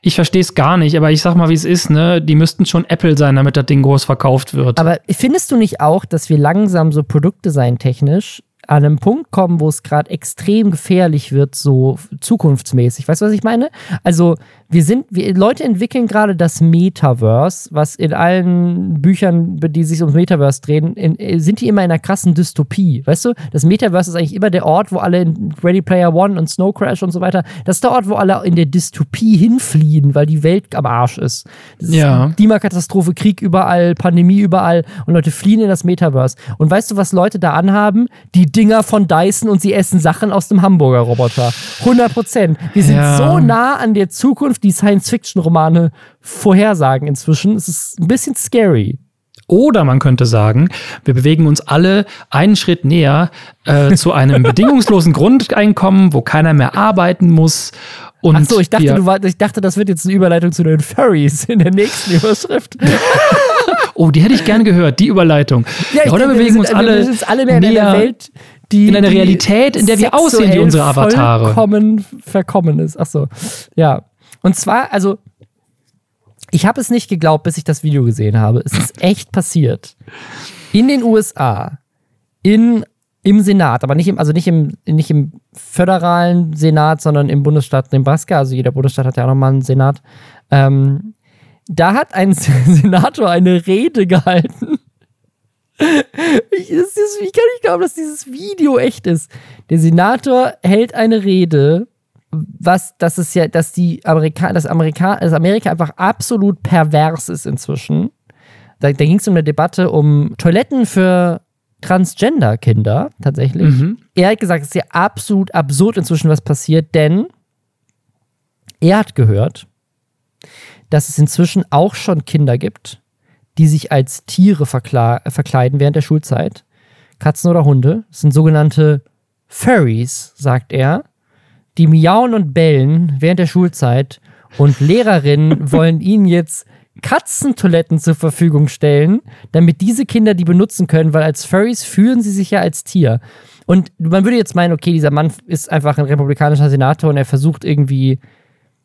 Ich 0.00 0.14
verstehe 0.14 0.40
es 0.40 0.54
gar 0.54 0.76
nicht, 0.76 0.96
aber 0.96 1.10
ich 1.10 1.22
sag 1.22 1.34
mal, 1.36 1.48
wie 1.48 1.54
es 1.54 1.64
ist, 1.64 1.90
ne? 1.90 2.20
Die 2.20 2.34
müssten 2.34 2.66
schon 2.66 2.84
Apple 2.88 3.16
sein, 3.16 3.36
damit 3.36 3.56
das 3.56 3.66
Ding 3.66 3.82
groß 3.82 4.04
verkauft 4.04 4.54
wird. 4.54 4.78
Aber 4.80 4.98
findest 5.10 5.50
du 5.50 5.56
nicht 5.56 5.80
auch, 5.80 6.04
dass 6.04 6.28
wir 6.28 6.38
langsam 6.38 6.92
so 6.92 7.02
Produktdesign 7.02 7.78
technisch 7.78 8.42
an 8.68 8.84
einem 8.84 8.98
Punkt 8.98 9.30
kommen, 9.30 9.60
wo 9.60 9.68
es 9.68 9.82
gerade 9.82 10.10
extrem 10.10 10.70
gefährlich 10.70 11.32
wird, 11.32 11.54
so 11.54 11.98
zukunftsmäßig? 12.20 13.08
Weißt 13.08 13.20
du, 13.20 13.26
was 13.26 13.32
ich 13.32 13.42
meine? 13.42 13.70
Also, 14.04 14.36
wir 14.72 14.82
sind, 14.82 15.06
wir, 15.10 15.34
Leute 15.34 15.64
entwickeln 15.64 16.06
gerade 16.06 16.34
das 16.34 16.60
Metaverse, 16.60 17.68
was 17.72 17.94
in 17.94 18.12
allen 18.12 19.00
Büchern, 19.00 19.58
die 19.58 19.84
sich 19.84 20.00
ums 20.00 20.14
Metaverse 20.14 20.60
drehen, 20.62 20.94
in, 20.94 21.18
äh, 21.18 21.38
sind 21.38 21.60
die 21.60 21.68
immer 21.68 21.84
in 21.84 21.90
einer 21.90 21.98
krassen 21.98 22.34
Dystopie. 22.34 23.02
Weißt 23.04 23.24
du, 23.24 23.32
das 23.52 23.64
Metaverse 23.64 24.10
ist 24.10 24.16
eigentlich 24.16 24.34
immer 24.34 24.50
der 24.50 24.64
Ort, 24.66 24.92
wo 24.92 24.98
alle 24.98 25.22
in 25.22 25.54
Ready 25.62 25.82
Player 25.82 26.14
One 26.14 26.38
und 26.38 26.48
Snow 26.48 26.72
Crash 26.74 27.02
und 27.02 27.10
so 27.12 27.20
weiter, 27.20 27.44
das 27.64 27.76
ist 27.76 27.84
der 27.84 27.92
Ort, 27.92 28.08
wo 28.08 28.14
alle 28.14 28.42
in 28.44 28.56
der 28.56 28.66
Dystopie 28.66 29.36
hinfliehen, 29.36 30.14
weil 30.14 30.26
die 30.26 30.42
Welt 30.42 30.74
am 30.74 30.86
Arsch 30.86 31.18
ist. 31.18 31.46
Das 31.78 31.88
ist 31.90 31.94
Ja. 31.94 32.32
Klimakatastrophe, 32.36 33.14
Krieg 33.14 33.42
überall, 33.42 33.94
Pandemie 33.94 34.40
überall 34.40 34.84
und 35.06 35.14
Leute 35.14 35.30
fliehen 35.30 35.60
in 35.60 35.68
das 35.68 35.84
Metaverse. 35.84 36.36
Und 36.58 36.70
weißt 36.70 36.90
du, 36.90 36.96
was 36.96 37.12
Leute 37.12 37.38
da 37.38 37.52
anhaben? 37.52 38.08
Die 38.34 38.46
Dinger 38.46 38.82
von 38.82 39.06
Dyson 39.06 39.48
und 39.50 39.60
sie 39.60 39.72
essen 39.74 40.00
Sachen 40.00 40.32
aus 40.32 40.48
dem 40.48 40.62
Hamburger 40.62 41.00
Roboter. 41.00 41.52
100 41.80 42.12
Prozent. 42.12 42.58
Wir 42.72 42.82
sind 42.82 42.96
Ja. 42.96 43.16
so 43.16 43.38
nah 43.38 43.76
an 43.76 43.94
der 43.94 44.08
Zukunft, 44.08 44.61
die 44.62 44.70
Science-Fiction-Romane 44.70 45.90
vorhersagen 46.20 47.08
inzwischen. 47.08 47.56
Es 47.56 47.68
ist 47.68 48.00
ein 48.00 48.08
bisschen 48.08 48.34
scary. 48.34 48.98
Oder 49.48 49.84
man 49.84 49.98
könnte 49.98 50.24
sagen, 50.24 50.68
wir 51.04 51.14
bewegen 51.14 51.46
uns 51.46 51.60
alle 51.60 52.06
einen 52.30 52.56
Schritt 52.56 52.84
näher 52.84 53.30
äh, 53.66 53.94
zu 53.96 54.12
einem 54.12 54.42
bedingungslosen 54.42 55.12
Grundeinkommen, 55.12 56.12
wo 56.14 56.22
keiner 56.22 56.54
mehr 56.54 56.74
arbeiten 56.76 57.28
muss. 57.28 57.72
Und 58.22 58.36
Achso, 58.36 58.60
ich 58.60 58.70
dachte, 58.70 58.84
wir, 58.84 58.94
du 58.94 59.04
war, 59.04 59.22
ich 59.22 59.36
dachte, 59.36 59.60
das 59.60 59.76
wird 59.76 59.88
jetzt 59.88 60.06
eine 60.06 60.14
Überleitung 60.14 60.52
zu 60.52 60.62
den 60.62 60.80
Furries 60.80 61.44
in 61.44 61.58
der 61.58 61.72
nächsten 61.72 62.14
Überschrift. 62.14 62.76
Oh, 63.94 64.10
die 64.10 64.20
hätte 64.20 64.34
ich 64.34 64.44
gern 64.44 64.64
gehört, 64.64 64.98
die 65.00 65.06
Überleitung. 65.06 65.66
Ja, 65.92 66.02
ich 66.06 66.10
oder 66.10 66.26
denke, 66.26 66.34
wir 66.34 66.38
bewegen 66.38 66.52
sind, 66.54 66.60
uns 66.60 66.74
alle, 66.74 67.06
wir 67.06 67.28
alle 67.28 67.44
mehr 67.44 67.56
in 67.56 67.60
näher 67.60 67.88
einer 67.88 67.98
Welt, 67.98 68.32
die 68.72 68.88
in 68.88 68.96
einer 68.96 69.10
Realität, 69.10 69.76
in 69.76 69.86
der 69.86 69.98
wir 69.98 70.14
aussehen 70.14 70.52
wie 70.52 70.58
unsere 70.58 70.84
Avatare. 70.84 71.44
Vollkommen 71.44 72.04
verkommen 72.24 72.78
ist. 72.78 72.98
Achso, 72.98 73.28
ja. 73.76 74.02
Und 74.42 74.56
zwar, 74.56 74.92
also, 74.92 75.18
ich 76.50 76.66
habe 76.66 76.80
es 76.80 76.90
nicht 76.90 77.08
geglaubt, 77.08 77.44
bis 77.44 77.56
ich 77.56 77.64
das 77.64 77.82
Video 77.82 78.04
gesehen 78.04 78.38
habe. 78.38 78.62
Es 78.64 78.72
ist 78.72 79.02
echt 79.02 79.32
passiert. 79.32 79.96
In 80.72 80.88
den 80.88 81.02
USA, 81.02 81.78
in, 82.42 82.84
im 83.22 83.40
Senat, 83.40 83.84
aber 83.84 83.94
nicht 83.94 84.08
im, 84.08 84.18
also 84.18 84.32
nicht 84.32 84.48
im, 84.48 84.76
nicht 84.84 85.10
im 85.10 85.40
föderalen 85.52 86.54
Senat, 86.54 87.00
sondern 87.00 87.28
im 87.28 87.42
Bundesstaat 87.42 87.92
Nebraska. 87.92 88.38
Also 88.38 88.54
jeder 88.54 88.72
Bundesstaat 88.72 89.06
hat 89.06 89.16
ja 89.16 89.24
auch 89.24 89.28
nochmal 89.28 89.52
einen 89.52 89.62
Senat. 89.62 90.02
Ähm, 90.50 91.14
da 91.68 91.94
hat 91.94 92.14
ein 92.14 92.32
Senator 92.32 93.30
eine 93.30 93.66
Rede 93.66 94.06
gehalten. 94.06 94.78
Ich, 96.50 96.70
ist, 96.70 96.98
ich 97.20 97.32
kann 97.32 97.44
nicht 97.54 97.62
glauben, 97.62 97.82
dass 97.82 97.94
dieses 97.94 98.26
Video 98.26 98.78
echt 98.78 99.06
ist. 99.06 99.30
Der 99.70 99.78
Senator 99.78 100.54
hält 100.62 100.94
eine 100.94 101.24
Rede, 101.24 101.88
was, 102.32 102.96
das 102.98 103.18
ist 103.18 103.34
ja, 103.34 103.46
dass 103.46 103.72
die 103.72 104.04
Amerika, 104.04 104.52
das 104.52 104.66
Amerika, 104.66 105.16
das 105.16 105.32
Amerika 105.32 105.70
einfach 105.70 105.90
absolut 105.96 106.62
pervers 106.62 107.28
ist 107.28 107.46
inzwischen. 107.46 108.10
Da, 108.80 108.92
da 108.92 109.04
ging 109.04 109.18
es 109.18 109.28
um 109.28 109.34
eine 109.34 109.44
Debatte 109.44 109.90
um 109.90 110.34
Toiletten 110.38 110.86
für 110.86 111.42
Transgender-Kinder 111.82 113.10
tatsächlich. 113.20 113.74
Mhm. 113.74 113.98
Er 114.14 114.30
hat 114.30 114.40
gesagt, 114.40 114.62
es 114.62 114.68
ist 114.68 114.74
ja 114.74 114.84
absolut 114.90 115.54
absurd 115.54 115.98
inzwischen, 115.98 116.30
was 116.30 116.40
passiert, 116.40 116.94
denn 116.94 117.26
er 118.80 118.98
hat 118.98 119.14
gehört, 119.14 119.66
dass 120.90 121.08
es 121.08 121.18
inzwischen 121.18 121.64
auch 121.70 121.94
schon 121.94 122.24
Kinder 122.24 122.56
gibt, 122.58 123.02
die 123.58 123.66
sich 123.66 123.92
als 123.92 124.24
Tiere 124.24 124.64
verkleiden 124.64 125.80
während 125.80 125.96
der 125.96 126.00
Schulzeit. 126.02 126.64
Katzen 127.18 127.50
oder 127.50 127.64
Hunde. 127.64 128.04
Das 128.08 128.20
sind 128.20 128.32
sogenannte 128.32 129.04
Furries, 129.46 130.32
sagt 130.36 130.72
er. 130.72 131.04
Die 131.78 131.86
miauen 131.86 132.34
und 132.34 132.52
bellen 132.52 133.16
während 133.18 133.38
der 133.38 133.46
Schulzeit 133.46 134.20
und 134.58 134.80
Lehrerinnen 134.80 135.58
wollen 135.72 136.00
ihnen 136.00 136.26
jetzt 136.26 136.66
Katzentoiletten 137.00 137.98
zur 137.98 138.14
Verfügung 138.14 138.68
stellen, 138.68 139.22
damit 139.50 139.80
diese 139.80 140.04
Kinder 140.04 140.34
die 140.34 140.44
benutzen 140.44 140.86
können, 140.86 141.14
weil 141.14 141.22
als 141.22 141.44
Furries 141.44 141.84
fühlen 141.84 142.20
sie 142.20 142.30
sich 142.30 142.50
ja 142.50 142.60
als 142.60 142.84
Tier. 142.84 143.20
Und 143.66 143.92
man 143.98 144.24
würde 144.24 144.36
jetzt 144.36 144.54
meinen, 144.54 144.72
okay, 144.72 144.92
dieser 144.92 145.10
Mann 145.10 145.32
ist 145.46 145.70
einfach 145.72 145.96
ein 145.96 146.04
republikanischer 146.04 146.68
Senator 146.68 147.10
und 147.10 147.16
er 147.16 147.24
versucht 147.24 147.64
irgendwie 147.64 148.18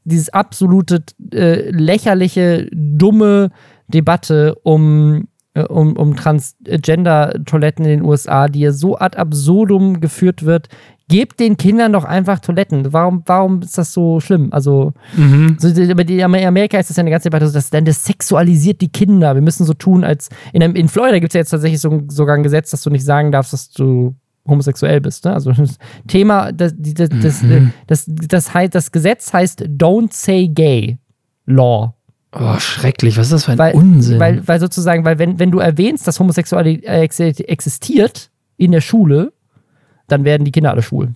dieses 0.06 0.30
absolute 0.30 1.04
äh, 1.34 1.70
lächerliche, 1.70 2.70
dumme 2.72 3.50
Debatte 3.88 4.56
um, 4.64 5.28
äh, 5.54 5.64
um, 5.64 5.98
um 5.98 6.16
Transgender-Toiletten 6.16 7.84
in 7.84 8.00
den 8.00 8.06
USA, 8.06 8.48
die 8.48 8.62
ja 8.62 8.72
so 8.72 8.98
ad 8.98 9.18
absurdum 9.18 10.00
geführt 10.00 10.46
wird. 10.46 10.70
Gebt 11.10 11.40
den 11.40 11.56
Kindern 11.56 11.94
doch 11.94 12.04
einfach 12.04 12.40
Toiletten. 12.40 12.92
Warum, 12.92 13.24
warum 13.26 13.62
ist 13.62 13.78
das 13.78 13.94
so 13.94 14.20
schlimm? 14.20 14.50
Also, 14.52 14.92
Mhm. 15.16 15.56
so, 15.58 15.70
in 15.70 16.22
Amerika 16.24 16.78
ist 16.78 16.90
das 16.90 16.98
ja 16.98 17.02
eine 17.02 17.12
ganze 17.12 17.30
Debatte, 17.30 17.48
so, 17.48 17.54
dass 17.54 17.70
dann 17.70 17.86
das 17.86 18.04
sexualisiert 18.04 18.82
die 18.82 18.90
Kinder. 18.90 19.34
Wir 19.34 19.42
müssen 19.42 19.66
so 19.66 19.74
tun, 19.74 20.04
als 20.04 20.28
in, 20.52 20.62
einem- 20.62 20.76
in 20.76 20.90
Florida 20.90 21.20
gibt 21.20 21.30
es 21.32 21.36
ja 21.36 21.40
jetzt 21.40 21.52
tatsächlich 21.52 21.80
so, 21.80 22.04
sogar 22.10 22.36
ein 22.36 22.44
Gesetz, 22.44 22.72
dass 22.72 22.82
du 22.82 22.90
nicht 22.90 23.06
sagen 23.06 23.32
darfst, 23.32 23.54
dass 23.54 23.70
du 23.70 24.16
homosexuell 24.48 25.00
bist. 25.00 25.24
Ne? 25.24 25.34
Also 25.34 25.52
das 25.54 25.78
Thema, 26.08 26.52
das, 26.52 26.74
das, 26.78 27.10
das, 27.22 27.42
Mhm. 27.42 27.72
das, 27.88 28.04
das, 28.08 28.54
heißt, 28.54 28.76
das 28.76 28.92
Gesetz 28.92 29.32
heißt 29.32 29.62
Don't 29.64 30.10
Say 30.14 30.50
Gay 30.50 30.98
Law. 31.46 31.94
Oh, 32.34 32.60
schrecklich. 32.60 33.18
Was 33.18 33.28
ist 33.28 33.32
das 33.34 33.46
für 33.46 33.54
ein 33.54 33.58
Weil, 33.58 33.74
Unsinn? 33.76 34.20
weil, 34.20 34.46
weil 34.46 34.60
sozusagen, 34.60 35.06
weil 35.06 35.18
wenn, 35.20 35.40
wenn 35.40 35.52
du 35.52 35.60
erwähnst, 35.60 36.06
dass 36.06 36.20
Homosexualität 36.20 36.84
ex- 36.86 37.20
existiert 37.20 38.30
in 38.58 38.74
der 38.74 38.82
Schule, 38.82 39.32
dann 40.08 40.24
werden 40.24 40.44
die 40.46 40.52
Kinder 40.52 40.72
alle 40.72 40.82
schwul. 40.82 41.14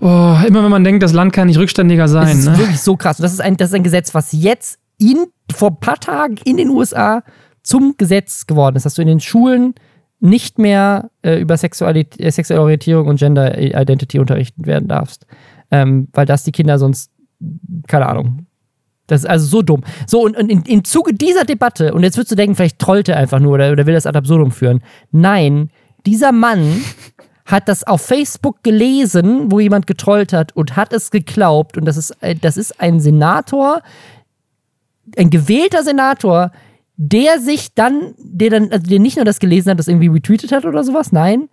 oh, 0.00 0.36
immer 0.46 0.62
wenn 0.62 0.70
man 0.70 0.84
denkt, 0.84 1.02
das 1.02 1.12
Land 1.12 1.32
kann 1.32 1.46
nicht 1.46 1.58
rückständiger 1.58 2.02
Das 2.04 2.12
sein. 2.12 2.38
ist 2.38 2.46
Ne? 2.46 2.58
wirklich 2.58 2.80
so 2.80 2.96
krass. 2.96 3.16
Das 3.18 3.32
ist, 3.32 3.40
ein, 3.40 3.56
das 3.56 3.68
ist 3.70 3.74
ein 3.74 3.82
Gesetz, 3.82 4.14
was 4.14 4.32
jetzt 4.32 4.78
in, 4.98 5.26
vor 5.54 5.70
ein 5.70 5.80
paar 5.80 5.98
Tagen 5.98 6.36
in 6.44 6.56
den 6.56 6.70
USA 6.70 7.22
zum 7.62 7.94
Gesetz 7.96 8.46
geworden 8.46 8.76
ist, 8.76 8.86
dass 8.86 8.94
du 8.94 9.02
in 9.02 9.08
den 9.08 9.20
Schulen 9.20 9.74
nicht 10.20 10.58
mehr 10.58 11.10
äh, 11.22 11.38
über 11.40 11.56
Sexualität, 11.56 12.20
äh, 12.24 12.30
sexuelle 12.30 12.62
Orientierung 12.62 13.06
und 13.06 13.18
Gender 13.18 13.58
Identity 13.58 14.18
unterrichten 14.18 14.64
werden 14.66 14.88
darfst. 14.88 15.26
Ähm, 15.70 16.08
weil 16.12 16.24
das 16.26 16.44
die 16.44 16.52
Kinder 16.52 16.78
sonst, 16.78 17.10
keine 17.86 18.06
Ahnung. 18.06 18.46
Das 19.08 19.20
ist 19.22 19.26
also 19.26 19.46
so 19.46 19.62
dumm. 19.62 19.82
So, 20.06 20.22
und, 20.24 20.36
und 20.36 20.48
in, 20.50 20.62
im 20.62 20.84
Zuge 20.84 21.12
dieser 21.12 21.44
Debatte, 21.44 21.92
und 21.92 22.02
jetzt 22.02 22.16
würdest 22.16 22.32
du 22.32 22.36
denken, 22.36 22.54
vielleicht 22.56 22.78
trollt 22.78 23.08
er 23.08 23.18
einfach 23.18 23.40
nur 23.40 23.52
oder, 23.54 23.72
oder 23.72 23.86
will 23.86 23.94
das 23.94 24.06
ad 24.06 24.16
absurdum 24.16 24.50
führen. 24.52 24.80
Nein, 25.12 25.70
dieser 26.06 26.32
Mann 26.32 26.82
hat 27.46 27.68
das 27.68 27.84
auf 27.84 28.02
Facebook 28.02 28.62
gelesen, 28.62 29.50
wo 29.50 29.60
jemand 29.60 29.86
getrollt 29.86 30.32
hat 30.32 30.54
und 30.54 30.76
hat 30.76 30.92
es 30.92 31.10
geglaubt. 31.10 31.76
Und 31.78 31.84
das 31.84 31.96
ist, 31.96 32.10
äh, 32.20 32.34
das 32.34 32.56
ist 32.56 32.80
ein 32.80 33.00
Senator, 33.00 33.82
ein 35.16 35.30
gewählter 35.30 35.84
Senator, 35.84 36.50
der 36.96 37.38
sich 37.38 37.74
dann, 37.74 38.14
der 38.18 38.50
dann, 38.50 38.72
also 38.72 38.86
der 38.86 38.98
nicht 38.98 39.16
nur 39.16 39.24
das 39.24 39.38
gelesen 39.38 39.70
hat, 39.70 39.78
das 39.78 39.88
irgendwie 39.88 40.08
retweetet 40.08 40.50
hat 40.50 40.64
oder 40.64 40.82
sowas, 40.82 41.12
nein, 41.12 41.48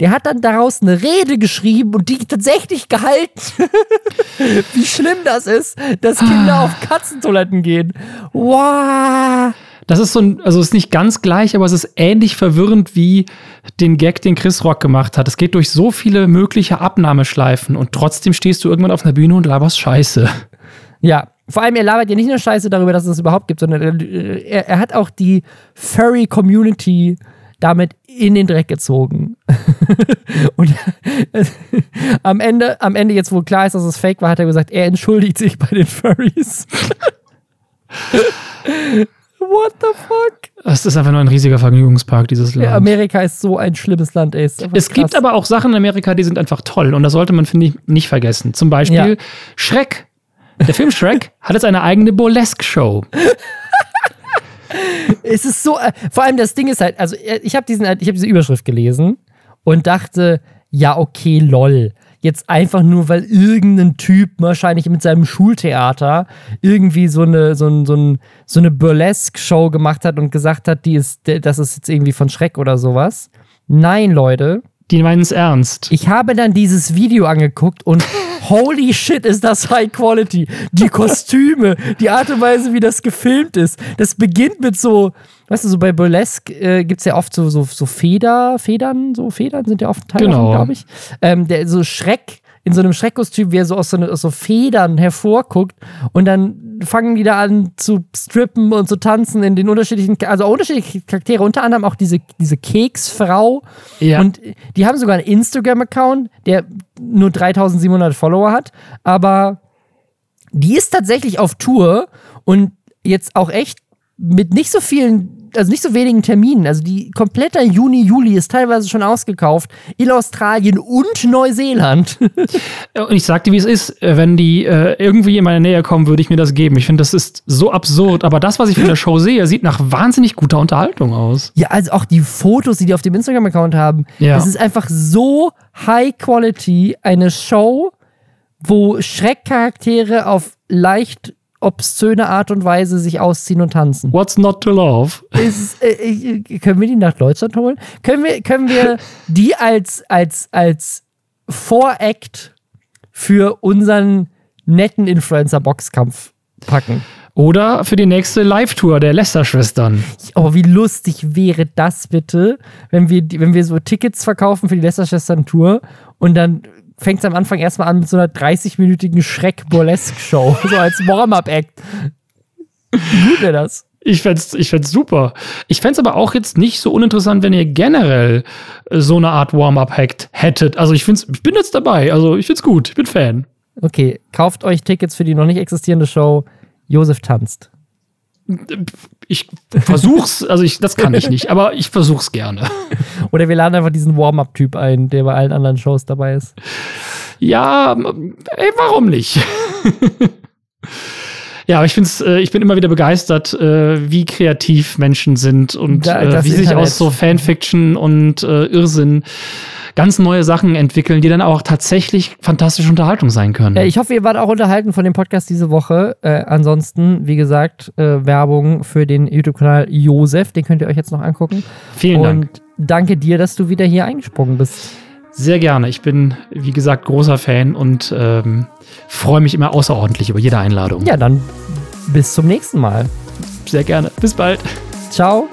der 0.00 0.10
hat 0.10 0.26
dann 0.26 0.40
daraus 0.40 0.82
eine 0.82 1.02
Rede 1.02 1.38
geschrieben 1.38 1.94
und 1.94 2.08
die 2.08 2.18
tatsächlich 2.18 2.88
gehalten. 2.88 3.40
Wie 4.74 4.84
schlimm 4.84 5.18
das 5.24 5.46
ist, 5.46 5.76
dass 6.00 6.18
Kinder 6.18 6.62
auf 6.62 6.80
Katzentoiletten 6.80 7.62
gehen. 7.62 7.92
Wow. 8.32 9.54
Das 9.86 9.98
ist 9.98 10.12
so 10.12 10.20
ein, 10.20 10.40
also 10.40 10.60
es 10.60 10.68
ist 10.68 10.74
nicht 10.74 10.90
ganz 10.90 11.22
gleich, 11.22 11.54
aber 11.54 11.64
es 11.64 11.72
ist 11.72 11.92
ähnlich 11.96 12.36
verwirrend 12.36 12.96
wie 12.96 13.26
den 13.80 13.96
Gag, 13.96 14.22
den 14.22 14.34
Chris 14.34 14.64
Rock 14.64 14.80
gemacht 14.80 15.18
hat. 15.18 15.28
Es 15.28 15.36
geht 15.36 15.54
durch 15.54 15.70
so 15.70 15.90
viele 15.90 16.26
mögliche 16.26 16.80
Abnahmeschleifen 16.80 17.76
und 17.76 17.92
trotzdem 17.92 18.32
stehst 18.32 18.64
du 18.64 18.70
irgendwann 18.70 18.92
auf 18.92 19.04
einer 19.04 19.12
Bühne 19.12 19.34
und 19.34 19.46
laberst 19.46 19.78
Scheiße. 19.78 20.28
Ja, 21.00 21.28
vor 21.48 21.62
allem, 21.62 21.76
er 21.76 21.84
labert 21.84 22.08
ja 22.08 22.16
nicht 22.16 22.28
nur 22.28 22.38
Scheiße 22.38 22.70
darüber, 22.70 22.92
dass 22.92 23.02
es 23.02 23.10
das 23.10 23.18
überhaupt 23.18 23.48
gibt, 23.48 23.60
sondern 23.60 23.82
er, 23.82 24.46
er, 24.46 24.68
er 24.68 24.78
hat 24.78 24.94
auch 24.94 25.10
die 25.10 25.42
Furry-Community 25.74 27.18
damit 27.60 27.94
in 28.06 28.34
den 28.34 28.46
Dreck 28.46 28.68
gezogen. 28.68 29.36
Und 30.56 30.74
am 32.22 32.40
Ende, 32.40 32.80
am 32.80 32.96
Ende, 32.96 33.14
jetzt 33.14 33.32
wo 33.32 33.42
klar 33.42 33.66
ist, 33.66 33.74
dass 33.74 33.84
es 33.84 33.98
fake 33.98 34.22
war, 34.22 34.30
hat 34.30 34.38
er 34.38 34.46
gesagt, 34.46 34.70
er 34.70 34.86
entschuldigt 34.86 35.38
sich 35.38 35.58
bei 35.58 35.66
den 35.66 35.86
Furries. 35.86 36.66
What 39.48 39.72
the 39.80 39.86
fuck? 40.08 40.72
Es 40.72 40.86
ist 40.86 40.96
einfach 40.96 41.10
nur 41.12 41.20
ein 41.20 41.28
riesiger 41.28 41.58
Vergnügungspark, 41.58 42.28
dieses 42.28 42.54
Land. 42.54 42.70
Ja, 42.70 42.76
Amerika 42.76 43.20
ist 43.22 43.40
so 43.40 43.58
ein 43.58 43.74
schlimmes 43.74 44.14
Land, 44.14 44.34
ey. 44.34 44.44
Es 44.44 44.56
gibt 44.88 45.10
krass. 45.10 45.14
aber 45.14 45.34
auch 45.34 45.44
Sachen 45.44 45.72
in 45.72 45.76
Amerika, 45.76 46.14
die 46.14 46.24
sind 46.24 46.38
einfach 46.38 46.60
toll 46.62 46.94
und 46.94 47.02
das 47.02 47.12
sollte 47.12 47.32
man, 47.32 47.44
finde 47.46 47.66
ich, 47.66 47.74
nicht 47.86 48.08
vergessen. 48.08 48.54
Zum 48.54 48.70
Beispiel 48.70 48.96
Ja. 48.96 49.14
Shrek. 49.56 50.06
Der 50.66 50.74
Film 50.74 50.90
Shrek 50.90 51.32
hat 51.40 51.54
jetzt 51.54 51.64
eine 51.64 51.82
eigene 51.82 52.12
Burlesque-Show. 52.12 53.04
Es 55.22 55.44
ist 55.44 55.62
so, 55.62 55.78
äh, 55.78 55.92
vor 56.10 56.24
allem 56.24 56.36
das 56.36 56.54
Ding 56.54 56.68
ist 56.68 56.80
halt, 56.80 56.98
also 56.98 57.16
äh, 57.16 57.38
ich 57.42 57.54
habe 57.54 57.64
diesen, 57.66 57.84
ich 57.84 57.90
habe 58.08 58.12
diese 58.12 58.26
Überschrift 58.26 58.64
gelesen 58.64 59.18
und 59.62 59.86
dachte, 59.86 60.40
ja 60.70 60.96
okay, 60.98 61.38
lol. 61.38 61.92
Jetzt 62.24 62.48
einfach 62.48 62.82
nur, 62.82 63.10
weil 63.10 63.24
irgendein 63.24 63.98
Typ 63.98 64.30
wahrscheinlich 64.38 64.88
mit 64.88 65.02
seinem 65.02 65.26
Schultheater 65.26 66.26
irgendwie 66.62 67.06
so 67.06 67.20
eine, 67.20 67.54
so 67.54 67.68
ein, 67.68 67.84
so 67.84 67.94
ein, 67.94 68.18
so 68.46 68.60
eine 68.60 68.70
Burlesque-Show 68.70 69.68
gemacht 69.68 70.06
hat 70.06 70.18
und 70.18 70.30
gesagt 70.30 70.66
hat, 70.66 70.86
die 70.86 70.94
ist, 70.94 71.20
das 71.42 71.58
ist 71.58 71.76
jetzt 71.76 71.90
irgendwie 71.90 72.12
von 72.12 72.30
Schreck 72.30 72.56
oder 72.56 72.78
sowas. 72.78 73.28
Nein, 73.66 74.10
Leute. 74.12 74.62
Die 74.90 75.02
meinen 75.02 75.20
es 75.20 75.32
ernst. 75.32 75.88
Ich 75.90 76.08
habe 76.08 76.34
dann 76.34 76.54
dieses 76.54 76.94
Video 76.94 77.26
angeguckt 77.26 77.84
und 77.84 78.02
holy 78.48 78.94
shit, 78.94 79.26
ist 79.26 79.44
das 79.44 79.68
High 79.68 79.92
Quality. 79.92 80.46
Die 80.72 80.88
Kostüme, 80.88 81.76
die 82.00 82.08
Art 82.08 82.30
und 82.30 82.40
Weise, 82.40 82.72
wie 82.72 82.80
das 82.80 83.02
gefilmt 83.02 83.58
ist. 83.58 83.78
Das 83.98 84.14
beginnt 84.14 84.60
mit 84.60 84.80
so, 84.80 85.12
weißt 85.48 85.64
du, 85.64 85.68
so 85.68 85.78
bei 85.78 85.92
Burlesque 85.92 86.50
äh, 86.52 86.84
gibt 86.84 87.00
es 87.00 87.04
ja 87.04 87.16
oft 87.16 87.34
so, 87.34 87.48
so, 87.50 87.64
so 87.64 87.86
Feder, 87.86 88.58
Federn, 88.58 89.14
so 89.14 89.30
Federn 89.30 89.64
sind 89.64 89.80
ja 89.80 89.88
oft 89.88 90.08
Teil 90.08 90.22
Genau. 90.22 90.50
glaube 90.50 90.72
ich. 90.72 90.84
Ähm, 91.22 91.46
der 91.48 91.68
so 91.68 91.84
Schreck, 91.84 92.40
in 92.64 92.72
so 92.72 92.80
einem 92.80 92.94
Schreckkostüm, 92.94 93.52
wie 93.52 93.58
er 93.58 93.66
so 93.66 93.76
aus 93.76 93.90
so, 93.90 93.98
ne, 93.98 94.10
aus 94.10 94.22
so 94.22 94.30
Federn 94.30 94.96
hervorguckt 94.96 95.76
und 96.12 96.24
dann 96.24 96.80
fangen 96.82 97.14
die 97.14 97.22
da 97.22 97.40
an 97.42 97.72
zu 97.76 98.04
strippen 98.16 98.72
und 98.72 98.88
zu 98.88 98.96
tanzen 98.96 99.42
in 99.42 99.54
den 99.54 99.68
unterschiedlichen, 99.68 100.16
also 100.26 100.46
unterschiedliche 100.46 101.02
Charaktere, 101.02 101.42
unter 101.42 101.62
anderem 101.62 101.84
auch 101.84 101.94
diese, 101.94 102.18
diese 102.40 102.56
Keksfrau. 102.56 103.62
Ja. 104.00 104.20
Und 104.20 104.40
die 104.76 104.86
haben 104.86 104.98
sogar 104.98 105.16
einen 105.16 105.26
Instagram-Account, 105.26 106.30
der 106.46 106.64
nur 107.00 107.30
3700 107.30 108.14
Follower 108.14 108.50
hat, 108.50 108.72
aber 109.02 109.60
die 110.52 110.76
ist 110.76 110.90
tatsächlich 110.90 111.38
auf 111.38 111.56
Tour 111.56 112.08
und 112.44 112.72
jetzt 113.04 113.36
auch 113.36 113.50
echt 113.50 113.78
mit 114.16 114.54
nicht 114.54 114.70
so 114.70 114.80
vielen, 114.80 115.50
also 115.56 115.70
nicht 115.70 115.82
so 115.82 115.92
wenigen 115.92 116.22
Terminen. 116.22 116.66
Also 116.66 116.82
die 116.82 117.10
komplette 117.10 117.62
Juni, 117.62 118.02
Juli 118.02 118.34
ist 118.36 118.50
teilweise 118.50 118.88
schon 118.88 119.02
ausgekauft 119.02 119.70
in 119.96 120.10
Australien 120.10 120.78
und 120.78 121.24
Neuseeland. 121.24 122.18
Und 122.94 123.12
ich 123.16 123.24
sag 123.24 123.44
dir, 123.44 123.52
wie 123.52 123.56
es 123.56 123.64
ist, 123.64 123.96
wenn 124.00 124.36
die 124.36 124.64
äh, 124.64 124.94
irgendwie 125.02 125.36
in 125.36 125.44
meine 125.44 125.60
Nähe 125.60 125.82
kommen, 125.82 126.06
würde 126.06 126.22
ich 126.22 126.30
mir 126.30 126.36
das 126.36 126.54
geben. 126.54 126.76
Ich 126.76 126.86
finde, 126.86 127.00
das 127.00 127.12
ist 127.12 127.42
so 127.46 127.72
absurd. 127.72 128.22
Aber 128.22 128.38
das, 128.38 128.58
was 128.58 128.68
ich 128.68 128.76
von 128.76 128.86
der 128.86 128.96
Show 128.96 129.18
sehe, 129.18 129.46
sieht 129.46 129.62
nach 129.62 129.80
wahnsinnig 129.82 130.36
guter 130.36 130.58
Unterhaltung 130.58 131.12
aus. 131.12 131.52
ja, 131.54 131.68
also 131.68 131.90
auch 131.90 132.04
die 132.04 132.20
Fotos, 132.20 132.78
die 132.78 132.86
die 132.86 132.94
auf 132.94 133.02
dem 133.02 133.14
Instagram-Account 133.14 133.74
haben. 133.74 134.06
Ja. 134.18 134.36
Es 134.36 134.46
ist 134.46 134.58
einfach 134.58 134.86
so 134.88 135.50
High 135.86 136.16
Quality, 136.18 136.96
eine 137.02 137.30
Show, 137.30 137.92
wo 138.60 139.00
Schreckcharaktere 139.00 140.26
auf 140.26 140.56
leicht 140.68 141.34
obszöne 141.64 142.28
Art 142.28 142.50
und 142.50 142.64
Weise 142.64 142.98
sich 142.98 143.20
ausziehen 143.20 143.60
und 143.60 143.72
tanzen. 143.72 144.12
What's 144.12 144.38
not 144.38 144.62
to 144.62 144.70
love? 144.70 145.24
Ist, 145.32 145.82
äh, 145.82 146.40
können 146.58 146.80
wir 146.80 146.88
die 146.88 146.96
nach 146.96 147.14
Deutschland 147.14 147.56
holen? 147.56 147.78
Können 148.02 148.24
wir, 148.24 148.42
können 148.42 148.68
wir 148.68 148.98
die 149.26 149.54
als, 149.54 150.02
als, 150.08 150.48
als 150.52 151.02
Voract 151.48 152.54
für 153.10 153.58
unseren 153.62 154.28
netten 154.66 155.06
Influencer-Boxkampf 155.06 156.32
packen? 156.66 157.02
Oder 157.36 157.84
für 157.84 157.96
die 157.96 158.06
nächste 158.06 158.44
Live-Tour 158.44 159.00
der 159.00 159.12
Lester-Schwestern. 159.12 160.04
Aber 160.34 160.50
Oh, 160.50 160.54
wie 160.54 160.62
lustig 160.62 161.34
wäre 161.34 161.66
das 161.66 162.06
bitte, 162.06 162.58
wenn 162.90 163.08
wir, 163.08 163.24
wenn 163.40 163.54
wir 163.54 163.64
so 163.64 163.80
Tickets 163.80 164.22
verkaufen 164.22 164.68
für 164.68 164.76
die 164.76 164.82
Lester-Schwestern-Tour 164.82 165.80
und 166.18 166.34
dann 166.34 166.62
fängt 166.98 167.18
es 167.20 167.24
am 167.24 167.34
Anfang 167.34 167.58
erstmal 167.58 167.88
an 167.88 168.00
mit 168.00 168.08
so 168.08 168.16
einer 168.16 168.28
30-minütigen 168.28 169.22
Schreck-Burlesque-Show, 169.22 170.56
so 170.68 170.76
als 170.76 171.00
Warm-Up-Act. 171.06 171.70
Wie 172.92 173.28
gut 173.28 173.42
wäre 173.42 173.52
das? 173.52 173.86
Ich 174.06 174.20
fänd's, 174.20 174.52
ich 174.52 174.68
fänd's 174.68 174.90
super. 174.90 175.32
Ich 175.66 175.80
fänd's 175.80 175.98
aber 175.98 176.14
auch 176.14 176.34
jetzt 176.34 176.58
nicht 176.58 176.80
so 176.80 176.92
uninteressant, 176.92 177.42
wenn 177.42 177.54
ihr 177.54 177.64
generell 177.64 178.44
äh, 178.90 179.00
so 179.00 179.16
eine 179.16 179.30
Art 179.30 179.54
Warm-Up-Hack 179.54 180.28
hättet. 180.30 180.76
Also 180.76 180.92
ich 180.92 181.04
find's, 181.04 181.26
ich 181.32 181.42
bin 181.42 181.54
jetzt 181.54 181.74
dabei. 181.74 182.12
Also 182.12 182.36
ich 182.36 182.46
find's 182.46 182.62
gut. 182.62 182.90
Ich 182.90 182.94
bin 182.94 183.06
Fan. 183.06 183.46
Okay, 183.80 184.20
kauft 184.32 184.62
euch 184.62 184.82
Tickets 184.82 185.16
für 185.16 185.24
die 185.24 185.34
noch 185.34 185.46
nicht 185.46 185.56
existierende 185.56 186.06
Show. 186.06 186.44
Josef 186.86 187.20
tanzt. 187.20 187.70
Ich 189.26 189.48
versuch's, 189.70 190.44
also 190.44 190.64
ich, 190.64 190.78
das 190.78 190.96
kann 190.96 191.14
ich 191.14 191.30
nicht, 191.30 191.50
aber 191.50 191.72
ich 191.74 191.88
versuch's 191.88 192.30
gerne. 192.30 192.68
Oder 193.30 193.48
wir 193.48 193.56
laden 193.56 193.74
einfach 193.74 193.90
diesen 193.90 194.16
Warm-Up-Typ 194.16 194.76
ein, 194.76 195.08
der 195.08 195.24
bei 195.24 195.34
allen 195.34 195.52
anderen 195.52 195.78
Shows 195.78 196.04
dabei 196.04 196.34
ist. 196.34 196.54
Ja, 197.38 197.92
ey, 197.92 198.70
warum 198.76 199.06
nicht? 199.06 199.40
Ja, 201.66 201.76
aber 201.78 201.86
ich 201.86 201.94
find's, 201.94 202.20
äh, 202.20 202.38
ich 202.40 202.50
bin 202.50 202.62
immer 202.62 202.76
wieder 202.76 202.88
begeistert, 202.88 203.54
äh, 203.54 204.10
wie 204.10 204.24
kreativ 204.24 204.98
Menschen 204.98 205.36
sind 205.36 205.74
und 205.74 206.06
Da- 206.06 206.22
äh, 206.22 206.44
wie 206.44 206.50
sich 206.50 206.60
Internet. 206.60 206.82
aus 206.82 206.98
so 206.98 207.10
Fanfiction 207.10 207.96
und 207.96 208.42
äh, 208.42 208.66
Irrsinn 208.66 209.22
ganz 209.96 210.18
neue 210.18 210.42
Sachen 210.42 210.74
entwickeln, 210.74 211.20
die 211.20 211.28
dann 211.28 211.40
auch 211.40 211.62
tatsächlich 211.62 212.36
fantastische 212.40 212.88
Unterhaltung 212.90 213.30
sein 213.30 213.52
können. 213.52 213.76
Ich 213.76 213.96
hoffe, 213.96 214.12
ihr 214.14 214.24
wart 214.24 214.36
auch 214.36 214.48
unterhalten 214.48 214.92
von 214.92 215.04
dem 215.04 215.12
Podcast 215.12 215.48
diese 215.50 215.70
Woche. 215.70 216.16
Äh, 216.22 216.30
ansonsten, 216.46 217.28
wie 217.28 217.36
gesagt, 217.36 217.92
äh, 217.96 218.26
Werbung 218.26 218.82
für 218.82 219.06
den 219.06 219.28
YouTube-Kanal 219.28 219.86
Josef. 219.88 220.50
Den 220.50 220.64
könnt 220.64 220.82
ihr 220.82 220.88
euch 220.88 220.96
jetzt 220.96 221.12
noch 221.12 221.20
angucken. 221.20 221.62
Vielen 221.96 222.20
Und 222.22 222.26
Dank. 222.26 222.50
danke 222.76 223.16
dir, 223.16 223.38
dass 223.38 223.54
du 223.54 223.68
wieder 223.68 223.84
hier 223.84 224.04
eingesprungen 224.04 224.58
bist. 224.58 224.90
Sehr 225.34 225.58
gerne. 225.58 225.88
Ich 225.88 226.00
bin, 226.00 226.34
wie 226.50 226.70
gesagt, 226.70 227.06
großer 227.06 227.38
Fan 227.38 227.74
und 227.74 228.14
ähm, 228.16 228.66
freue 229.08 229.40
mich 229.40 229.54
immer 229.54 229.74
außerordentlich 229.74 230.30
über 230.30 230.38
jede 230.38 230.58
Einladung. 230.58 231.04
Ja, 231.04 231.16
dann 231.16 231.42
bis 232.08 232.34
zum 232.34 232.46
nächsten 232.46 232.78
Mal. 232.78 233.06
Sehr 233.66 233.84
gerne. 233.84 234.10
Bis 234.20 234.34
bald. 234.34 234.60
Ciao. 235.10 235.48